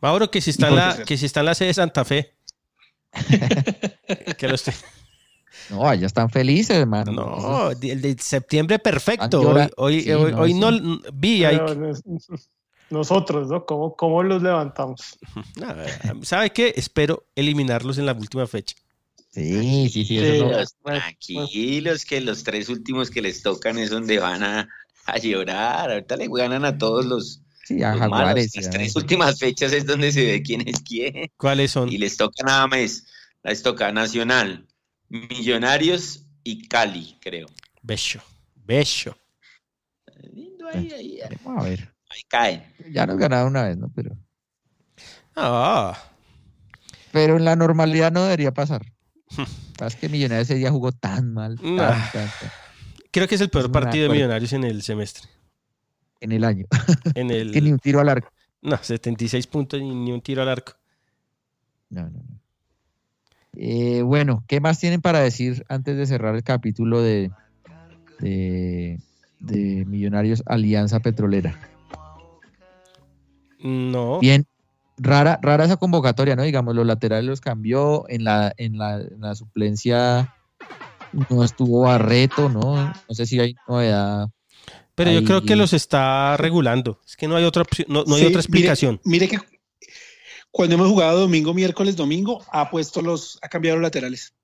[0.00, 2.34] Mauro, que si está, en la, que si está en la sede de Santa Fe.
[4.38, 4.74] que lo estoy-
[5.70, 7.12] No, allá están felices, hermano.
[7.12, 9.40] No, el de septiembre perfecto.
[9.40, 10.58] Hoy, hoy, Sí, hoy, no, hoy sí.
[10.58, 11.58] no vi ahí.
[12.90, 13.64] Nosotros, ¿no?
[13.64, 15.18] ¿Cómo, ¿Cómo los levantamos?
[15.56, 15.86] Nada,
[16.22, 16.74] ¿Sabe qué?
[16.76, 18.76] Espero eliminarlos en la última fecha.
[19.30, 20.18] Sí, sí, sí.
[20.18, 20.18] Sí.
[20.18, 24.68] Eso no- Los tranquilos, que los tres últimos que les tocan es donde van a,
[25.06, 25.90] a llorar.
[25.90, 28.46] Ahorita le ganan a todos los, sí, a los malos.
[28.54, 31.30] Las tres últimas fechas es donde se ve quién es quién.
[31.36, 31.90] ¿Cuáles son?
[31.90, 33.04] Y les toca nada más.
[33.42, 34.66] Les toca Nacional,
[35.08, 37.46] Millonarios y Cali, creo.
[37.82, 38.20] Becho.
[38.56, 39.16] Becho.
[40.32, 41.94] Lindo ahí, ahí, ahí, Vamos a ver.
[42.10, 42.64] ahí caen.
[42.90, 43.90] Ya nos ganaron una vez, ¿no?
[43.94, 44.16] Pero
[45.36, 45.98] Ah,
[47.12, 48.84] Pero en la normalidad no debería pasar.
[49.84, 51.90] Es que Millonarios ese día jugó tan mal, tan, Nah.
[52.12, 52.50] tan, tan,
[53.10, 54.10] creo que es el peor partido de.
[54.14, 55.28] Millonarios en el semestre.
[56.20, 56.66] en el año.
[57.16, 58.30] En que ni el, un tiro al arco.
[58.62, 60.72] no, 76 puntos y ni un tiro al arco.
[61.90, 62.40] No, no, no.
[63.56, 67.30] Eh, bueno, ¿qué más tienen para decir antes de cerrar el capítulo de,
[68.20, 68.98] de,
[69.40, 71.58] de Millonarios Alianza Petrolera?
[73.60, 74.20] No.
[74.20, 74.46] Bien,
[74.98, 76.42] rara, rara esa convocatoria, ¿no?
[76.42, 80.34] Digamos, los laterales los cambió, en la, en la, en la suplencia
[81.30, 82.76] no estuvo Barreto, ¿no?
[83.08, 84.28] No sé si hay novedad.
[84.94, 87.00] Pero yo creo que los está regulando.
[87.04, 89.00] Es que no hay otra opción, no, no hay otra explicación.
[89.04, 89.53] Mire, mire que
[90.56, 94.34] cuando hemos jugado domingo, miércoles, domingo, ha puesto los, ha cambiado los laterales.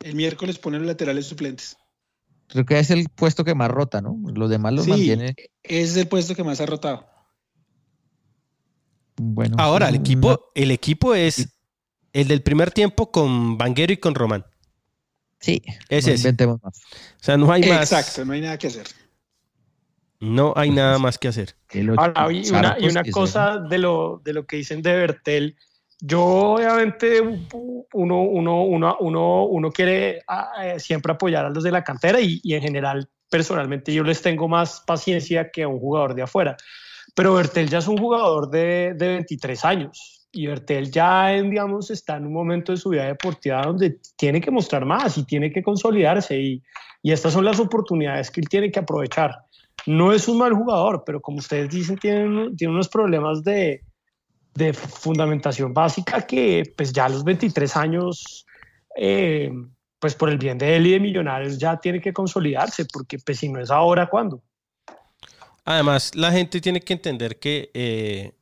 [0.00, 1.78] El miércoles pone los laterales suplentes.
[2.48, 4.18] Creo que es el puesto que más rota, ¿no?
[4.34, 4.90] Los demás los Sí.
[4.90, 5.34] mantiene.
[5.62, 7.06] Ese es el puesto que más ha rotado.
[9.16, 11.48] Bueno, Ahora, el equipo, el equipo es
[12.12, 14.44] el del primer tiempo con Vanguero y con Román.
[15.40, 16.20] Sí, Es no ese.
[16.20, 16.76] inventemos más.
[16.78, 17.90] O sea, no hay más.
[17.92, 18.86] Exacto, no hay nada que hacer.
[20.24, 21.54] No hay nada más que hacer.
[21.96, 25.56] Ahora, y una, y cosa de lo, de lo que dicen de Bertel,
[26.00, 26.22] yo
[26.54, 31.84] obviamente uno, uno, uno, uno, uno quiere ah, eh, siempre apoyar a los de la
[31.84, 36.14] cantera y, y en general, personalmente, yo les tengo más paciencia que a un jugador
[36.14, 36.56] de afuera.
[37.14, 41.90] Pero Bertel ya es un jugador de, de 23 años y Bertel ya, en, digamos,
[41.90, 45.52] está en un momento de su vida deportiva donde tiene que mostrar más y tiene
[45.52, 46.62] que consolidarse y,
[47.02, 49.44] y estas son las oportunidades que él tiene que aprovechar.
[49.86, 53.82] No es un mal jugador, pero como ustedes dicen, tiene, tiene unos problemas de,
[54.54, 58.46] de fundamentación básica que pues ya a los 23 años,
[58.96, 59.50] eh,
[59.98, 63.38] pues por el bien de él y de Millonarios ya tiene que consolidarse, porque pues
[63.38, 64.42] si no es ahora, ¿cuándo?
[65.64, 68.32] Además, la gente tiene que entender que, eh,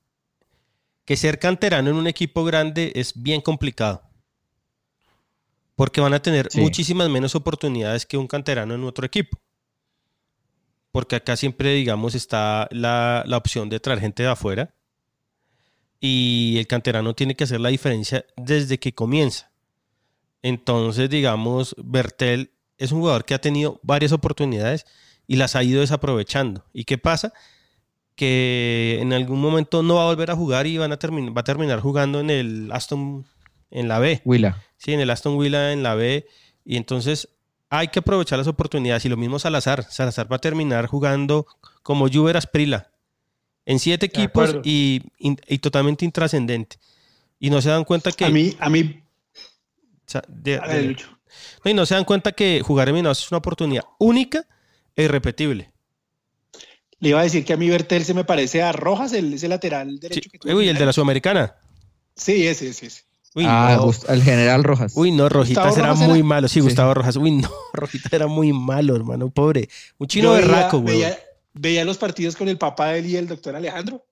[1.04, 4.02] que ser canterano en un equipo grande es bien complicado.
[5.76, 6.60] Porque van a tener Sí.
[6.60, 9.38] muchísimas menos oportunidades que un canterano en otro equipo.
[10.92, 14.74] Porque acá siempre, digamos, está la, la opción de traer gente de afuera.
[15.98, 19.50] Y el canterano tiene que hacer la diferencia desde que comienza.
[20.42, 24.86] Entonces, digamos, Bertel es un jugador que ha tenido varias oportunidades
[25.26, 26.64] y las ha ido desaprovechando.
[26.72, 27.32] ¿Y qué pasa?
[28.16, 31.44] Que en algún momento no va a volver a jugar y van a va a
[31.44, 33.24] terminar jugando en el Aston
[33.70, 34.20] en la B.
[34.24, 34.62] Huila.
[34.76, 36.26] Sí, en el Aston Villa en la B.
[36.64, 37.28] Y entonces
[37.74, 39.04] hay que aprovechar las oportunidades.
[39.06, 39.86] Y lo mismo Salazar.
[39.90, 41.46] Salazar va a terminar jugando
[41.82, 42.90] como Juber Asprila.
[43.64, 46.76] En siete equipos y, y- y totalmente intrascendente.
[47.40, 48.26] Y no se dan cuenta que.
[48.26, 49.02] A mí, a mí,
[49.34, 51.18] o sea, de- a ver, de- Lucho.
[51.64, 54.46] no, y no se dan cuenta que jugar en Millonarios es una oportunidad única
[54.94, 55.72] e irrepetible.
[57.00, 59.48] le iba a decir que a mí Bertel se me parece a Rojas, el, ese
[59.48, 61.56] lateral Sí, derecho que tuvo Uy, el de la Sudamericana.
[62.14, 63.02] Sí, ese, ese, ese.
[63.34, 63.90] Uy, ah, no.
[64.12, 64.92] El general Rojas.
[64.94, 66.28] Uy, no, Rojitas ¿Gustavo era Rojas muy era?
[66.28, 66.48] malo.
[66.48, 66.60] Sí, Sí.
[66.60, 67.16] Gustavo Rojas.
[67.16, 69.68] Uy, no, Rojita era muy malo, hermano, pobre.
[69.98, 70.96] Un chino veía- berraco, güey.
[70.96, 71.18] veía,
[71.54, 74.04] veía los partidos con el papá de él y el doctor Alejandro.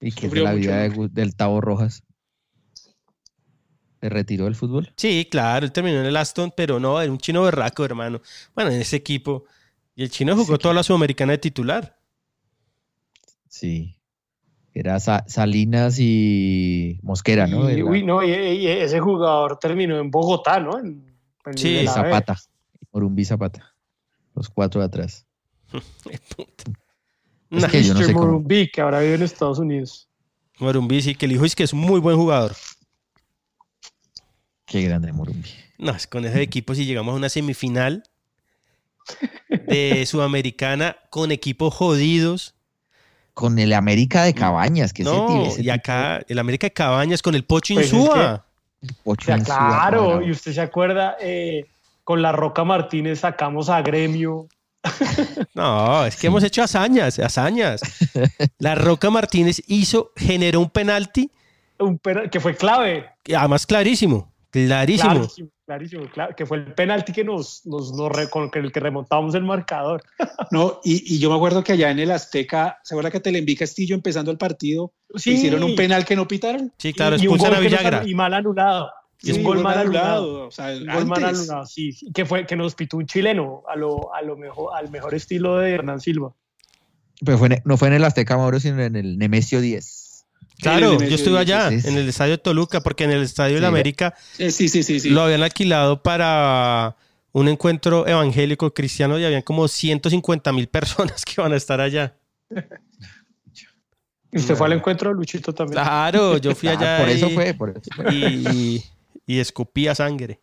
[0.00, 2.02] y que es de la vida de del Tavo Rojas.
[4.00, 4.92] ¿Se retiró del fútbol?
[4.96, 8.20] Sí, claro, él terminó en el Aston, pero no, era un chino berraco, hermano.
[8.54, 9.44] Bueno, en ese equipo.
[9.94, 11.98] Y el chino jugó toda la Sudamericana de titular.
[13.48, 13.95] Sí.
[14.78, 17.70] Era Sa- Salinas y Mosquera, ¿no?
[17.70, 20.78] Y, uy, no, y, y ese jugador terminó en Bogotá, ¿no?
[20.78, 21.16] En-
[21.46, 21.86] en Sí, y.
[21.86, 22.36] Zapata.
[22.92, 23.74] Morumbi Zapata.
[24.34, 25.24] Los cuatro de atrás.
[27.50, 28.26] Es que yo no sé cómo.
[28.26, 30.08] Morumbi, que ahora vive en Estados Unidos.
[30.58, 32.54] Morumbi, sí, que el hijo es que es un muy buen jugador.
[34.66, 35.48] Qué grande Morumbi.
[35.78, 38.02] No, es con ese equipo si llegamos a una semifinal
[39.48, 42.55] de Sudamericana con equipos jodidos.
[43.36, 46.72] Con el América de Cabañas, que ese No, tío- ese y acá el América de
[46.72, 48.46] Cabañas con el Pocho Pues es Insúa.
[49.04, 51.66] Pocho claro, y usted se acuerda, eh,
[52.02, 54.48] con la Roca Martínez sacamos a Gremio.
[55.54, 57.80] No, es que hemos hecho hazañas, hazañas.
[58.58, 61.30] La Roca Martínez hizo, generó un penalti,
[61.78, 61.98] un
[62.30, 63.06] que fue clave.
[63.36, 65.12] además clarísimo, clarísimo.
[65.12, 68.80] Clarísimo, clarísimo, claro, que fue el penalti que nos, nos, nos re- con el que
[68.80, 70.02] remontamos el marcador.
[70.52, 73.56] No, y, y yo me acuerdo que allá en el Azteca, ¿se acuerda que Telenví
[73.56, 75.32] Castillo empezando el partido Sí.
[75.32, 76.72] hicieron un penal que no pitaron?
[76.78, 78.02] Sí, claro, Y- y un expulsan a Villagra.
[78.04, 78.90] anu- Y mal anulado.
[79.22, 80.46] Y Sí, un gol mal anulado.
[80.46, 81.90] O sea, Un gol mal anulado, sí.
[81.92, 85.14] sí, Que, fue, que nos pitó un chileno a lo, a lo mejor, al mejor
[85.14, 86.32] estilo de Hernán Silva.
[87.24, 90.05] Pero fue en- no fue en el Azteca Mauro, sino en el Nemesio 10.
[90.60, 91.88] Claro, yo estuve allá, sí, sí.
[91.88, 93.68] en el estadio de Toluca, porque en el estadio de la.
[93.68, 95.10] América Eh, sí, sí, sí, sí.
[95.10, 96.96] lo habían alquilado para
[97.32, 102.16] un encuentro evangélico cristiano y habían como 150 mil personas que van a estar allá.
[104.32, 105.82] Y usted fue al encuentro de Luchito también.
[105.82, 108.14] Claro, yo fui Ah, allá por eso y- fue, por eso fue.
[108.14, 108.84] y,
[109.26, 110.40] y escupía sangre.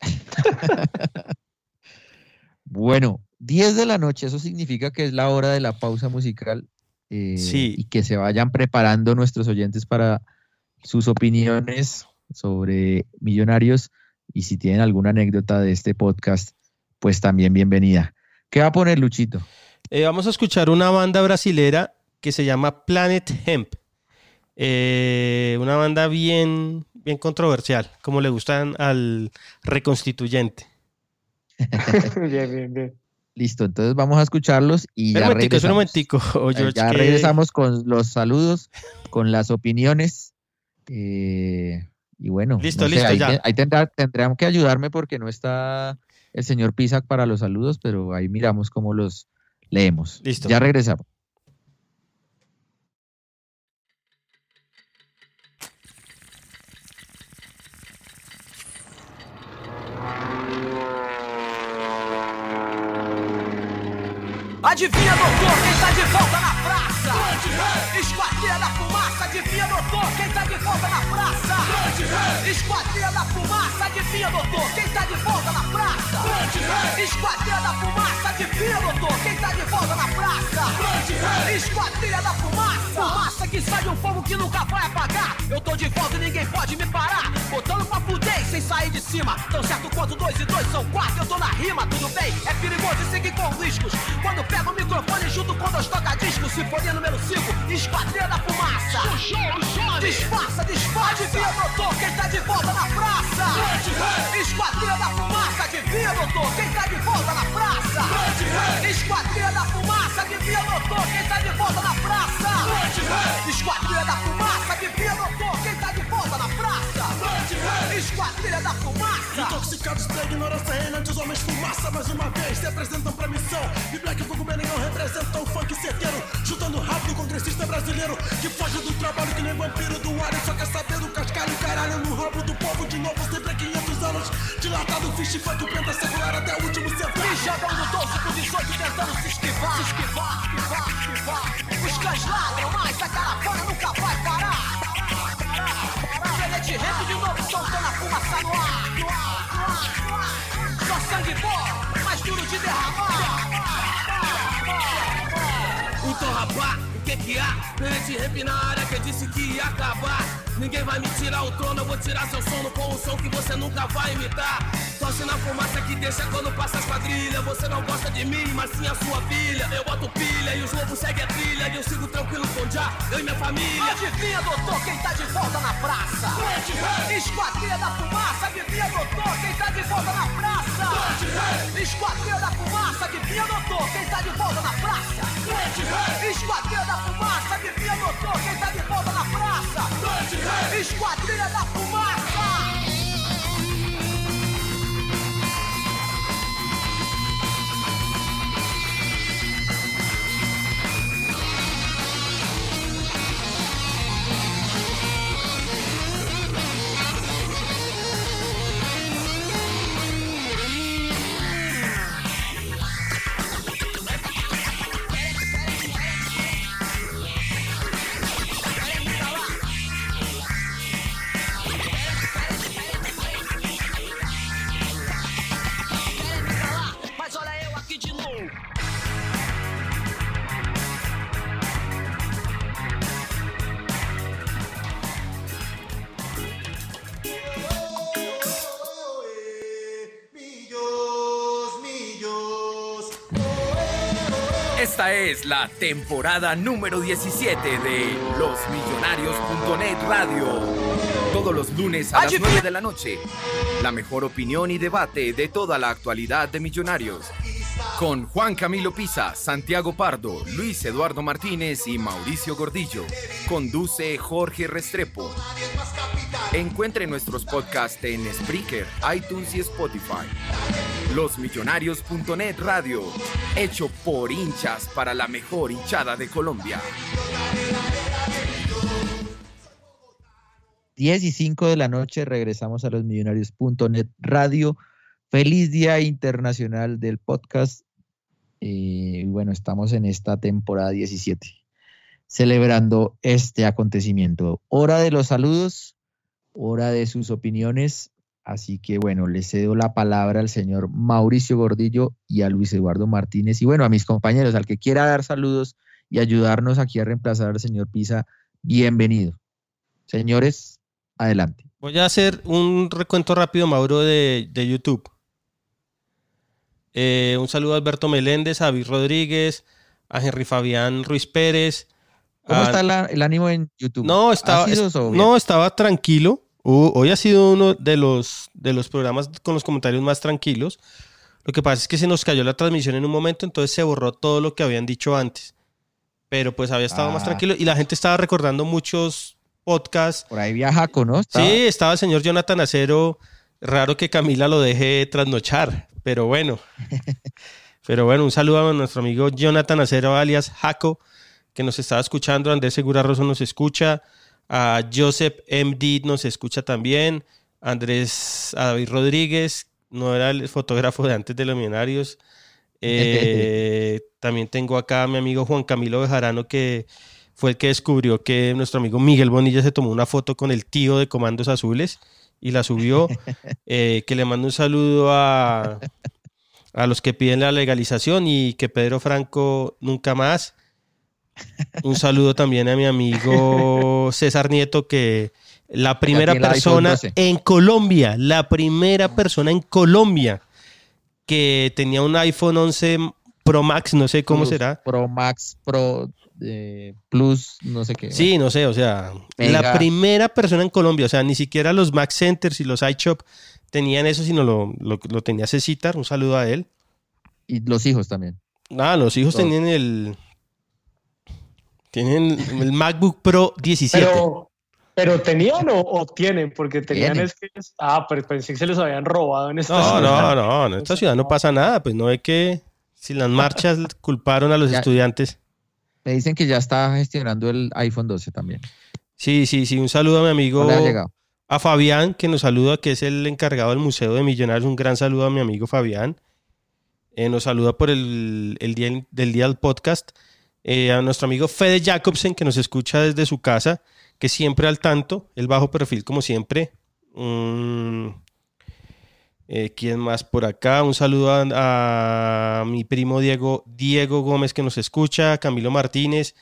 [2.64, 6.66] Bueno, 10 de la noche, eso significa que es la hora de la pausa musical.
[7.14, 7.74] Eh, Sí.
[7.78, 10.22] Y que se vayan preparando nuestros oyentes para
[10.82, 13.92] sus opiniones sobre Millonarios.
[14.32, 16.56] Y si tienen alguna anécdota de este podcast,
[16.98, 18.14] pues también bienvenida.
[18.50, 19.40] ¿Qué va a poner Luchito?
[19.90, 23.68] Eh, vamos a escuchar una banda brasilera que se llama Planet Hemp.
[24.56, 29.30] Eh, una banda bien, bien controversial, como le gustan al
[29.62, 30.66] reconstituyente.
[32.16, 33.03] bien, bien, bien.
[33.36, 35.74] Listo, entonces vamos a escucharlos y ya un espera un regresamos.
[35.74, 38.70] momentico, oh, Eh, George, ya que- regresamos con los saludos,
[39.10, 40.34] con las opiniones.
[40.88, 43.40] eh, y bueno, Listo, no sé, listo, ahí, ya.
[43.42, 45.98] ahí tendrá- tendrán que ayudarme porque no está
[46.32, 49.28] el señor Pisac para los saludos, pero ahí miramos cómo los
[49.70, 50.20] leemos.
[50.24, 50.48] Listo.
[50.48, 51.06] Ya regresamos.
[64.74, 67.14] Adivinha, doutor, quem tá de volta na praça?
[67.96, 72.50] Esquadrilha da fumaça, adivinha, doutor, quem tá de volta na praça?
[72.50, 76.18] Esquadrilha da fumaça, adivinha, doutor, quem tá de volta na praça?
[77.00, 77.93] Esquadrilha da fumaça,
[78.34, 81.52] adivinha, doutor, quem tá de volta na praça?
[81.54, 85.36] Esquadrilha da fumaça, fumaça que sai de um fogo que nunca vai apagar.
[85.48, 87.30] Eu tô de volta e ninguém pode me parar.
[87.48, 89.36] Botando pra fuder sem sair de cima.
[89.50, 92.34] Tão certo quanto dois e dois são quatro, eu tô na rima, tudo bem?
[92.46, 93.92] É perigoso e seguir com riscos.
[94.20, 99.00] Quando pego o microfone junto com dois toca-discos, sinfonia número 5, esquadrilha da fumaça.
[100.00, 104.36] Disfarça, disfarça, adivinha, doutor, quem tá de volta na praça?
[104.40, 108.02] Esquadrilha da fumaça, adivinha, doutor, quem tá de volta na praça?
[108.88, 113.48] Esquadrilha da fumaça, adivinha, doutor, quem tá de volta na praça?
[113.48, 114.63] Esquadrilha da fumaça,
[118.04, 119.40] Esquadrilha da fumaça.
[119.40, 123.60] Intoxicados pela ignorância reinante, os homens fumaça mais uma vez se apresentam pra missão.
[123.92, 128.78] E Black Fogo Merenhão representam o funk certeiro, juntando rápido o congressista brasileiro que foge
[128.78, 132.14] do trabalho que nem vampiro do ar e só quer saber do cascalho caralho no
[132.14, 134.30] rabo do povo de novo, sempre há 500 anos.
[134.60, 137.26] Dilatado, fish funk, penta secular até o último centavo.
[137.26, 141.86] Me jogando 12 com 18 tentando se esquivar, se esquivar, esquivar, esquivar.
[141.86, 144.33] Os cães ladram, mas a caravana nunca vai parar.
[146.64, 148.88] Tenente rap de novo soltando a fumaça no ar.
[150.86, 153.50] Só sangue bom, mais duro de derramar.
[156.02, 157.54] Então, rapá, o que que há?
[157.76, 160.24] Tenente rap na área que disse que ia acabar.
[160.56, 163.28] Ninguém vai me tirar o trono, eu vou tirar seu sono com um som que
[163.28, 164.58] você nunca vai imitar.
[165.00, 167.44] Tosse na fumaça que deixa quando passa as quadrilhas.
[167.44, 169.68] Você não gosta de mim, mas sim a sua filha.
[169.72, 171.68] Eu boto pilha e os lobos seguem a trilha.
[171.68, 173.84] E eu sigo tranquilo com já, eu e minha família.
[173.84, 176.28] Adivinha, doutor, quem tá de volta na praça?
[177.16, 181.80] Esquadrilha da fumaça, adivinha, doutor, quem tá de volta na praça?
[181.80, 185.22] Esquadrilha da fumaça, adivinha, doutor, quem tá de volta na praça?
[186.30, 190.43] Esquadrilha da fumaça, adivinha, doutor, quem tá de volta na praça?
[190.78, 192.43] Esquadrilha da fumaça!
[245.14, 250.60] Esta es la temporada número 17 de losmillonarios.net Radio.
[251.32, 253.20] Todos los lunes a las 9 de la noche.
[253.80, 257.26] La mejor opinión y debate de toda la actualidad de Millonarios.
[257.96, 263.04] Con Juan Camilo Pisa, Santiago Pardo, Luis Eduardo Martínez y Mauricio Gordillo.
[263.48, 265.32] Conduce Jorge Restrepo.
[266.52, 270.26] Encuentre nuestros podcasts en Spreaker, iTunes y Spotify.
[271.14, 273.02] Losmillonarios.net Radio,
[273.56, 276.80] hecho por hinchas para la mejor hinchada de Colombia.
[280.96, 284.76] 10 y 5 de la noche regresamos a los millonarios.net radio.
[285.30, 287.82] Feliz Día Internacional del Podcast.
[288.60, 291.46] Eh, y bueno, estamos en esta temporada 17.
[292.26, 294.60] celebrando este acontecimiento.
[294.66, 295.96] Hora de los saludos,
[296.52, 298.10] hora de sus opiniones.
[298.44, 303.06] Así que bueno, le cedo la palabra al señor Mauricio Gordillo y a Luis Eduardo
[303.06, 305.76] Martínez y bueno, a mis compañeros, al que quiera dar saludos
[306.10, 308.26] y ayudarnos aquí a reemplazar al señor Pisa,
[308.62, 309.38] bienvenido.
[310.06, 310.78] Señores,
[311.16, 311.64] adelante.
[311.80, 315.02] Voy a hacer un recuento rápido, Mauro, de, de YouTube.
[316.92, 319.64] Eh, un saludo a Alberto Meléndez, a David Rodríguez,
[320.08, 321.88] a Henry Fabián Ruiz Pérez.
[322.46, 324.04] ¿Cómo a- está la- el ánimo en YouTube?
[325.16, 326.43] No, estaba tranquilo.
[326.66, 330.78] Hoy ha sido uno de los, de los programas con los comentarios más tranquilos.
[331.44, 333.82] Lo que pasa es que se nos cayó la transmisión en un momento, entonces se
[333.82, 335.54] borró todo lo que habían dicho antes.
[336.30, 337.26] Pero pues había estado más Ah.
[337.26, 340.24] tranquilo y la gente estaba recordando muchos podcasts.
[340.28, 341.20] Por ahí viaja con, ¿no?
[341.20, 343.18] Estaba- Sí, estaba el señor Jonathan Acero.
[343.60, 346.58] Raro que Camila lo deje trasnochar, pero bueno.
[347.86, 350.98] Pero bueno, un saludo a nuestro amigo Jonathan Acero, alias Jaco,
[351.52, 352.50] que nos estaba escuchando.
[352.50, 354.02] Andrés Segura Rosso nos escucha.
[354.48, 357.24] A Joseph MD nos escucha también.
[357.60, 362.18] Andrés, a David Rodríguez, no era el fotógrafo de antes de los millonarios.
[362.86, 366.86] Eh, también tengo acá a mi amigo Juan Camilo Bejarano, que
[367.34, 370.66] fue el que descubrió que nuestro amigo Miguel Bonilla se tomó una foto con el
[370.66, 371.98] tío de Comandos Azules
[372.42, 373.08] y la subió.
[373.66, 375.80] Eh, que le mando un saludo a,
[376.74, 380.54] a los que piden la legalización y que Pedro Franco nunca más.
[381.82, 385.32] Un saludo también a mi amigo César Nieto, que
[385.68, 387.12] la primera persona 12.
[387.16, 390.42] en Colombia, la primera persona en Colombia
[391.26, 392.98] que tenía un iPhone 11
[393.42, 394.82] Pro Max, no sé cómo Plus, será.
[394.82, 396.10] Pro Max, Pro
[396.40, 398.10] eh, Plus, no sé qué.
[398.10, 399.62] Sí, no sé, o sea, Mega.
[399.62, 403.22] la primera persona en Colombia, o sea, ni siquiera los Max Centers y los iShop
[403.70, 406.66] tenían eso, sino lo, lo, lo tenía Cecitar, un saludo a él.
[407.46, 408.40] Y los hijos también.
[408.78, 409.44] Ah, los hijos Todos.
[409.44, 410.16] tenían el.
[411.94, 414.04] Tienen el MacBook Pro 17.
[414.04, 414.50] Pero,
[414.96, 417.26] pero tenían o, o tienen, porque tenían Tienen.
[417.26, 417.48] es que.
[417.78, 420.34] Ah, pero pensé que se los habían robado en esta no, ciudad.
[420.34, 422.62] no, no, en esta ciudad no pasa nada, pues no ve que
[422.94, 424.78] si las marchas culparon a los Ya.
[424.78, 425.38] estudiantes.
[426.04, 428.60] Me dicen que ya está gestionando el iPhone 12 también.
[429.14, 430.64] Sí, sí, sí, un saludo a mi amigo.
[430.64, 431.12] No le ha llegado.
[431.46, 434.66] A Fabián, que nos saluda, que es el encargado del Museo de Millonarios.
[434.66, 436.16] Un gran saludo a mi amigo Fabián.
[437.14, 440.10] Eh, nos saluda por el, el día del día del podcast.
[440.64, 443.82] Eh, a nuestro amigo Fede Jacobsen, que nos escucha desde su casa,
[444.18, 446.72] que siempre al tanto, el bajo perfil como siempre.
[447.14, 448.08] Mm,
[449.48, 450.82] eh, ¿Quién más por acá?
[450.82, 455.36] Un saludo a, a mi primo Diego, Diego Gómez, que nos escucha.
[455.36, 456.34] Camilo Martínez,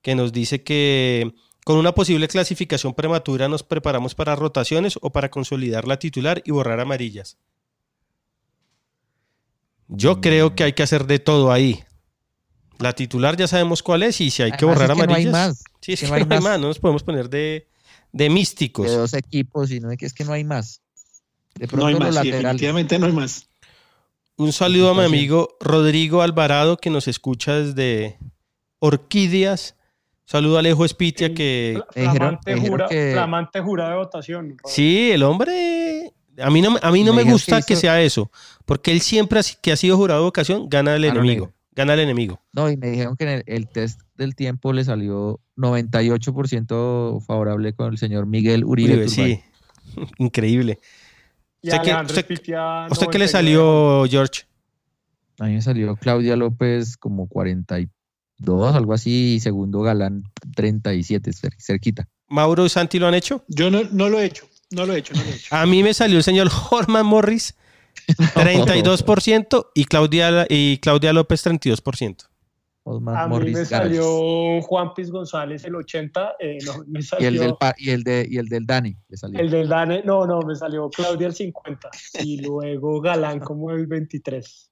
[0.00, 1.34] que nos dice que
[1.66, 6.52] con una posible clasificación prematura nos preparamos para rotaciones o para consolidar la titular y
[6.52, 7.36] borrar amarillas.
[9.88, 11.82] Yo creo que hay que hacer de todo ahí.
[12.78, 15.22] La titular ya sabemos cuál es y si hay que borrar es que no hay
[15.26, 15.32] amarillas.
[15.32, 15.64] más.
[15.80, 16.60] Sí, es que, no hay más.
[16.60, 17.66] No nos podemos poner de,
[18.12, 18.86] de místicos.
[18.86, 20.82] De dos equipos, sino de que es que no hay más.
[21.54, 23.48] De No hay más, sí, definitivamente no hay más.
[24.36, 28.18] Un saludo a mi amigo Rodrigo Alvarado que nos escucha desde
[28.80, 29.74] Orquídeas.
[30.26, 34.56] Saludo a Alejo Espitia que dijeron- Flamante, me dijeron jura, que- flamante jurado de votación.
[34.66, 36.12] Sí, el hombre.
[36.38, 38.30] A mí no, me- a mí no Me gusta que que, sea eso,
[38.66, 41.52] porque él siempre que ha sido jurado de vocación gana Mano enemigo.
[41.76, 42.40] Gana al enemigo.
[42.52, 47.72] No, y me dijeron que en el, el test del tiempo le salió 98% favorable
[47.74, 49.08] con el señor Miguel Uribe.
[49.08, 49.40] Sí.
[50.18, 50.78] Increíble.
[51.62, 53.28] ¿Usted qué- Alejandro usted- Espitia, ¿A usted qué le 99.
[53.28, 54.42] salió, George?
[55.38, 60.24] A mí me salió Claudia López como 42, algo así, y segundo Galán
[60.54, 62.08] 37, cer- cerquita.
[62.28, 63.44] ¿Mauro y Santi lo han hecho?
[63.48, 65.54] Yo no, no lo he hecho, no lo he hecho, no lo he hecho.
[65.54, 67.54] A mí me salió el señor Horman Morris,
[68.06, 72.28] 32%, y Claudia, y Claudia López, 32%.
[72.88, 77.36] Osman A mí me salió Juan Piz González el 80, eh, no, me Y el
[77.38, 79.40] del, pa- y el de, y el del Dani le salió.
[79.40, 81.90] el del Dane, no, no, me salió Claudia el 50
[82.22, 84.70] y luego Galán como el 23.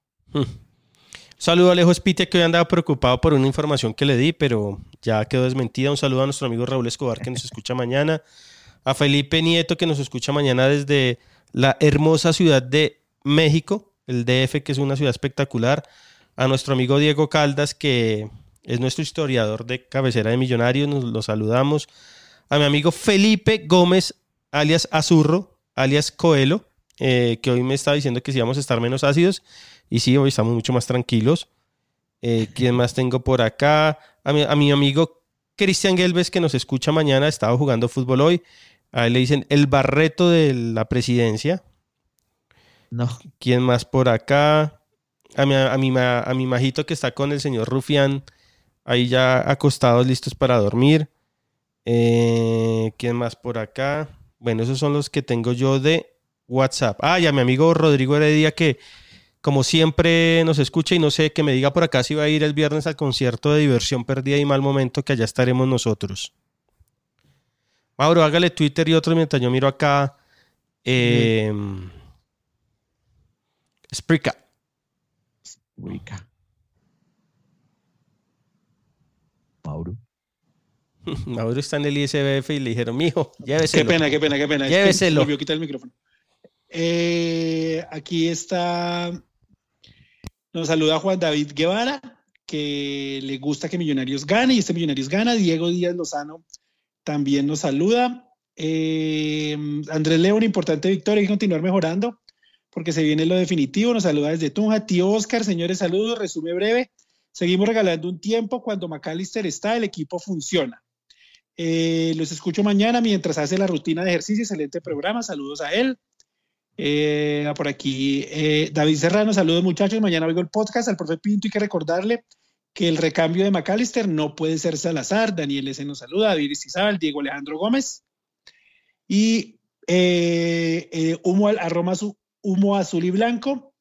[1.38, 4.80] Saludo a Alejo Espitia que hoy andaba preocupado por una información que le di, pero
[5.02, 5.90] ya quedó desmentida.
[5.90, 8.22] Un saludo a nuestro amigo Raúl Escobar que nos escucha mañana.
[8.84, 11.18] A Felipe Nieto que nos escucha mañana desde
[11.52, 15.82] la hermosa ciudad de México, el DF, que es una ciudad espectacular.
[16.36, 18.28] A nuestro amigo Diego Caldas, que
[18.62, 21.88] es nuestro historiador de cabecera de Millonarios, nos lo saludamos.
[22.48, 24.14] A mi amigo Felipe Gómez,
[24.52, 26.64] alias Azurro, alias Coelho,
[26.98, 29.42] eh, que hoy me está diciendo que si vamos a estar menos ácidos.
[29.90, 31.48] Y sí, hoy estamos mucho más tranquilos.
[32.22, 33.98] Eh, ¿Quién más tengo por acá?
[34.22, 35.22] A mi, a mi amigo
[35.56, 38.42] Cristian Gelbes, que nos escucha mañana, estaba jugando fútbol hoy.
[38.92, 41.62] A él le dicen el barreto de la presidencia.
[42.94, 43.08] No,
[43.40, 44.80] ¿Quién más por acá?
[45.36, 48.22] A mi, a mi, a mi majito que está con el señor Rufián,
[48.84, 51.08] ahí ya acostados, listos para dormir.
[51.84, 54.08] Eh, ¿Quién más por acá?
[54.38, 56.14] Bueno, esos son los que tengo yo de
[56.46, 57.00] WhatsApp.
[57.02, 58.78] Ah, ya mi amigo Rodrigo Heredia que
[59.40, 62.28] como siempre nos escucha y no sé, que me diga por acá si va a
[62.28, 66.32] ir el viernes al concierto de diversión perdida y mal momento, que allá estaremos nosotros.
[67.98, 70.16] Mauro, hágale Twitter y otro mientras yo miro acá.
[70.84, 71.52] Eh,
[73.94, 74.34] Spreaker.
[75.76, 76.28] Ubica.
[79.64, 79.96] Mauro.
[81.26, 83.84] Mauro está en el ISBF y le dijeron, mijo, lléveselo.
[83.84, 84.66] Qué pena, qué pena, qué pena.
[84.66, 85.22] Es que Lléveselo.
[85.22, 85.92] olvidó quitar el micrófono.
[86.68, 89.12] Eh, aquí está.
[90.52, 92.00] Nos saluda Juan David Guevara,
[92.46, 95.34] que le gusta que Millonarios gane y este Millonarios gana.
[95.34, 96.44] Diego Díaz Lozano
[97.04, 98.30] también nos saluda.
[98.56, 99.56] Eh,
[99.90, 102.20] Andrés León, importante victoria, hay que continuar mejorando
[102.74, 103.94] porque se viene lo definitivo.
[103.94, 104.84] Nos saluda desde Tunja.
[104.86, 106.18] Tío Oscar, señores, saludos.
[106.18, 106.90] Resume breve.
[107.32, 108.62] Seguimos regalando un tiempo.
[108.62, 110.82] Cuando McAllister está, el equipo funciona.
[111.56, 114.42] Eh, los escucho mañana mientras hace la rutina de ejercicio.
[114.42, 115.22] Excelente programa.
[115.22, 115.98] Saludos a él.
[116.76, 120.00] Eh, por aquí, eh, David Serrano, saludos muchachos.
[120.00, 121.46] Mañana oigo el podcast al profe Pinto.
[121.46, 122.24] Hay que recordarle
[122.72, 125.34] que el recambio de McAllister no puede ser Salazar.
[125.36, 125.84] Daniel S.
[125.84, 126.30] nos saluda.
[126.30, 128.02] David Istizabal, Diego Alejandro Gómez.
[129.06, 129.60] Y
[131.22, 133.74] humo, al- arroba azu- humo azul y blanco.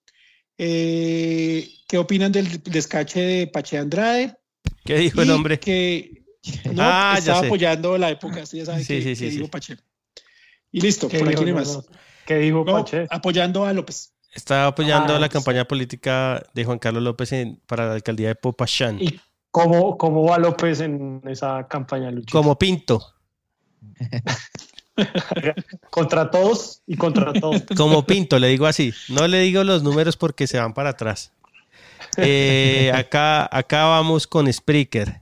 [0.57, 4.35] Eh, ¿Qué opinan del descache de Pache Andrade?
[4.83, 5.59] ¿Qué dijo el Y hombre?
[5.59, 6.23] Que
[6.73, 9.31] no, Ah, ya estaba apoyando la época, sí, ya saben Sí, que, sí, sí, que
[9.31, 9.37] sí.
[9.37, 9.77] dijo Pache.
[10.71, 11.87] Y listo, ¿Qué por aquí no más.
[12.25, 13.05] ¿Qué dijo No, Pache?
[13.09, 14.13] apoyando a López.
[14.33, 15.33] Está apoyando Ah, la sí.
[15.33, 18.99] campaña política de Juan Carlos López en- para la alcaldía de Popayán.
[18.99, 19.19] ¿Y
[19.51, 22.31] cómo, cómo va López en esa campaña, Lucho?
[22.35, 23.13] Como Pinto.
[25.89, 27.63] Contra todos y contra todos.
[27.77, 28.93] Como Pinto, le digo así.
[29.09, 31.31] No le digo los números porque se van para atrás.
[32.17, 35.21] Eh, acá, acá vamos con Spreaker.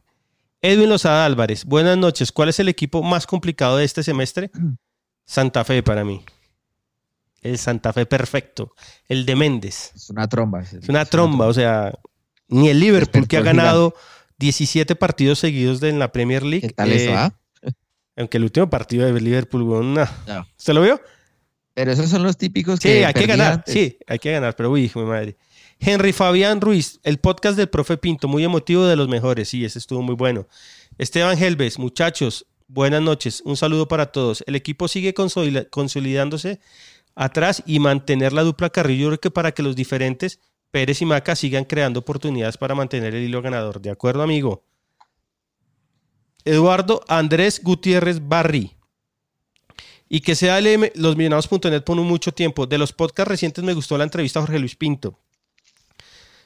[0.62, 2.32] Edwin Lozada Álvarez, buenas noches.
[2.32, 4.52] ¿Cuál es el equipo más complicado de este semestre?
[5.26, 6.24] Santa Fe para mí.
[7.42, 8.74] El Santa Fe perfecto.
[9.08, 9.92] El de Méndez.
[9.96, 10.62] Es una tromba.
[10.62, 11.94] Es una tromba, o sea,
[12.48, 13.96] ni el Liverpool que ha ganado
[14.38, 16.68] 17 partidos seguidos de- en la Premier League.
[16.68, 17.34] ¿Qué tal eso, eh, ah?
[18.22, 20.06] Aunque el último partido de Liverpool, weón, no.
[20.28, 20.48] No.
[20.58, 21.02] ¿Usted lo vio?
[21.74, 23.54] Pero esos son los típicos Sí, que hay que ganar.
[23.54, 23.74] antes.
[23.74, 25.38] Sí, hay que ganar, pero uy, hijo de madre.
[25.80, 29.50] Henry Fabián Ruiz, el podcast del profe Pinto, muy emotivo de los mejores.
[29.50, 30.48] Sí, ese estuvo muy bueno.
[30.98, 33.42] Esteban Helves, muchachos, buenas noches.
[33.46, 34.44] Un saludo para todos.
[34.46, 36.60] El equipo sigue consolidándose
[37.16, 39.04] atrás y mantener la dupla Carrillo.
[39.04, 40.40] Yo creo que para que los diferentes,
[40.70, 43.82] Pérez y Maca, sigan creando oportunidades para mantener el hilo ganador.
[43.82, 44.64] ¿De acuerdo, amigo?
[46.46, 48.76] Eduardo Andrés Gutiérrez Barri.
[50.10, 52.68] Y que sea LM, los millonarios.net por mucho tiempo.
[52.68, 55.18] De los podcasts recientes me gustó la entrevista a Jorge Luis Pinto.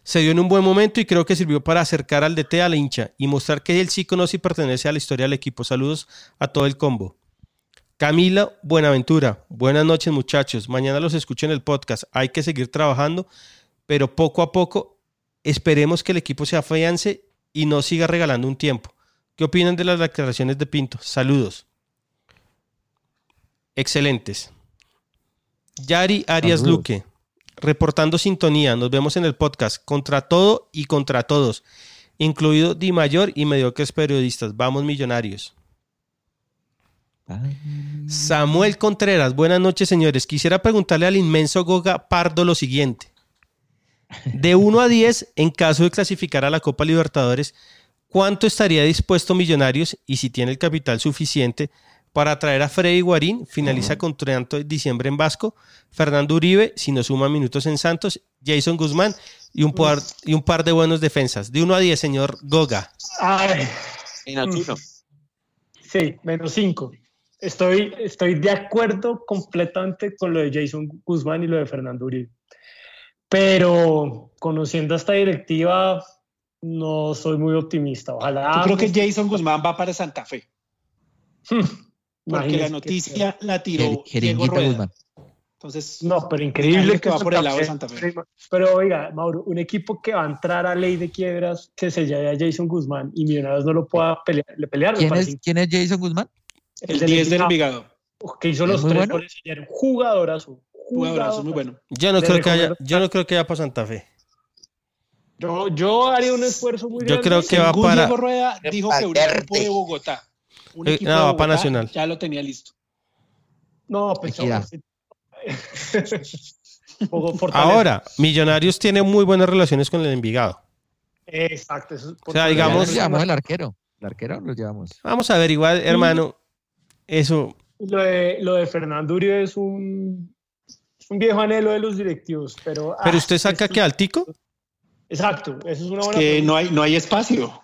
[0.04, 2.70] Se dio en un buen momento y creo que sirvió para acercar al DT a
[2.70, 5.64] la hincha y mostrar que él sí conoce y pertenece a la historia del equipo.
[5.64, 6.08] Saludos
[6.38, 7.18] a todo el combo.
[7.98, 10.70] Camila Buenaventura, buenas noches muchachos.
[10.70, 12.04] Mañana los escucho en el podcast.
[12.12, 13.26] Hay que seguir trabajando,
[13.86, 15.00] pero poco a poco
[15.44, 18.95] esperemos que el equipo se afiance y no siga regalando un tiempo.
[19.36, 20.98] ¿Qué opinan de las declaraciones de Pinto?
[21.02, 21.66] Saludos.
[23.76, 24.52] Excelentes.
[25.76, 26.78] Yari Arias Saludos.
[26.78, 27.04] Luque,
[27.58, 28.78] reportando sintonía.
[28.78, 29.84] Nos vemos en el podcast.
[29.84, 31.64] Contra todo y contra todos,
[32.18, 34.56] incluido Di Mayor y mediocres periodistas.
[34.56, 35.54] Vamos, millonarios.
[38.08, 40.28] Samuel Contreras, buenas noches, señores.
[40.28, 43.12] Quisiera preguntarle al inmenso Goga Pardo lo siguiente.
[44.26, 47.56] De 1 a 10, en caso de clasificar a la Copa Libertadores,
[48.10, 51.70] ¿cuánto estaría dispuesto Millonarios y si tiene el capital suficiente
[52.14, 53.46] para traer a Freddy Guarín?
[53.48, 55.56] Finaliza contrato de diciembre en Vasco.
[55.92, 58.22] Fernando Uribe, si nos suma minutos en Santos.
[58.46, 59.14] Jason Guzmán
[59.54, 61.52] y un par, y un par de buenos defensas.
[61.52, 62.92] De 1 a 10, señor Goga.
[63.20, 63.68] Ay,
[64.26, 64.76] En Arturo.
[65.82, 66.92] sí, menos cinco.
[67.40, 72.30] Estoy, estoy de acuerdo completamente con lo de Jason Guzmán y lo de Fernando Uribe.
[73.30, 76.04] Pero conociendo esta directiva,
[76.66, 78.16] no soy muy optimista.
[78.16, 78.58] Ojalá.
[78.68, 80.44] Yo creo que Jason Guzmán va para Santa Fe,
[82.26, 84.68] porque la que- noticia la tiró Diego Rueda.
[84.68, 84.92] Guzmán.
[85.54, 88.14] Entonces, No, pero increíble que va por el lado de Santa Fe.
[88.52, 92.06] Pero oiga, Mauro, un equipo que va a entrar a ley de quiebras que se
[92.06, 95.58] llame a Jason Guzmán y Millonarios no lo pueda pelear, le pelear ¿Quién es, ¿Quién
[95.58, 96.30] es Jason Guzmán?
[96.82, 97.86] el del 10 del Envigado,
[98.40, 99.14] que hizo ¿Es los tres bueno?
[99.16, 99.60] goles ayer.
[99.62, 100.62] Un Jugadorazo.
[100.72, 101.76] Jugadorazo, muy bueno.
[101.90, 104.06] Yo no, creo que, haya, yo no creo que vaya para Santa Fe.
[105.38, 107.24] Yo, yo haría un esfuerzo muy Yo grande.
[107.28, 110.24] creo que va Según para- Diego Rueda dijo que un equipo de Bogotá.
[110.76, 111.92] Un Eh, equipo no, de va Bogotá para Nacional.
[111.92, 112.72] Ya lo tenía listo.
[113.88, 114.40] No, pues.
[117.54, 120.60] Ahora, Millonarios tiene muy buenas relaciones con el Envigado.
[121.26, 121.96] Exacto.
[121.96, 123.76] Eso es O sea, digamos- nos llevamos el arquero.
[124.00, 124.92] El arquero lo llevamos.
[125.04, 126.36] Vamos a ver, igual, hermano,
[127.08, 130.34] eso, Lo de, lo de Fernando Uribe es un,
[130.68, 132.96] es un viejo anhelo de los directivos, pero...
[133.04, 134.26] pero ah, usted saca que Altico,
[135.10, 137.62] Exacto, eso es una Es buena que no hay, no hay espacio.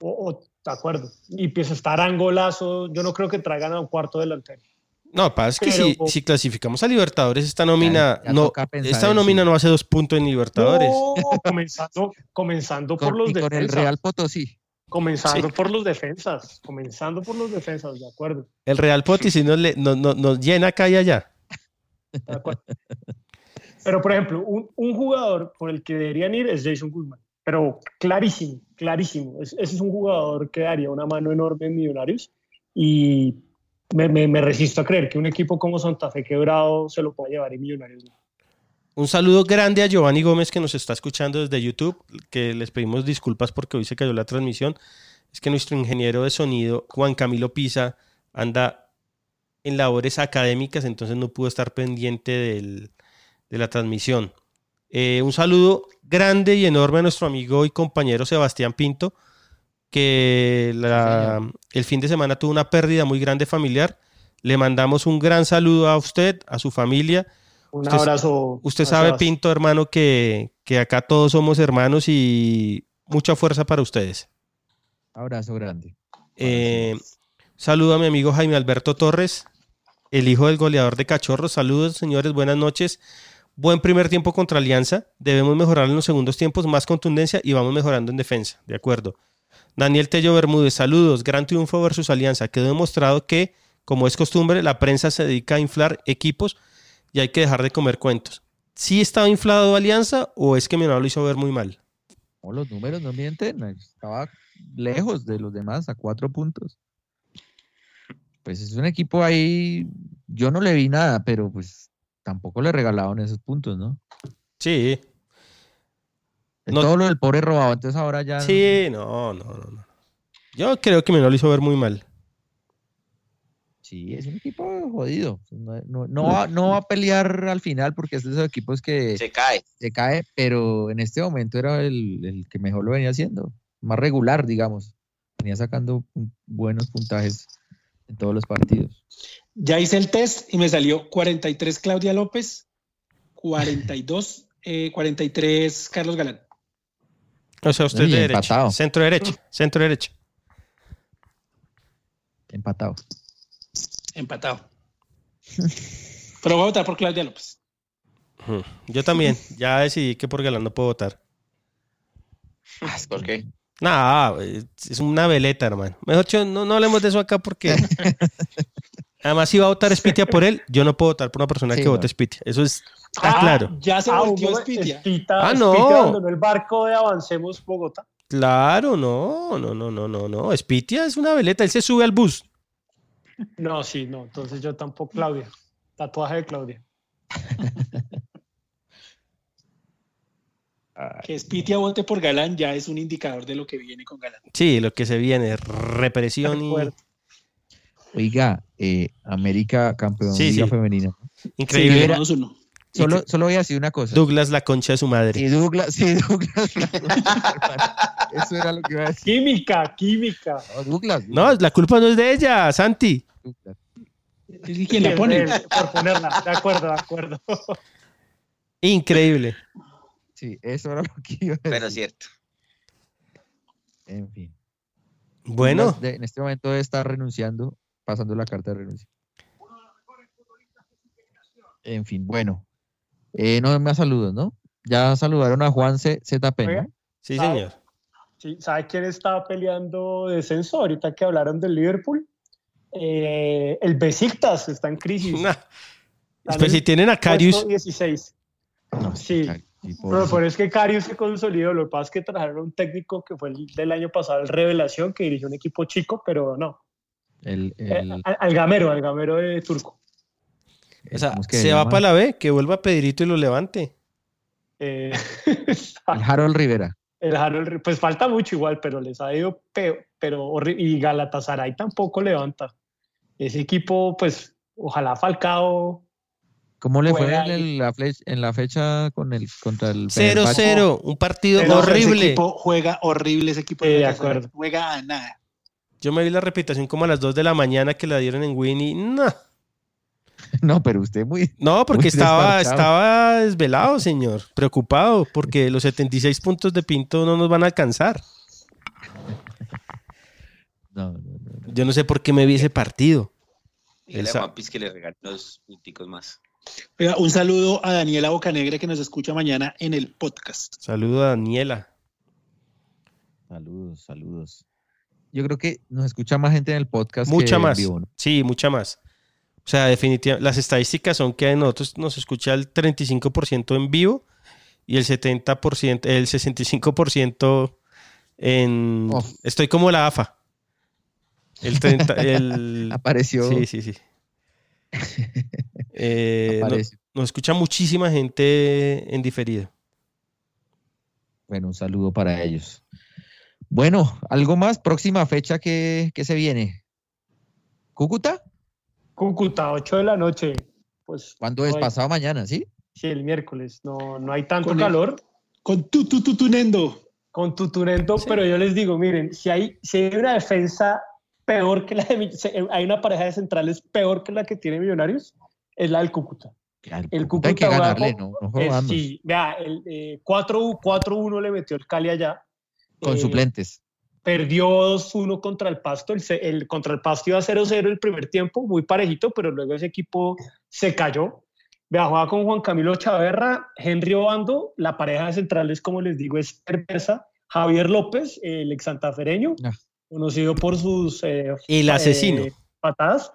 [0.00, 1.10] O- o- de acuerdo.
[1.28, 4.60] Y pues estar angolazo, yo no creo que traigan a un cuarto delantero.
[5.12, 8.52] no, pasa es que Pero- si, si clasificamos a Libertadores, esta nómina, Ya- ya no,
[8.84, 10.90] esta nómina no hace dos puntos en Libertadores.
[10.90, 13.74] No, comenzando, comenzando por Con, los y con el defensas.
[13.80, 14.58] Real Potosí.
[14.90, 15.54] Comenzando Sí.
[15.54, 16.60] por los defensas.
[16.64, 18.48] Comenzando por los defensas, de acuerdo.
[18.64, 21.30] El Real Poti si nos, le- no- no- nos llena acá y allá.
[22.12, 22.62] de acuerdo.
[23.84, 27.20] Pero, por ejemplo, un, un jugador por el que deberían ir es Jason Guzmán.
[27.44, 29.42] Pero clarísimo, clarísimo.
[29.42, 32.30] Es- ese es un jugador que daría una mano enorme en Millonarios.
[32.74, 33.34] Y
[33.94, 37.12] me, me- me resisto a creer que un equipo como Santa Fe quebrado se lo
[37.12, 38.04] pueda llevar en Millonarios.
[38.94, 41.96] Un saludo grande a Giovanni Gómez que nos está escuchando desde YouTube,
[42.30, 44.74] que les pedimos disculpas porque hoy se cayó la transmisión.
[45.32, 47.96] Es que nuestro ingeniero de sonido, Juan Camilo Pisa,
[48.32, 48.90] anda
[49.62, 52.90] en labores académicas, entonces no pudo estar pendiente del-
[53.50, 54.32] de la transmisión.
[54.90, 59.14] Eh, un saludo grande y enorme a nuestro amigo y compañero Sebastián Pinto,
[59.90, 61.40] que la-
[61.72, 63.98] el fin de semana tuvo una pérdida muy grande familiar.
[64.42, 67.26] Le mandamos un gran saludo a usted, a su familia.
[67.70, 68.60] Un Usted- abrazo.
[68.62, 69.14] Usted sabe.
[69.14, 74.28] Pinto, hermano, que, que acá todos somos hermanos y mucha fuerza para ustedes.
[75.12, 75.96] Abrazo grande.
[76.36, 76.96] Eh,
[77.56, 79.44] saludo a mi amigo Jaime Alberto Torres,
[80.10, 81.52] el hijo del goleador de Cachorros.
[81.52, 83.00] Saludos, señores, buenas noches.
[83.60, 85.08] Buen primer tiempo contra Alianza.
[85.18, 88.62] Debemos mejorar en los segundos tiempos, más contundencia y vamos mejorando en defensa.
[88.68, 89.16] De acuerdo.
[89.74, 91.24] Daniel Tello Bermúdez, saludos.
[91.24, 92.46] Gran triunfo versus Alianza.
[92.46, 96.56] Quedó demostrado que, como es costumbre, la prensa se dedica a inflar equipos
[97.12, 98.44] y hay que dejar de comer cuentos.
[98.76, 101.80] ¿Sí estaba inflado Alianza o es que mi lo hizo ver muy mal?
[102.44, 103.60] No, los números no mienten.
[103.70, 104.30] Estaba
[104.76, 106.78] lejos de los demás, a cuatro puntos.
[108.44, 109.88] Pues es un equipo ahí.
[110.28, 111.87] Yo no le vi nada, pero pues
[112.28, 113.98] tampoco le regalaron esos puntos, ¿no?
[114.58, 115.00] Sí,
[116.66, 117.72] No- Todo lo del pobre robado.
[117.72, 118.40] Entonces ahora ya.
[118.42, 119.70] sí, no, no, no.
[119.70, 119.86] no.
[120.54, 122.04] Yo creo que hermano lo hizo ver muy mal.
[123.80, 125.40] Sí, es un equipo jodido.
[125.50, 128.82] No, no- no va, no va a pelear al final porque es de esos equipos
[128.82, 129.64] que Se cae.
[129.78, 133.50] se cae, pero en este momento era el, el que mejor lo venía haciendo.
[133.80, 134.94] Más regular, digamos.
[135.38, 136.04] Venía sacando
[136.46, 137.46] buenos puntajes
[138.08, 139.04] en todos los partidos.
[139.54, 142.68] Ya hice el test y me salió 43 Claudia López,
[143.34, 146.40] 42, eh, 43 Carlos Galán.
[147.62, 148.38] O sea, usted de derecha.
[148.38, 148.70] empatado.
[148.70, 149.34] Centro derecha.
[149.50, 150.12] Centro derecha.
[152.48, 152.94] Empatado.
[154.14, 154.70] Empatado.
[156.42, 157.60] Pero voy a votar por Claudia López.
[158.86, 159.36] Yo también.
[159.56, 161.20] Ya decidí que por Galán no puedo votar.
[163.08, 163.46] ¿Por qué?
[163.80, 165.96] Nada, es una veleta, hermano.
[166.04, 167.76] Mejor dicho, no, no hablemos de eso acá porque.
[169.22, 171.74] Además, si va a votar Spitia por él, yo no puedo votar por una persona
[171.74, 171.90] Sí, que no.
[171.92, 172.40] vote Spitia.
[172.44, 172.82] Eso es
[173.12, 173.76] está Ah, claro.
[173.80, 174.22] Ya se Ah,
[174.60, 174.96] Spitia.
[175.02, 175.72] Espita- Ah, no.
[175.72, 178.06] Abandonó el barco de Avancemos Bogotá.
[178.28, 180.56] Claro, no, no, no, no, no, no.
[180.56, 181.64] Spitia es una veleta.
[181.64, 182.44] Él se sube al bus.
[183.56, 184.22] No, sí, no.
[184.24, 185.48] Entonces yo tampoco, Claudia.
[185.96, 186.82] Tatuaje de Claudia.
[191.24, 194.40] Que Spitia vote por Galán ya es un indicador de lo que viene con Galán.
[194.52, 196.72] Sí, lo que se viene, represión y.
[198.14, 200.70] Oiga, eh, América campeón Sí, Liga sí.
[200.70, 201.10] Femenina.
[201.56, 202.04] Increíble.
[202.04, 202.54] era- 2-1.
[202.90, 204.14] Solo, solo voy a decir una cosa.
[204.14, 205.38] Douglas, la concha de su madre.
[205.38, 206.74] Si Douglas, si Douglas.
[208.32, 209.24] Eso era lo que iba a decir.
[209.24, 210.56] Química, química.
[210.74, 211.28] No, Douglas.
[211.28, 213.24] No, la culpa no es de ella, Santi.
[213.44, 213.76] Douglas.
[214.66, 215.44] ¿Y quién la pone?
[215.46, 216.42] Por ponerla.
[216.44, 217.40] De acuerdo, de acuerdo.
[218.80, 219.54] Increíble.
[220.38, 221.70] Sí, eso era lo que iba a decir.
[221.70, 222.26] Pero cierto.
[224.06, 224.54] En fin.
[225.44, 229.08] Bueno, de- en este momento debe estar renunciando, pasando la carta de renuncia.
[231.82, 232.64] En fin, bueno.
[233.32, 234.54] Eh, no más saludos, ¿no?
[234.84, 236.20] Ya saludaron a Juan C.
[236.24, 236.82] ZP, Oiga.
[236.82, 236.88] ¿no?
[237.20, 237.72] sí, señor.
[238.36, 240.78] Sí, ¿Sabe quién estaba peleando descenso?
[240.80, 242.28] Ahorita que hablaron del Liverpool.
[242.92, 245.32] Eh, el Besiktas está en crisis.
[245.42, 245.54] Nah.
[246.44, 248.34] Está Pues si tienen a Carius, puesto 16.
[249.02, 249.44] No, Sí.
[249.44, 249.60] ca-
[249.92, 251.72] sí, Pero, pero es que Carius se consolidó.
[251.74, 254.48] Lo que pasa es que trajeron un técnico que fue el del año pasado, el
[254.48, 256.80] Revelación, que dirigió un equipo chico, pero no.
[257.42, 260.00] El- Eh, al, al gamero, al gamero de Turco.
[261.12, 261.90] o sea, ¿cómo es que se va llama?
[261.90, 263.94] para la B, que vuelva Pedrito y lo levante.
[264.80, 265.12] Eh,
[265.46, 266.96] El Harold Rivera.
[267.20, 270.04] el Harold, pues falta mucho igual, pero les ha ido peor.
[270.20, 272.74] Pero, y Galatasaray tampoco levanta.
[273.38, 276.04] Ese equipo, pues, ojalá Falcao
[276.78, 281.00] ¿Cómo le fue en, el- la flecha, en la fecha con el contra el 0-0,
[281.02, 282.26] un partido Pero Ese horrible.
[282.26, 283.84] equipo juega horrible ese equipo.
[283.84, 284.48] Sí, de acuerdo.
[284.52, 285.40] Juega a nada.
[286.00, 288.44] Yo me vi la repetición como a las 2 de la mañana que la dieron
[288.44, 288.94] en Winnie.
[288.94, 289.26] No,
[290.62, 291.50] No, pero usted muy...
[291.58, 294.42] no porque Muy estaba, estaba desvelado, señor.
[294.54, 298.22] Preocupado porque los 76 puntos de Pinto no nos van a alcanzar.
[300.90, 301.72] No, no, no, no.
[301.72, 303.32] Yo no sé por qué me vi ese partido.
[304.06, 306.40] Dígale El Juanpis que le regale unos punticos más.
[306.98, 310.74] Oiga, un saludo a Daniela Bocanegra que nos escucha mañana en el podcast.
[310.78, 311.88] Saludo a Daniela.
[313.48, 314.66] Saludos, saludos.
[315.32, 317.30] Yo creo que nos escucha más gente en el podcast.
[317.30, 317.78] Mucha que en más.
[317.78, 318.08] vivo, ¿no?
[318.16, 318.98] Sí, mucha más.
[319.68, 324.26] O sea, definitivamente, las estadísticas son que a nosotros nos escucha el 35% en vivo
[324.86, 327.76] y el 70%, el 65%
[328.38, 329.10] en...
[329.42, 330.38] Estoy como la AFA.
[331.60, 332.90] El 30, el...
[332.94, 333.48] Apareció.
[333.50, 333.94] Sí, sí, sí.
[335.98, 336.60] Eh,
[337.14, 339.70] nos escucha muchísima gente en diferido.
[341.48, 342.84] Bueno, un saludo para ellos.
[343.70, 344.78] Bueno, ¿algo más?
[344.78, 346.84] Próxima fecha que, que se viene.
[347.94, 348.42] ¿Cúcuta?
[349.14, 350.54] Cúcuta, 8 de la noche.
[351.04, 351.74] Pues, ¿Cuándo es?
[351.74, 352.66] hay- Pasado mañana, ¿sí?
[352.94, 353.80] Sí, el miércoles.
[353.82, 355.16] No, no hay tanto Con el- calor
[355.62, 357.02] Con tu, tu, tu, tunendo.
[357.30, 361.00] con Tutunento, pero yo les digo, miren, si hay, si hay una defensa
[361.44, 364.56] peor que la de Mi- se- hay una pareja de centrales peor que la que
[364.56, 365.34] tiene Millonarios,
[365.78, 366.52] es la del Cúcuta.
[366.90, 370.78] Al El Cúcuta hay que ganarle, Bravo, no, no Eh, sí, vea, el eh, 4
[370.82, 372.42] 4-1 le metió el Cali allá.
[373.00, 373.82] Con Eh, suplentes.
[374.22, 376.12] Perdió 2-1 contra el Pasto.
[376.12, 379.86] El, el- contra el Pasto iba 0-0 el primer tiempo, muy parejito, pero luego ese
[379.86, 380.36] equipo
[380.68, 381.44] se cayó.
[381.90, 384.72] Vea, jugaba con Juan Camilo Chaverra, Henry Obando.
[384.76, 387.26] La pareja de centrales, como les digo, es perversa.
[387.48, 389.70] Javier López, el ex santafereño, Ah.
[390.10, 392.44] conocido por sus eh, El eh, asesino.
[392.80, 393.32] patadas.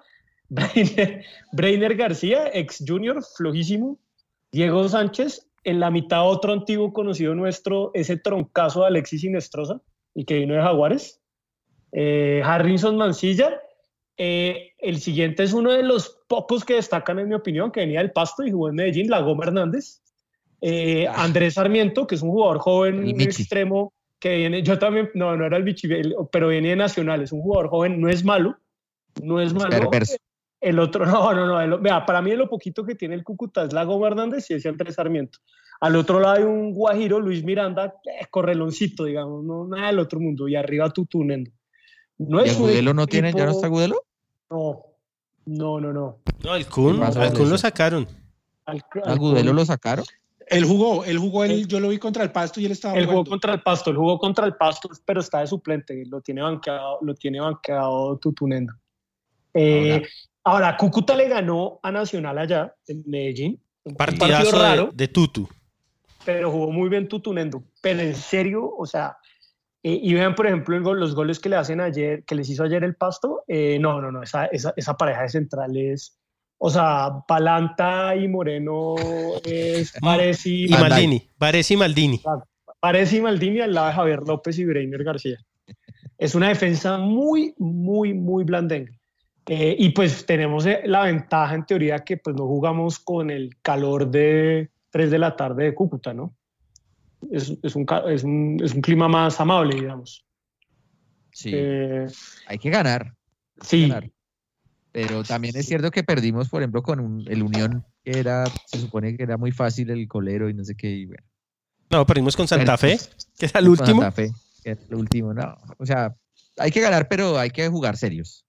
[1.51, 3.97] Breiner García, ex junior, flojísimo.
[4.51, 9.81] Diego Sánchez, en la mitad otro antiguo conocido nuestro, ese troncazo de Alexis Sinestrosa,
[10.13, 11.21] y que vino de Jaguares.
[11.91, 13.59] Eh, Harrison Mancilla.
[14.15, 17.99] Eh, el siguiente es uno de los pocos que destacan, en mi opinión, que venía
[17.99, 20.01] del Pasto y jugó en Medellín, Lagoma Hernández.
[20.61, 25.45] Eh, Andrés Sarmiento, que es un jugador joven, extremo, que viene, yo también, no, no
[25.45, 28.55] era el Michi, el- pero viene de Nacional, es un jugador joven, no es malo,
[29.21, 29.89] no es malo.
[29.89, 30.15] Perverso.
[30.63, 31.61] El otro, no, no, no.
[31.61, 34.69] el- vea, para mí lo poquito que tiene el Cúcuta es Lago Hernández y ese
[34.69, 35.39] Andrés Sarmiento.
[35.81, 40.19] Al otro lado hay un Guajiro, Luis Miranda, eh, correloncito, digamos, no nada del otro
[40.19, 40.47] mundo.
[40.47, 41.51] Y arriba Tutunendo.
[42.17, 43.31] No ¿Y es un Agudelo no tiene?
[43.33, 44.03] ¿Ya no equipo- está Agudelo?
[44.49, 44.81] No,
[45.45, 46.19] no, no, no.
[46.43, 48.07] No, el Kun, ¿Qué pasó al Kun lo sacaron.
[48.65, 50.05] Al- al- ¿Agudelo lo sacaron?
[50.47, 53.05] Él jugó, él jugó, él, yo lo vi contra el Pasto y él estaba El
[53.05, 53.29] jugó jugando.
[53.31, 56.99] contra el Pasto, el jugó contra el Pasto, pero está de suplente, lo tiene banqueado,
[57.01, 58.73] lo tiene banqueado Tutunendo.
[59.53, 60.01] Eh,
[60.43, 60.75] ahora.
[60.77, 63.61] Cúcuta le ganó a Nacional allá, en Medellín.
[63.85, 64.89] Un partido Partidazo de, raro.
[64.93, 65.49] de Tutu.
[66.25, 67.63] pero jugó muy bien Tutunendo.
[67.81, 69.17] Pero en serio, o sea,
[69.83, 72.63] eh, y vean, por ejemplo, gol- los goles que le hacen ayer, que les hizo
[72.63, 76.17] ayer el Pasto, eh, no, no, no, esa, esa, esa pareja de centrales,
[76.57, 78.95] o sea, Palanta y Moreno
[79.43, 80.69] es Pareci, Y.
[80.69, 81.29] Maldini.
[81.37, 82.21] Varese y Maldini.
[82.79, 85.37] Pareci y Maldini al lado de Javier López y Breiner García.
[86.17, 88.97] Es una defensa muy, muy, muy blandengue.
[89.47, 93.57] Eh, y pues tenemos eh, la ventaja en teoría que pues no jugamos con el
[93.61, 96.33] calor de 3 de la tarde de Cúcuta, ¿no?
[97.31, 100.25] Es, es, un, es, un, es un clima más amable, digamos.
[101.31, 101.51] Sí.
[101.53, 102.07] Eh,
[102.47, 103.13] Hay que ganar.
[103.61, 104.09] sí, ganar.
[104.91, 108.79] Pero también es cierto que perdimos, por ejemplo, con un- el Unión, que era, se
[108.79, 110.89] supone que era muy fácil el colero y no sé qué.
[110.89, 111.23] Y bueno,
[111.89, 113.87] No, perdimos con Santa Fe, Perdimos que era el último.
[114.01, 114.31] Santa Fe,
[114.63, 115.57] que era el último, no.
[115.79, 116.15] O sea,
[116.57, 118.45] hay que ganar, pero hay que jugar serios.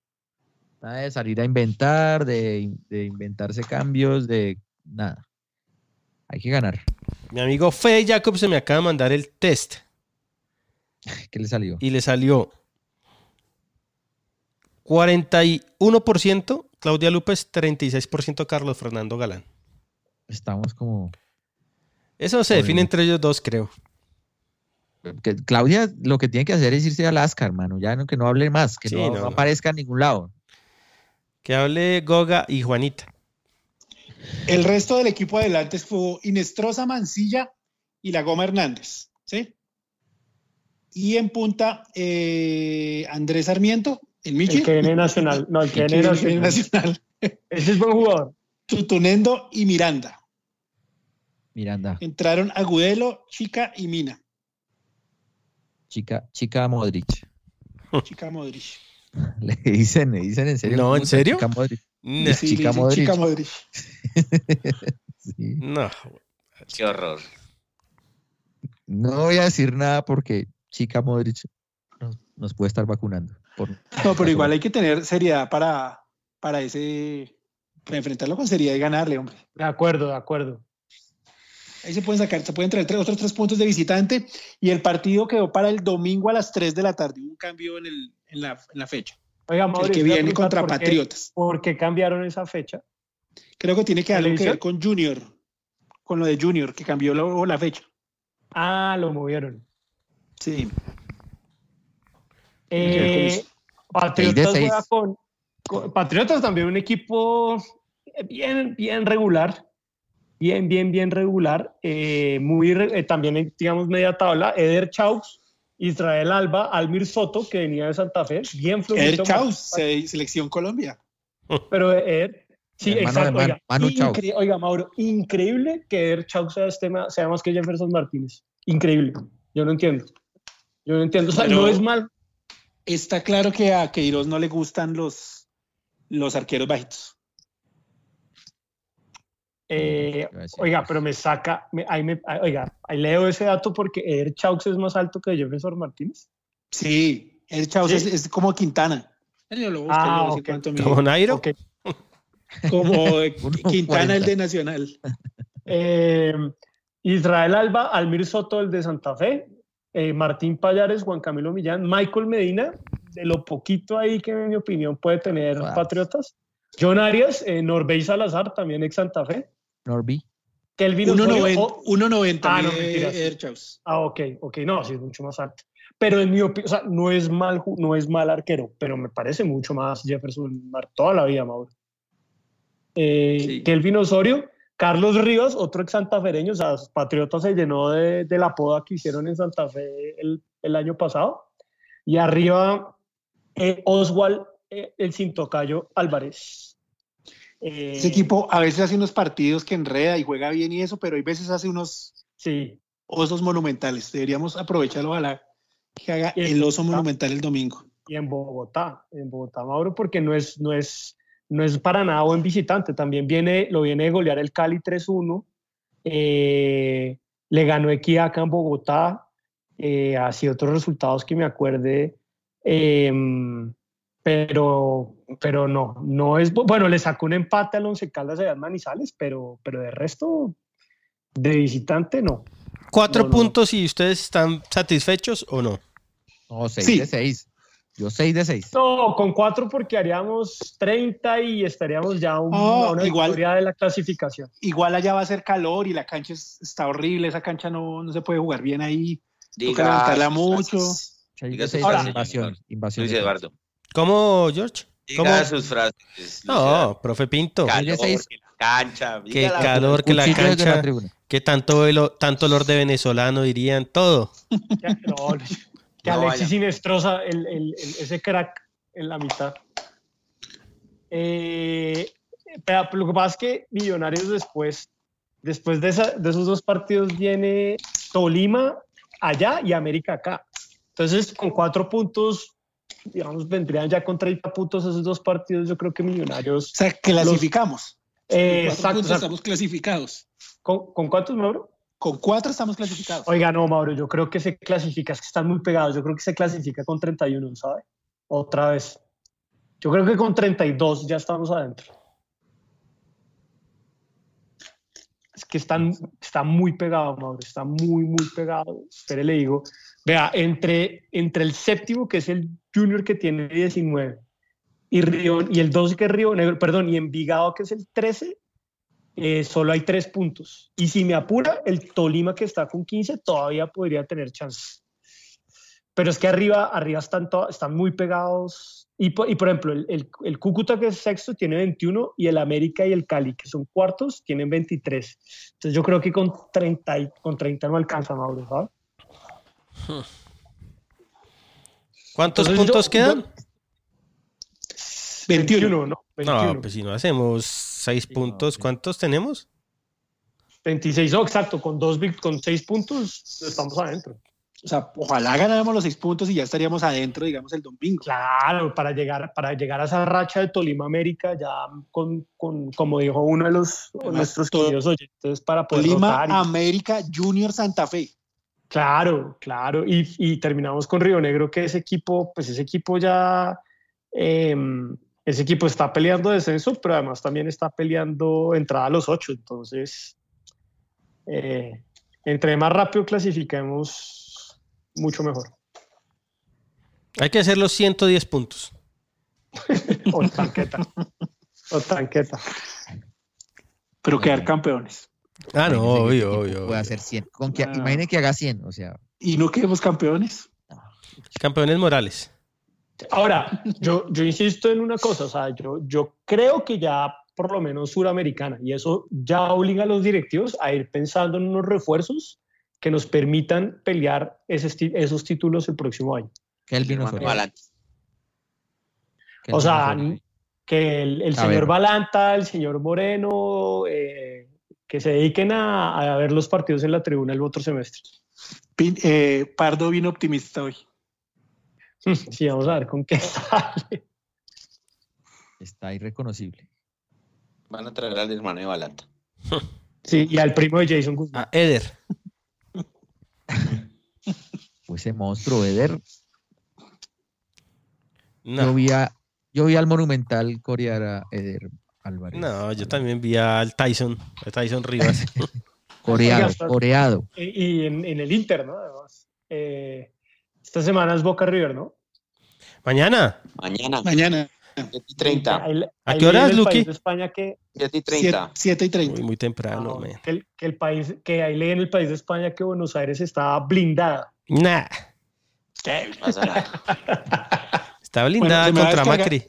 [0.84, 5.26] Nada de salir a inventar, de, de inventarse cambios, de nada.
[6.28, 6.78] Hay que ganar.
[7.32, 9.76] Mi amigo Fede Jacob se me acaba de mandar el test
[11.30, 11.78] ¿Qué le salió?
[11.80, 12.50] y le salió
[14.84, 19.42] 41% Claudia López, 36% Carlos Fernando Galán.
[20.28, 21.10] Estamos como...
[22.18, 23.70] Eso se define entre ellos dos, creo.
[25.22, 27.78] que Claudia lo que tiene que hacer es irse a Alaska, hermano.
[27.80, 29.26] Ya no, que no hable más, que Sí, no, no, no no.
[29.28, 30.30] aparezca en ningún lado.
[31.44, 33.14] Que hable Goga y Juanita.
[34.48, 37.52] El resto del equipo adelante fue Inestrosa Mancilla
[38.00, 39.54] y la Goma Hernández, ¿sí?
[40.94, 44.58] Y en punta, eh, Andrés Sarmiento, el Michi.
[44.58, 45.46] el que viene Nacional.
[45.50, 46.40] No, el que viene Nacional.
[46.40, 47.02] Nacional,
[47.50, 48.34] Ese es buen jugador.
[48.64, 50.18] Tutunendo y Miranda.
[51.52, 54.18] Miranda, Entraron Agudelo, Chica y Mina.
[55.88, 57.28] chica, chica Modric.
[58.02, 58.80] Chica Modric.
[59.40, 60.76] Le dicen, le dicen en serio.
[60.76, 61.34] No, ¿cómo ¿en serio?
[61.36, 61.80] Chica Modric.
[62.02, 62.32] Nah.
[62.34, 62.98] Sí, Chica Modric.
[63.04, 63.48] Chica Modric.
[65.18, 65.54] Sí.
[65.56, 65.90] No.
[66.76, 67.18] Qué horror.
[68.86, 71.38] No voy a decir nada porque Chica Modric
[72.00, 73.34] nos, nos puede estar vacunando.
[73.56, 73.70] por-
[74.04, 76.00] No, pero igual hay que tener seriedad para,
[76.40, 77.34] para ese,
[77.84, 79.34] para enfrentarlo con seriedad y ganarle, hombre.
[79.54, 80.62] De acuerdo, de acuerdo.
[81.84, 84.26] Ahí se pueden sacar, se pueden traer tres- otros tres puntos de visitante
[84.60, 87.20] y el partido quedó para el domingo a las 3 de la tarde.
[87.22, 89.16] Hubo un cambio en, el, en, la, en la fecha.
[89.46, 91.30] Oiga, El que viene contra por qué- Patriotas.
[91.34, 92.82] ¿Por qué cambiaron esa fecha?
[93.58, 95.18] Creo que tiene que algo que ver con Junior,
[96.02, 97.82] con lo de Junior, que cambió la, la fecha.
[98.50, 99.66] Ah, lo movieron.
[100.40, 100.68] Sí.
[102.70, 103.44] Eh,
[103.92, 105.16] Patriotas juega con,
[105.66, 107.62] con- Patriotas también un equipo
[108.28, 109.66] bien, bien regular.
[110.40, 111.76] Bien, bien, bien regular.
[111.82, 114.52] Eh, muy, eh, también, digamos, media tabla.
[114.56, 115.40] Eder Chaus,
[115.78, 118.42] Israel Alba, Almir Soto, que venía de Santa Fe.
[118.54, 119.06] Bien flojito.
[119.06, 120.98] Eder Chaus, se- selección Colombia.
[121.70, 122.46] Pero Eder,
[122.76, 123.32] sí, exacto.
[123.32, 124.16] Man- Oiga, Manu Chaus.
[124.16, 128.44] incre- oiga, Mauro, increíble que Eder Chaus sea, este sea más que Jefferson Martínez.
[128.66, 129.12] Increíble.
[129.54, 130.04] Yo no entiendo.
[130.84, 131.30] Yo no entiendo.
[131.30, 132.08] O sea, Pero- no es mal.
[132.86, 135.48] Está claro que a Queiroz no le gustan los,
[136.10, 137.16] los arqueros bajitos.
[139.76, 140.28] Eh,
[140.58, 144.34] oiga, pero me saca, me- ahí me, ah, oiga, ahí leo ese dato porque Eder
[144.34, 146.28] Chaux es más alto que Jefferson Martínez.
[146.70, 147.96] Sí, Eder Chaus ¿Sí?
[147.96, 149.10] es, es como Quintana.
[149.50, 150.82] Yo lo busco, Ah, yo sé.
[150.82, 151.34] ¿Como Nairo?
[151.36, 151.48] Ok.
[152.70, 152.94] Como
[153.68, 154.26] Quintana, el 40.
[154.26, 154.88] de Nacional.
[155.64, 156.34] Eh,
[157.02, 159.46] Israel Alba, Almir Soto, el de Santa Fe,
[159.92, 162.72] eh, Martín Payares, Juan Camilo Millán, Michael Medina,
[163.12, 165.74] de lo poquito ahí que en mi opinión puede tener Wow.
[165.74, 166.36] Patriotas.
[166.80, 169.48] John Arias, eh, Norbey Salazar, también ex Santa Fe.
[169.84, 170.24] Norby.
[170.76, 173.36] Kelvin Osorio, 1.90 oh, 1.90 Ah, no, mentiras.
[173.38, 173.80] Chaus.
[173.84, 175.62] Ah, ok, ok, no, sí es mucho más alto.
[175.98, 179.08] Pero en mi opinión, o sea, no es mal, no es mal arquero, pero me
[179.08, 181.70] parece mucho más Jefferson Mar toda la vida, Mauro.
[182.96, 183.62] Eh, Sí.
[183.62, 188.54] Kelvin Osorio, Carlos Rivas, otro ex santafereño, o sea, Patriota se llenó de, de la
[188.54, 191.44] poda que hicieron en Santa Fe el, el año pasado.
[192.04, 192.96] Y arriba,
[193.54, 196.73] eh, Oswald, eh, el Cintocayo Álvarez.
[197.66, 200.98] Eh, Ese equipo a veces hace unos partidos que enreda y juega bien y eso,
[200.98, 204.12] pero hay veces hace unos Sí, osos monumentales.
[204.12, 205.40] Deberíamos aprovecharlo, ojalá
[205.94, 207.84] que haga el oso monumental el domingo.
[208.06, 211.16] y en Bogotá, en Bogotá, Mauro, porque no es, no es,
[211.48, 212.92] no es para nada buen visitante.
[212.92, 215.46] También viene, lo viene de golear el Cali 3-1.
[216.04, 217.18] eh,
[217.50, 219.26] le ganó Equidad acá en Bogotá.
[219.78, 222.16] eh, así otros resultados que me acuerde.
[222.64, 223.72] em,
[224.22, 226.52] pero, pero no, no es.
[226.52, 229.90] bu- Bueno, le sacó un empate al Once Caldas allá en Manizales, pero, pero de
[229.90, 230.54] resto,
[231.34, 232.44] de visitante, no.
[232.90, 233.34] Cuatro No, no.
[233.34, 235.80] puntos y ustedes están satisfechos o no.
[236.50, 236.98] No, 6 Sí.
[237.00, 237.48] de 6.
[237.96, 238.70] Yo 6 de 6.
[238.74, 243.30] No, con cuatro porque haríamos 30 y estaríamos ya un- Oh, a una igual.
[243.30, 244.50] victoria de la clasificación.
[244.60, 247.28] Igual allá va a ser calor y la cancha es- está horrible.
[247.28, 249.20] Esa cancha no, no se puede jugar bien ahí.
[249.56, 250.78] Diga mucho.
[250.78, 251.28] frases.
[251.36, 252.56] 6 Diga de sus 6 frases, invasión.
[252.68, 253.52] invasión Luis Eduardo.
[253.92, 254.84] ¿Cómo, George?
[255.06, 255.44] Diga ¿Cómo?
[255.44, 256.42] sus frases.
[256.44, 257.66] No, profe Pinto.
[257.66, 259.22] Calor, que la cancha.
[259.24, 260.82] Qué calor, que la cancha,
[261.28, 264.32] que tanto, tanto olor de venezolano dirían todo.
[264.50, 264.58] No,
[266.02, 266.48] que No Alexis.
[266.48, 268.60] Sinestrosa, el, el- el- ese crack
[268.94, 269.54] en la mitad.
[271.10, 272.10] Eh,
[272.64, 274.88] pero lo que pasa es que Millonarios después,
[275.42, 277.76] después de, esa- de esos dos partidos viene
[278.12, 278.78] Tolima
[279.20, 280.46] allá y América acá.
[280.90, 282.53] Entonces, con cuatro puntos,
[283.04, 285.68] digamos, vendrían ya con 30 puntos esos dos partidos.
[285.68, 286.72] Yo creo que Millonarios.
[286.72, 287.98] O sea, clasificamos.
[288.28, 290.28] Eh, Con cuatro exacto, o sea, estamos clasificados.
[290.62, 291.70] ¿con, ¿Con cuántos, Mauro?
[291.98, 293.28] Con cuatro estamos clasificados.
[293.28, 296.16] Oiga, no, Mauro, yo creo que se clasifica, es que están muy pegados, yo creo
[296.16, 297.82] que se clasifica con 31, ¿sabe?
[298.28, 298.98] Otra vez.
[299.80, 301.86] Yo creo que con 32 ya estamos adentro.
[305.34, 308.82] Es que están, está muy pegado, Mauro, está muy, muy pegado.
[308.88, 309.62] Espere, le digo.
[310.04, 314.18] Vea, entre, entre el séptimo, que es el Junior que tiene 19,
[314.90, 317.86] y, Río, y el 12 que es Río Negro, perdón, y Envigado que es el
[317.92, 318.36] 13,
[319.16, 320.72] eh, solo hay tres puntos.
[320.76, 324.80] Y si me apura, el Tolima que está con 15 todavía podría tener chance.
[325.94, 328.88] Pero es que arriba, arriba están, están muy pegados.
[328.98, 332.38] Y, y por ejemplo, el, el, el Cúcuta que es sexto tiene 21 y el
[332.38, 335.18] América y el Cali que son cuartos tienen 23.
[335.54, 338.70] Entonces yo creo que con 30, y- con 30 no alcanza, Mauro, ¿sabes?
[342.14, 343.26] ¿Cuántos Entonces, puntos yo- quedan?
[345.28, 345.86] 21.
[345.86, 346.04] ¿no?
[346.16, 346.54] 21.
[346.54, 348.60] No, pues si no hacemos seis Sí, no, puntos, sí.
[348.60, 349.48] ¿cuántos tenemos?
[350.64, 354.18] 26, oh, exacto, con, dos, con 6 puntos estamos adentro.
[354.64, 358.02] O sea, ojalá ganáramos los seis puntos y ya estaríamos adentro, digamos, el domingo.
[358.02, 361.48] Claro, para llegar, para llegar a esa racha de Tolima América, ya
[361.90, 366.30] con, con como dijo uno de los Además, nuestros queridos oyentes, para poder Tolima, y-
[366.32, 368.08] América, Junior Santa Fe.
[368.68, 369.84] Claro, claro.
[369.86, 373.58] Y, y terminamos con Río Negro, que ese equipo, pues ese equipo ya,
[374.12, 374.56] eh,
[375.24, 379.32] ese equipo está peleando descenso, pero además también está peleando entrada a los ocho.
[379.32, 380.16] Entonces,
[381.26, 381.82] eh,
[382.24, 384.60] entre más rápido clasifiquemos,
[384.96, 385.48] mucho mejor.
[387.20, 388.72] Hay que hacer los 110 puntos.
[390.12, 390.78] O tanqueta.
[391.70, 392.38] o tanqueta.
[394.02, 395.08] Pero quedar campeones.
[395.52, 396.66] Ah, no, que obvio, obvio.
[396.66, 397.28] Puede hacer 100.
[397.32, 397.72] Con que, Ah.
[397.74, 400.48] Imagine que haga 100, o sea, Y no quedemos campeones.
[401.40, 402.30] Campeones morales.
[403.10, 407.50] Ahora, yo, yo insisto en una cosa, o sea, yo, yo creo que ya por
[407.50, 411.66] lo menos suramericana, y eso ya obliga a los directivos a ir pensando en unos
[411.66, 412.40] refuerzos
[412.80, 416.30] que nos permitan pelear ese esos títulos el próximo año.
[416.70, 417.26] Osorio.
[417.26, 417.60] Balanta.
[419.42, 419.96] Kelvin O sea,
[420.64, 421.66] que el, el señor.
[421.66, 424.48] Balanta, el señor Moreno, eh,
[424.94, 428.00] que se dediquen a, a ver los partidos en la tribuna el otro semestre.
[428.76, 430.76] Pin- eh, Pardo vino optimista hoy.
[432.30, 434.06] Sí, vamos a ver con qué sale.
[435.58, 436.68] está irreconocible.
[437.70, 439.04] Van a traer al hermano de Balanta.
[440.04, 441.42] Sí, y al primo de Jason Guzmán.
[441.44, 441.82] Ah, Eder.
[444.86, 445.98] Pues ese monstruo, Eder.
[448.44, 449.12] Yo, No, vi a-
[449.52, 451.68] yo vi al Monumental corear a Eder
[452.04, 452.38] Álvarez.
[452.40, 454.16] no, yo también vi al Tyson,
[454.46, 455.24] a Tyson Rivas.
[456.02, 457.28] Coreado, Oiga, coreado.
[457.34, 458.76] Y, y en, en el Inter, ¿no?
[458.76, 460.12] Además, eh,
[460.62, 461.94] esta semana es Boca River, ¿no?
[462.84, 463.40] Mañana.
[463.54, 465.64] Mañana, Mañana, 7 y 30.
[465.64, 466.70] Ahí- ¿A qué horas, Luqui?
[466.72, 468.50] país de España que, 7 y 7, 30.
[468.54, 469.14] 7 y 30.
[469.14, 470.10] Muy, muy temprano, man.
[470.22, 472.94] que, el, que el país, que ahí leí en el país de España que Buenos
[472.96, 474.30] Aires estaba blindada.
[474.48, 474.84] Nah,
[475.86, 477.96] No pasa nada.
[478.02, 479.04] está blindada contra.
[479.06, 479.42] Macri.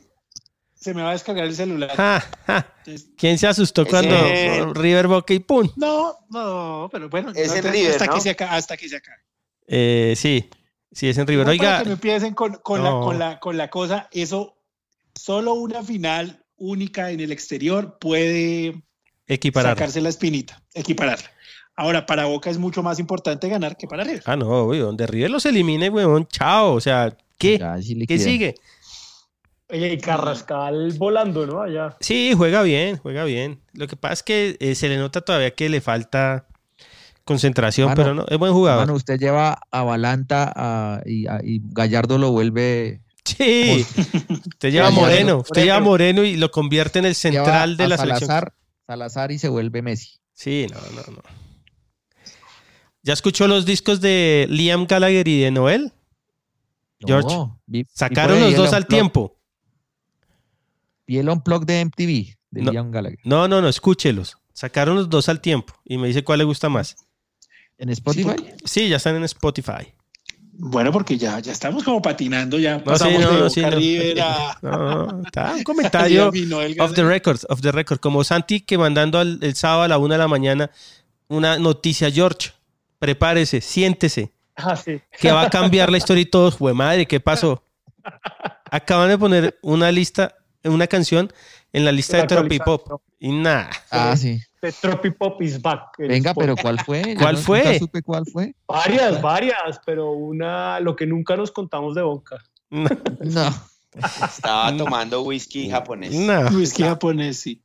[0.86, 1.90] Se me va a descargar el celular.
[1.96, 2.74] Ja, ja.
[2.86, 5.68] Entonces, ¿Quién se asustó cuando River Boca y pum?
[5.78, 8.14] No, no, pero bueno, Es no el te- River, hasta, ¿no?
[8.14, 9.18] que se acabe, hasta que se acabe.
[9.66, 10.48] Eh, sí,
[10.92, 11.48] sí, es en River.
[11.48, 13.02] No para Oiga, que me empiecen con, con la, No.
[13.02, 14.62] con, la, con la cosa, eso,
[15.16, 18.84] solo una final única en el exterior puede
[19.26, 19.76] equiparar.
[19.76, 21.32] sacarse la espinita, equipararla.
[21.76, 24.22] Ahora, para Boca es mucho más importante ganar que para River.
[24.28, 24.72] Ah, no.
[24.72, 26.74] Donde River los elimine, weón, chao.
[26.76, 27.58] O sea, ¿qué?
[27.58, 28.54] Ya, sí ¿Qué sigue?
[29.76, 31.62] Oye, y Carrascal volando, ¿no?
[31.62, 31.98] Allá.
[32.00, 33.60] Sí, juega bien, juega bien.
[33.74, 36.48] Lo que pasa es que eh, se le nota todavía que le falta
[37.24, 38.86] concentración, Mano, pero no, es buen jugador.
[38.88, 43.02] Mano, usted lleva a Balanta a- y, a- y Gallardo lo vuelve.
[43.26, 43.86] sí,
[44.48, 47.78] usted lleva a Moreno, usted lleva a Moreno y lo convierte en el lleva central
[47.78, 48.28] de a la selección.
[48.30, 48.54] Salazar,
[48.88, 50.20] Salazar y se vuelve Messi.
[50.34, 51.22] Sí, no, no, no.
[53.04, 55.94] ¿Ya escuchó los discos de Liam Gallagher y de Noel?
[57.06, 59.35] George, No, vi- vi Sacaron los dos al tiempo.
[61.08, 62.72] Vi el unplug de MTV de No.
[62.72, 63.20] Liam Gallagher.
[63.24, 64.38] No, no, no, escúchelos.
[64.54, 66.96] Sacaron los dos al tiempo y me dice cuál le gusta más.
[67.78, 68.36] ¿En Spotify?
[68.64, 69.94] Sí, ya están en Spotify.
[70.58, 73.50] Bueno, porque ya, ya estamos como patinando, ya No, sí, pasamos no, de no, Boca
[73.50, 73.70] sí, no.
[73.72, 74.58] River a...
[74.62, 74.72] No,
[75.12, 78.00] no, está un comentario y off the record, off the record.
[78.00, 80.72] Como Santi que mandando al- el sábado a la una de la mañana
[81.28, 82.52] una noticia, George,
[83.00, 85.02] prepárese, siéntese, Ah, sí.
[85.20, 87.62] que va a cambiar la historia y todos, fue madre, ¿qué pasó?
[88.72, 90.36] Acaban de poner una lista,
[90.74, 91.32] una canción
[91.74, 93.02] en la lista de Tropipop.
[93.20, 93.70] Y nada.
[93.92, 94.40] Ah, sí.
[94.62, 96.00] The Tropipop is back.
[96.00, 96.54] en Venga, Spotify.
[96.54, 97.16] pero ¿cuál fue?
[97.20, 97.64] ¿Cuál no- fue?
[97.64, 98.56] nunca supe cuál fue.
[98.68, 102.38] Varias, varias, pero una, lo que nunca nos contamos de Boca.
[102.70, 103.54] No.
[103.94, 106.14] Estaba tomando whisky japonés.
[106.14, 106.48] No.
[106.50, 107.62] Whisky japonés, sí.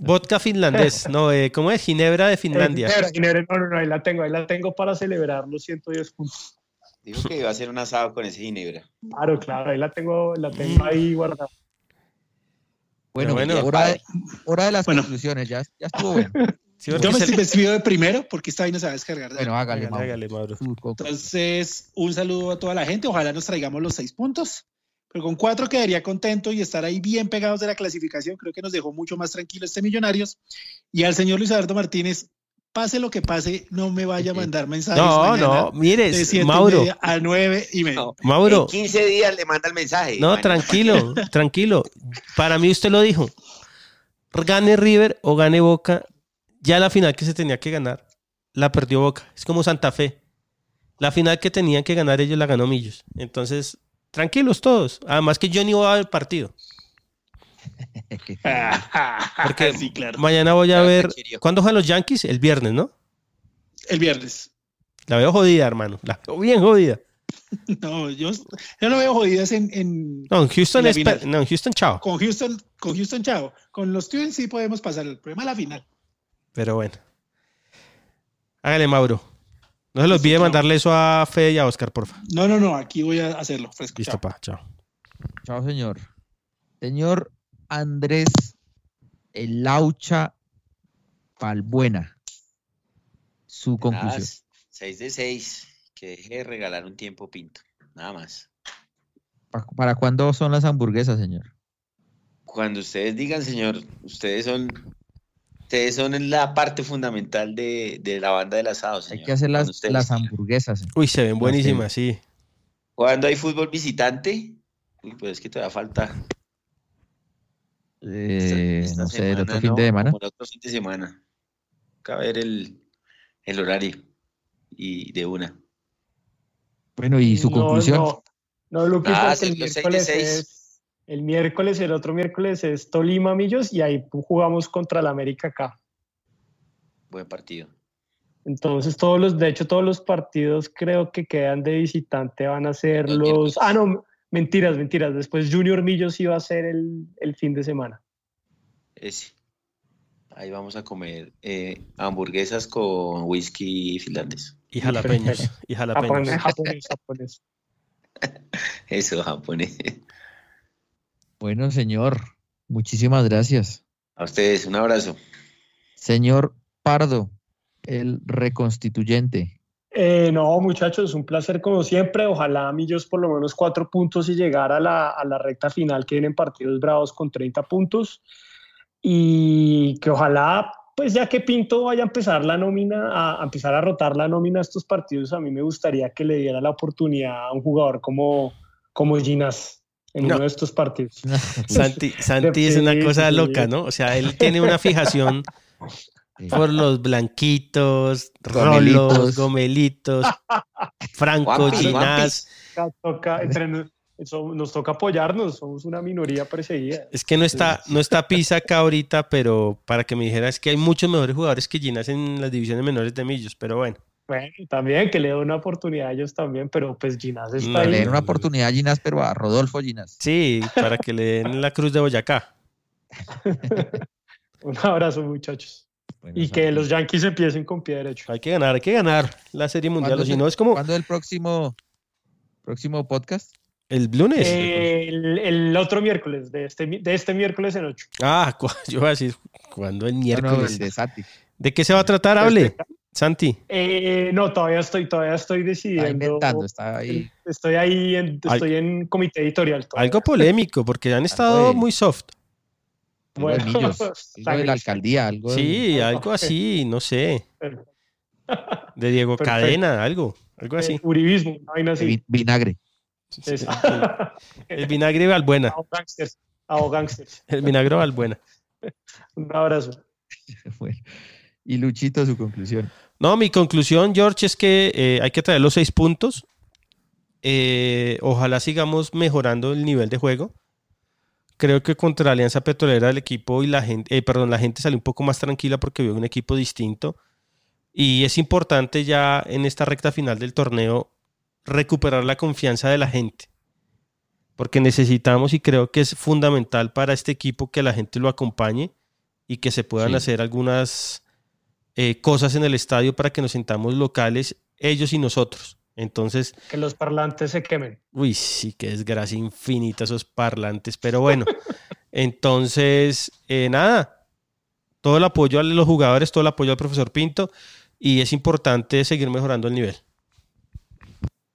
[0.00, 1.82] Vodka finlandés, no, eh, ¿cómo es?
[1.82, 2.86] Ginebra de Finlandia.
[2.86, 5.64] Eh, Ginebra, Ginebra, no, no, no, ahí la tengo, ahí la tengo para celebrar los
[5.64, 6.54] 110 puntos.
[7.02, 8.82] Dijo que iba a hacer un asado con ese ginebra.
[9.10, 11.48] Claro, claro, ahí la tengo, la tengo ahí guardada.
[13.24, 13.64] Bueno, bueno.
[13.66, 14.02] hora, de,
[14.44, 15.02] hora de las Bueno.
[15.02, 15.48] conclusiones.
[15.48, 16.30] Ya, ya estuvo bueno.
[16.80, 19.34] Sí, Yo me despido de primero porque esta vaina se va a descargar.
[19.34, 20.00] Bueno, hágale, Hágale, Mau.
[20.00, 20.56] hágale, Mauro.
[20.60, 23.08] Entonces, un saludo a toda la gente.
[23.08, 24.64] Ojalá nos traigamos los seis puntos.
[25.12, 28.36] Pero con cuatro quedaría contento y estar ahí bien pegados de la clasificación.
[28.36, 30.38] Creo que nos dejó mucho más tranquilo este Millonarios.
[30.92, 32.28] Y al señor Luis Alberto Martínez,
[32.78, 35.02] pase lo que pase, no me vaya a mandar mensajes.
[35.02, 37.96] No, mañana no, mire, y Mauro, a nueve y media.
[37.96, 38.14] No.
[38.22, 40.18] Mauro, En 15 días le manda el mensaje.
[40.20, 41.82] no, tranquilo, tranquilo.
[42.36, 43.28] Para mí usted lo dijo.
[44.32, 46.04] Gane River o gane Boca,
[46.60, 48.06] ya la final que se tenía que ganar,
[48.52, 49.26] la perdió Boca.
[49.34, 50.22] Es como Santa Fe.
[51.00, 53.02] La final que tenían que ganar ellos la ganó Millos.
[53.16, 53.78] Entonces,
[54.12, 55.00] tranquilos todos.
[55.08, 56.54] Además que yo ni voy a ver el partido.
[59.44, 60.18] Porque sí, claro.
[60.18, 61.08] mañana voy a Claro, ver...
[61.40, 62.24] ¿Cuándo juegan los Yankees?
[62.24, 62.90] El viernes, ¿no?
[63.88, 64.50] El viernes.
[65.06, 65.98] La veo jodida, hermano.
[66.02, 66.98] La veo bien jodida.
[67.80, 68.30] No, yo,
[68.80, 71.26] yo no veo jodidas en, en- No, en Houston La es.
[71.26, 71.98] No, en Houston, chao.
[72.00, 73.52] con Houston, con Houston, chao.
[73.70, 75.06] Con los Twins sí podemos pasar.
[75.06, 75.86] El problema es la final.
[76.52, 76.92] Pero bueno.
[78.62, 79.20] Hágale, Mauro.
[79.94, 82.22] No se le olvide mandarle eso a Fede y a Oscar, porfa.
[82.34, 83.70] No, no, no, aquí voy a hacerlo.
[83.72, 83.96] Fresco.
[83.98, 84.20] Listo, chao.
[84.20, 84.38] pa.
[84.40, 84.60] Chao.
[85.46, 85.98] Chao, señor.
[86.80, 87.30] Señor
[87.68, 88.26] Andrés
[89.32, 90.34] El Laucha
[91.38, 92.16] Palbuena.
[93.46, 94.26] Su conclusión.
[94.70, 95.68] 6 de 6.
[95.94, 97.60] Que deje de regalar un tiempo pinto.
[97.94, 98.50] Nada más.
[99.50, 101.54] ¿Pa- ¿Para cuándo son las hamburguesas, señor?
[102.44, 104.68] Cuando ustedes digan, señor, ustedes son.
[105.62, 109.26] Ustedes son la parte fundamental de, de la banda del asado, Hay señor.
[109.26, 110.78] que hacer las, hamburguesas.
[110.78, 110.92] señor.
[110.96, 112.18] Uy, se ven buenísimas, sí.
[112.94, 114.54] Cuando hay fútbol visitante,
[115.02, 116.14] uy, pues es que todavía falta.
[118.00, 120.10] Eh, esta no sé, el otro semana, fin de semana.
[120.10, 121.24] El otro fin de semana.
[122.00, 122.80] Acaba ver el,
[123.44, 123.96] el horario.
[124.70, 125.58] Y de una.
[126.96, 127.98] Bueno, ¿y su No, conclusión?
[128.70, 130.82] No, no, Ah, que el de miércoles es.
[131.06, 135.80] El miércoles, el otro miércoles es Tolima Millos y ahí jugamos contra el América acá.
[137.08, 137.68] Buen partido.
[138.44, 142.74] Entonces, todos los, de hecho, todos los partidos creo que quedan de visitante van a
[142.74, 143.58] ser Los los.
[143.60, 145.14] Ah, no, mentiras, mentiras.
[145.14, 148.02] Después Junior Millos iba a ser el, el fin de semana.
[148.94, 149.32] Ese.
[150.30, 154.56] Ahí vamos a comer eh, hamburguesas con whisky finlandés.
[154.70, 155.50] Y jalapeños.
[155.66, 156.28] Y jalapeños.
[156.28, 157.42] Japonés, japonés, japonés.
[158.88, 159.78] Eso, japonés.
[161.40, 162.20] Bueno, señor,
[162.68, 163.84] muchísimas gracias.
[164.14, 165.16] A ustedes, un abrazo.
[165.96, 167.30] Señor Pardo,
[167.84, 169.57] el reconstituyente.
[170.00, 172.24] Eh, no, muchachos, un placer como siempre.
[172.24, 176.06] Ojalá Millos por lo menos cuatro puntos y llegar a la, a la recta final
[176.06, 178.22] que vienen partidos bravos con 30 puntos.
[179.02, 183.74] Y que ojalá, pues ya que Pinto vaya a empezar la nómina, a, a empezar
[183.74, 186.70] a rotar la nómina a estos partidos, a mí me gustaría que le diera la
[186.70, 188.52] oportunidad a un jugador como,
[188.92, 189.82] como Ginas
[190.14, 190.36] en No.
[190.36, 191.22] uno de estos partidos.
[191.68, 193.82] Santi, Santi es una cosa loca, ¿no?
[193.82, 195.42] O sea, él tiene una fijación
[196.50, 199.36] por los blanquitos, rolos, Gomelitos.
[199.36, 200.26] gomelitos,
[201.12, 202.48] Franco, Ginás.
[204.54, 207.04] Nos toca, apoyarnos, somos una minoría perseguida.
[207.12, 210.58] Es que no está, no está Pisa acá ahorita, pero para que me dijera es
[210.58, 213.96] que hay muchos mejores jugadores que Ginás en las divisiones menores de Millos, pero bueno.
[214.26, 217.78] Bueno, también que le dé una oportunidad a ellos también, pero pues Ginás está No,
[217.78, 217.88] ahí.
[217.90, 220.16] Le den una oportunidad a Ginás, pero a Rodolfo Ginás.
[220.20, 222.54] Sí, para que le den la cruz de Boyacá.
[224.62, 225.87] Un abrazo, muchachos.
[226.34, 228.30] Y que los Yankees empiecen con pie derecho.
[228.32, 230.10] Hay que ganar, hay que ganar la Serie Mundial.
[230.18, 231.74] ¿cuándo o Si es no, el- es como ¿Cuándo es el próximo,
[232.64, 233.54] próximo podcast?
[233.88, 234.46] el lunes.
[234.46, 238.06] El, el otro miércoles, de este, de este miércoles en 8.
[238.22, 239.34] Ah, cu- yo iba a decir,
[239.74, 240.72] ¿cuándo el No, no, miércoles?
[240.72, 241.22] el de Santi.
[241.56, 242.36] ¿De qué se va a tratar?
[242.36, 242.76] Hable,
[243.12, 243.56] Santi.
[243.68, 246.10] Eh, no, todavía estoy, todavía estoy Está decidiendo.
[246.10, 247.30] inventando, está ahí.
[247.46, 249.88] Estoy ahí, en, Al- estoy en comité editorial.
[249.88, 250.04] todavía.
[250.10, 252.24] Algo polémico, porque han estado muy soft.
[253.46, 254.00] Algo de Bueno, Millos,
[254.46, 257.46] algo de la alcaldía, algo Sí, algo así, no sé.
[258.96, 259.60] De Diego Perfecto.
[259.60, 260.94] Cadena, algo, algo así.
[260.94, 262.04] Eh, Uribismo, una vaina así.
[262.06, 262.76] vi- vinagre.
[263.46, 263.66] Es-
[264.68, 265.68] El vinagre Valbuena.
[266.66, 267.44] Hago gangsters.
[267.46, 268.38] El vinagre Valbuena.
[269.34, 269.90] Un abrazo.
[270.78, 270.96] Bueno,
[271.64, 272.90] Y Luchito, su conclusión.
[273.18, 276.46] No, mi conclusión, George, es que eh, hay que traer los seis puntos.
[277.42, 280.52] Eh, ojalá sigamos mejorando el nivel de juego.
[281.58, 284.96] Creo que contra Alianza Petrolera el equipo y la gente, eh, perdón, la gente salió
[284.96, 287.16] un poco más tranquila porque vio un equipo distinto.
[287.92, 291.12] Y es importante ya en esta recta final del torneo
[291.64, 293.50] recuperar la confianza de la gente.
[294.54, 298.92] Porque necesitamos y creo que es fundamental para este equipo que la gente lo acompañe
[299.48, 300.16] y que se puedan Sí.
[300.16, 301.24] hacer algunas
[301.96, 305.77] eh, cosas en el estadio para que nos sintamos locales, ellos y nosotros.
[306.00, 307.98] Entonces, Que los parlantes se quemen.
[308.12, 311.44] uy, sí, qué desgracia infinita esos parlantes, pero bueno,
[312.12, 314.24] entonces, eh, nada,
[315.00, 317.50] todo el apoyo a los jugadores, todo el apoyo al profesor Pinto
[317.98, 319.96] y es importante seguir mejorando el nivel.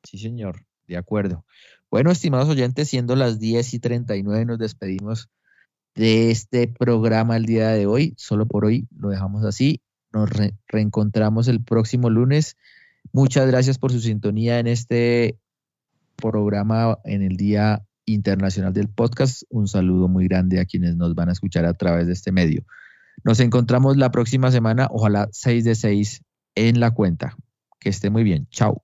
[0.04, 1.46] Sí, señor, de acuerdo.
[1.90, 5.30] Bueno, estimados oyentes, siendo las 10 y 39, nos despedimos
[5.96, 8.14] de este programa el día de hoy.
[8.18, 9.82] Solo por hoy lo dejamos así.
[10.12, 12.58] Nos re- reencontramos el próximo lunes.
[13.12, 15.38] Muchas gracias por su sintonía en este
[16.16, 19.44] programa en el Día Internacional del Podcast.
[19.50, 22.64] Un saludo muy grande a quienes nos van a escuchar a través de este medio.
[23.24, 26.22] Nos encontramos la próxima semana, ojalá 6 de 6
[26.56, 27.36] en la cuenta.
[27.80, 28.48] Que esté muy bien.
[28.50, 28.84] Chao.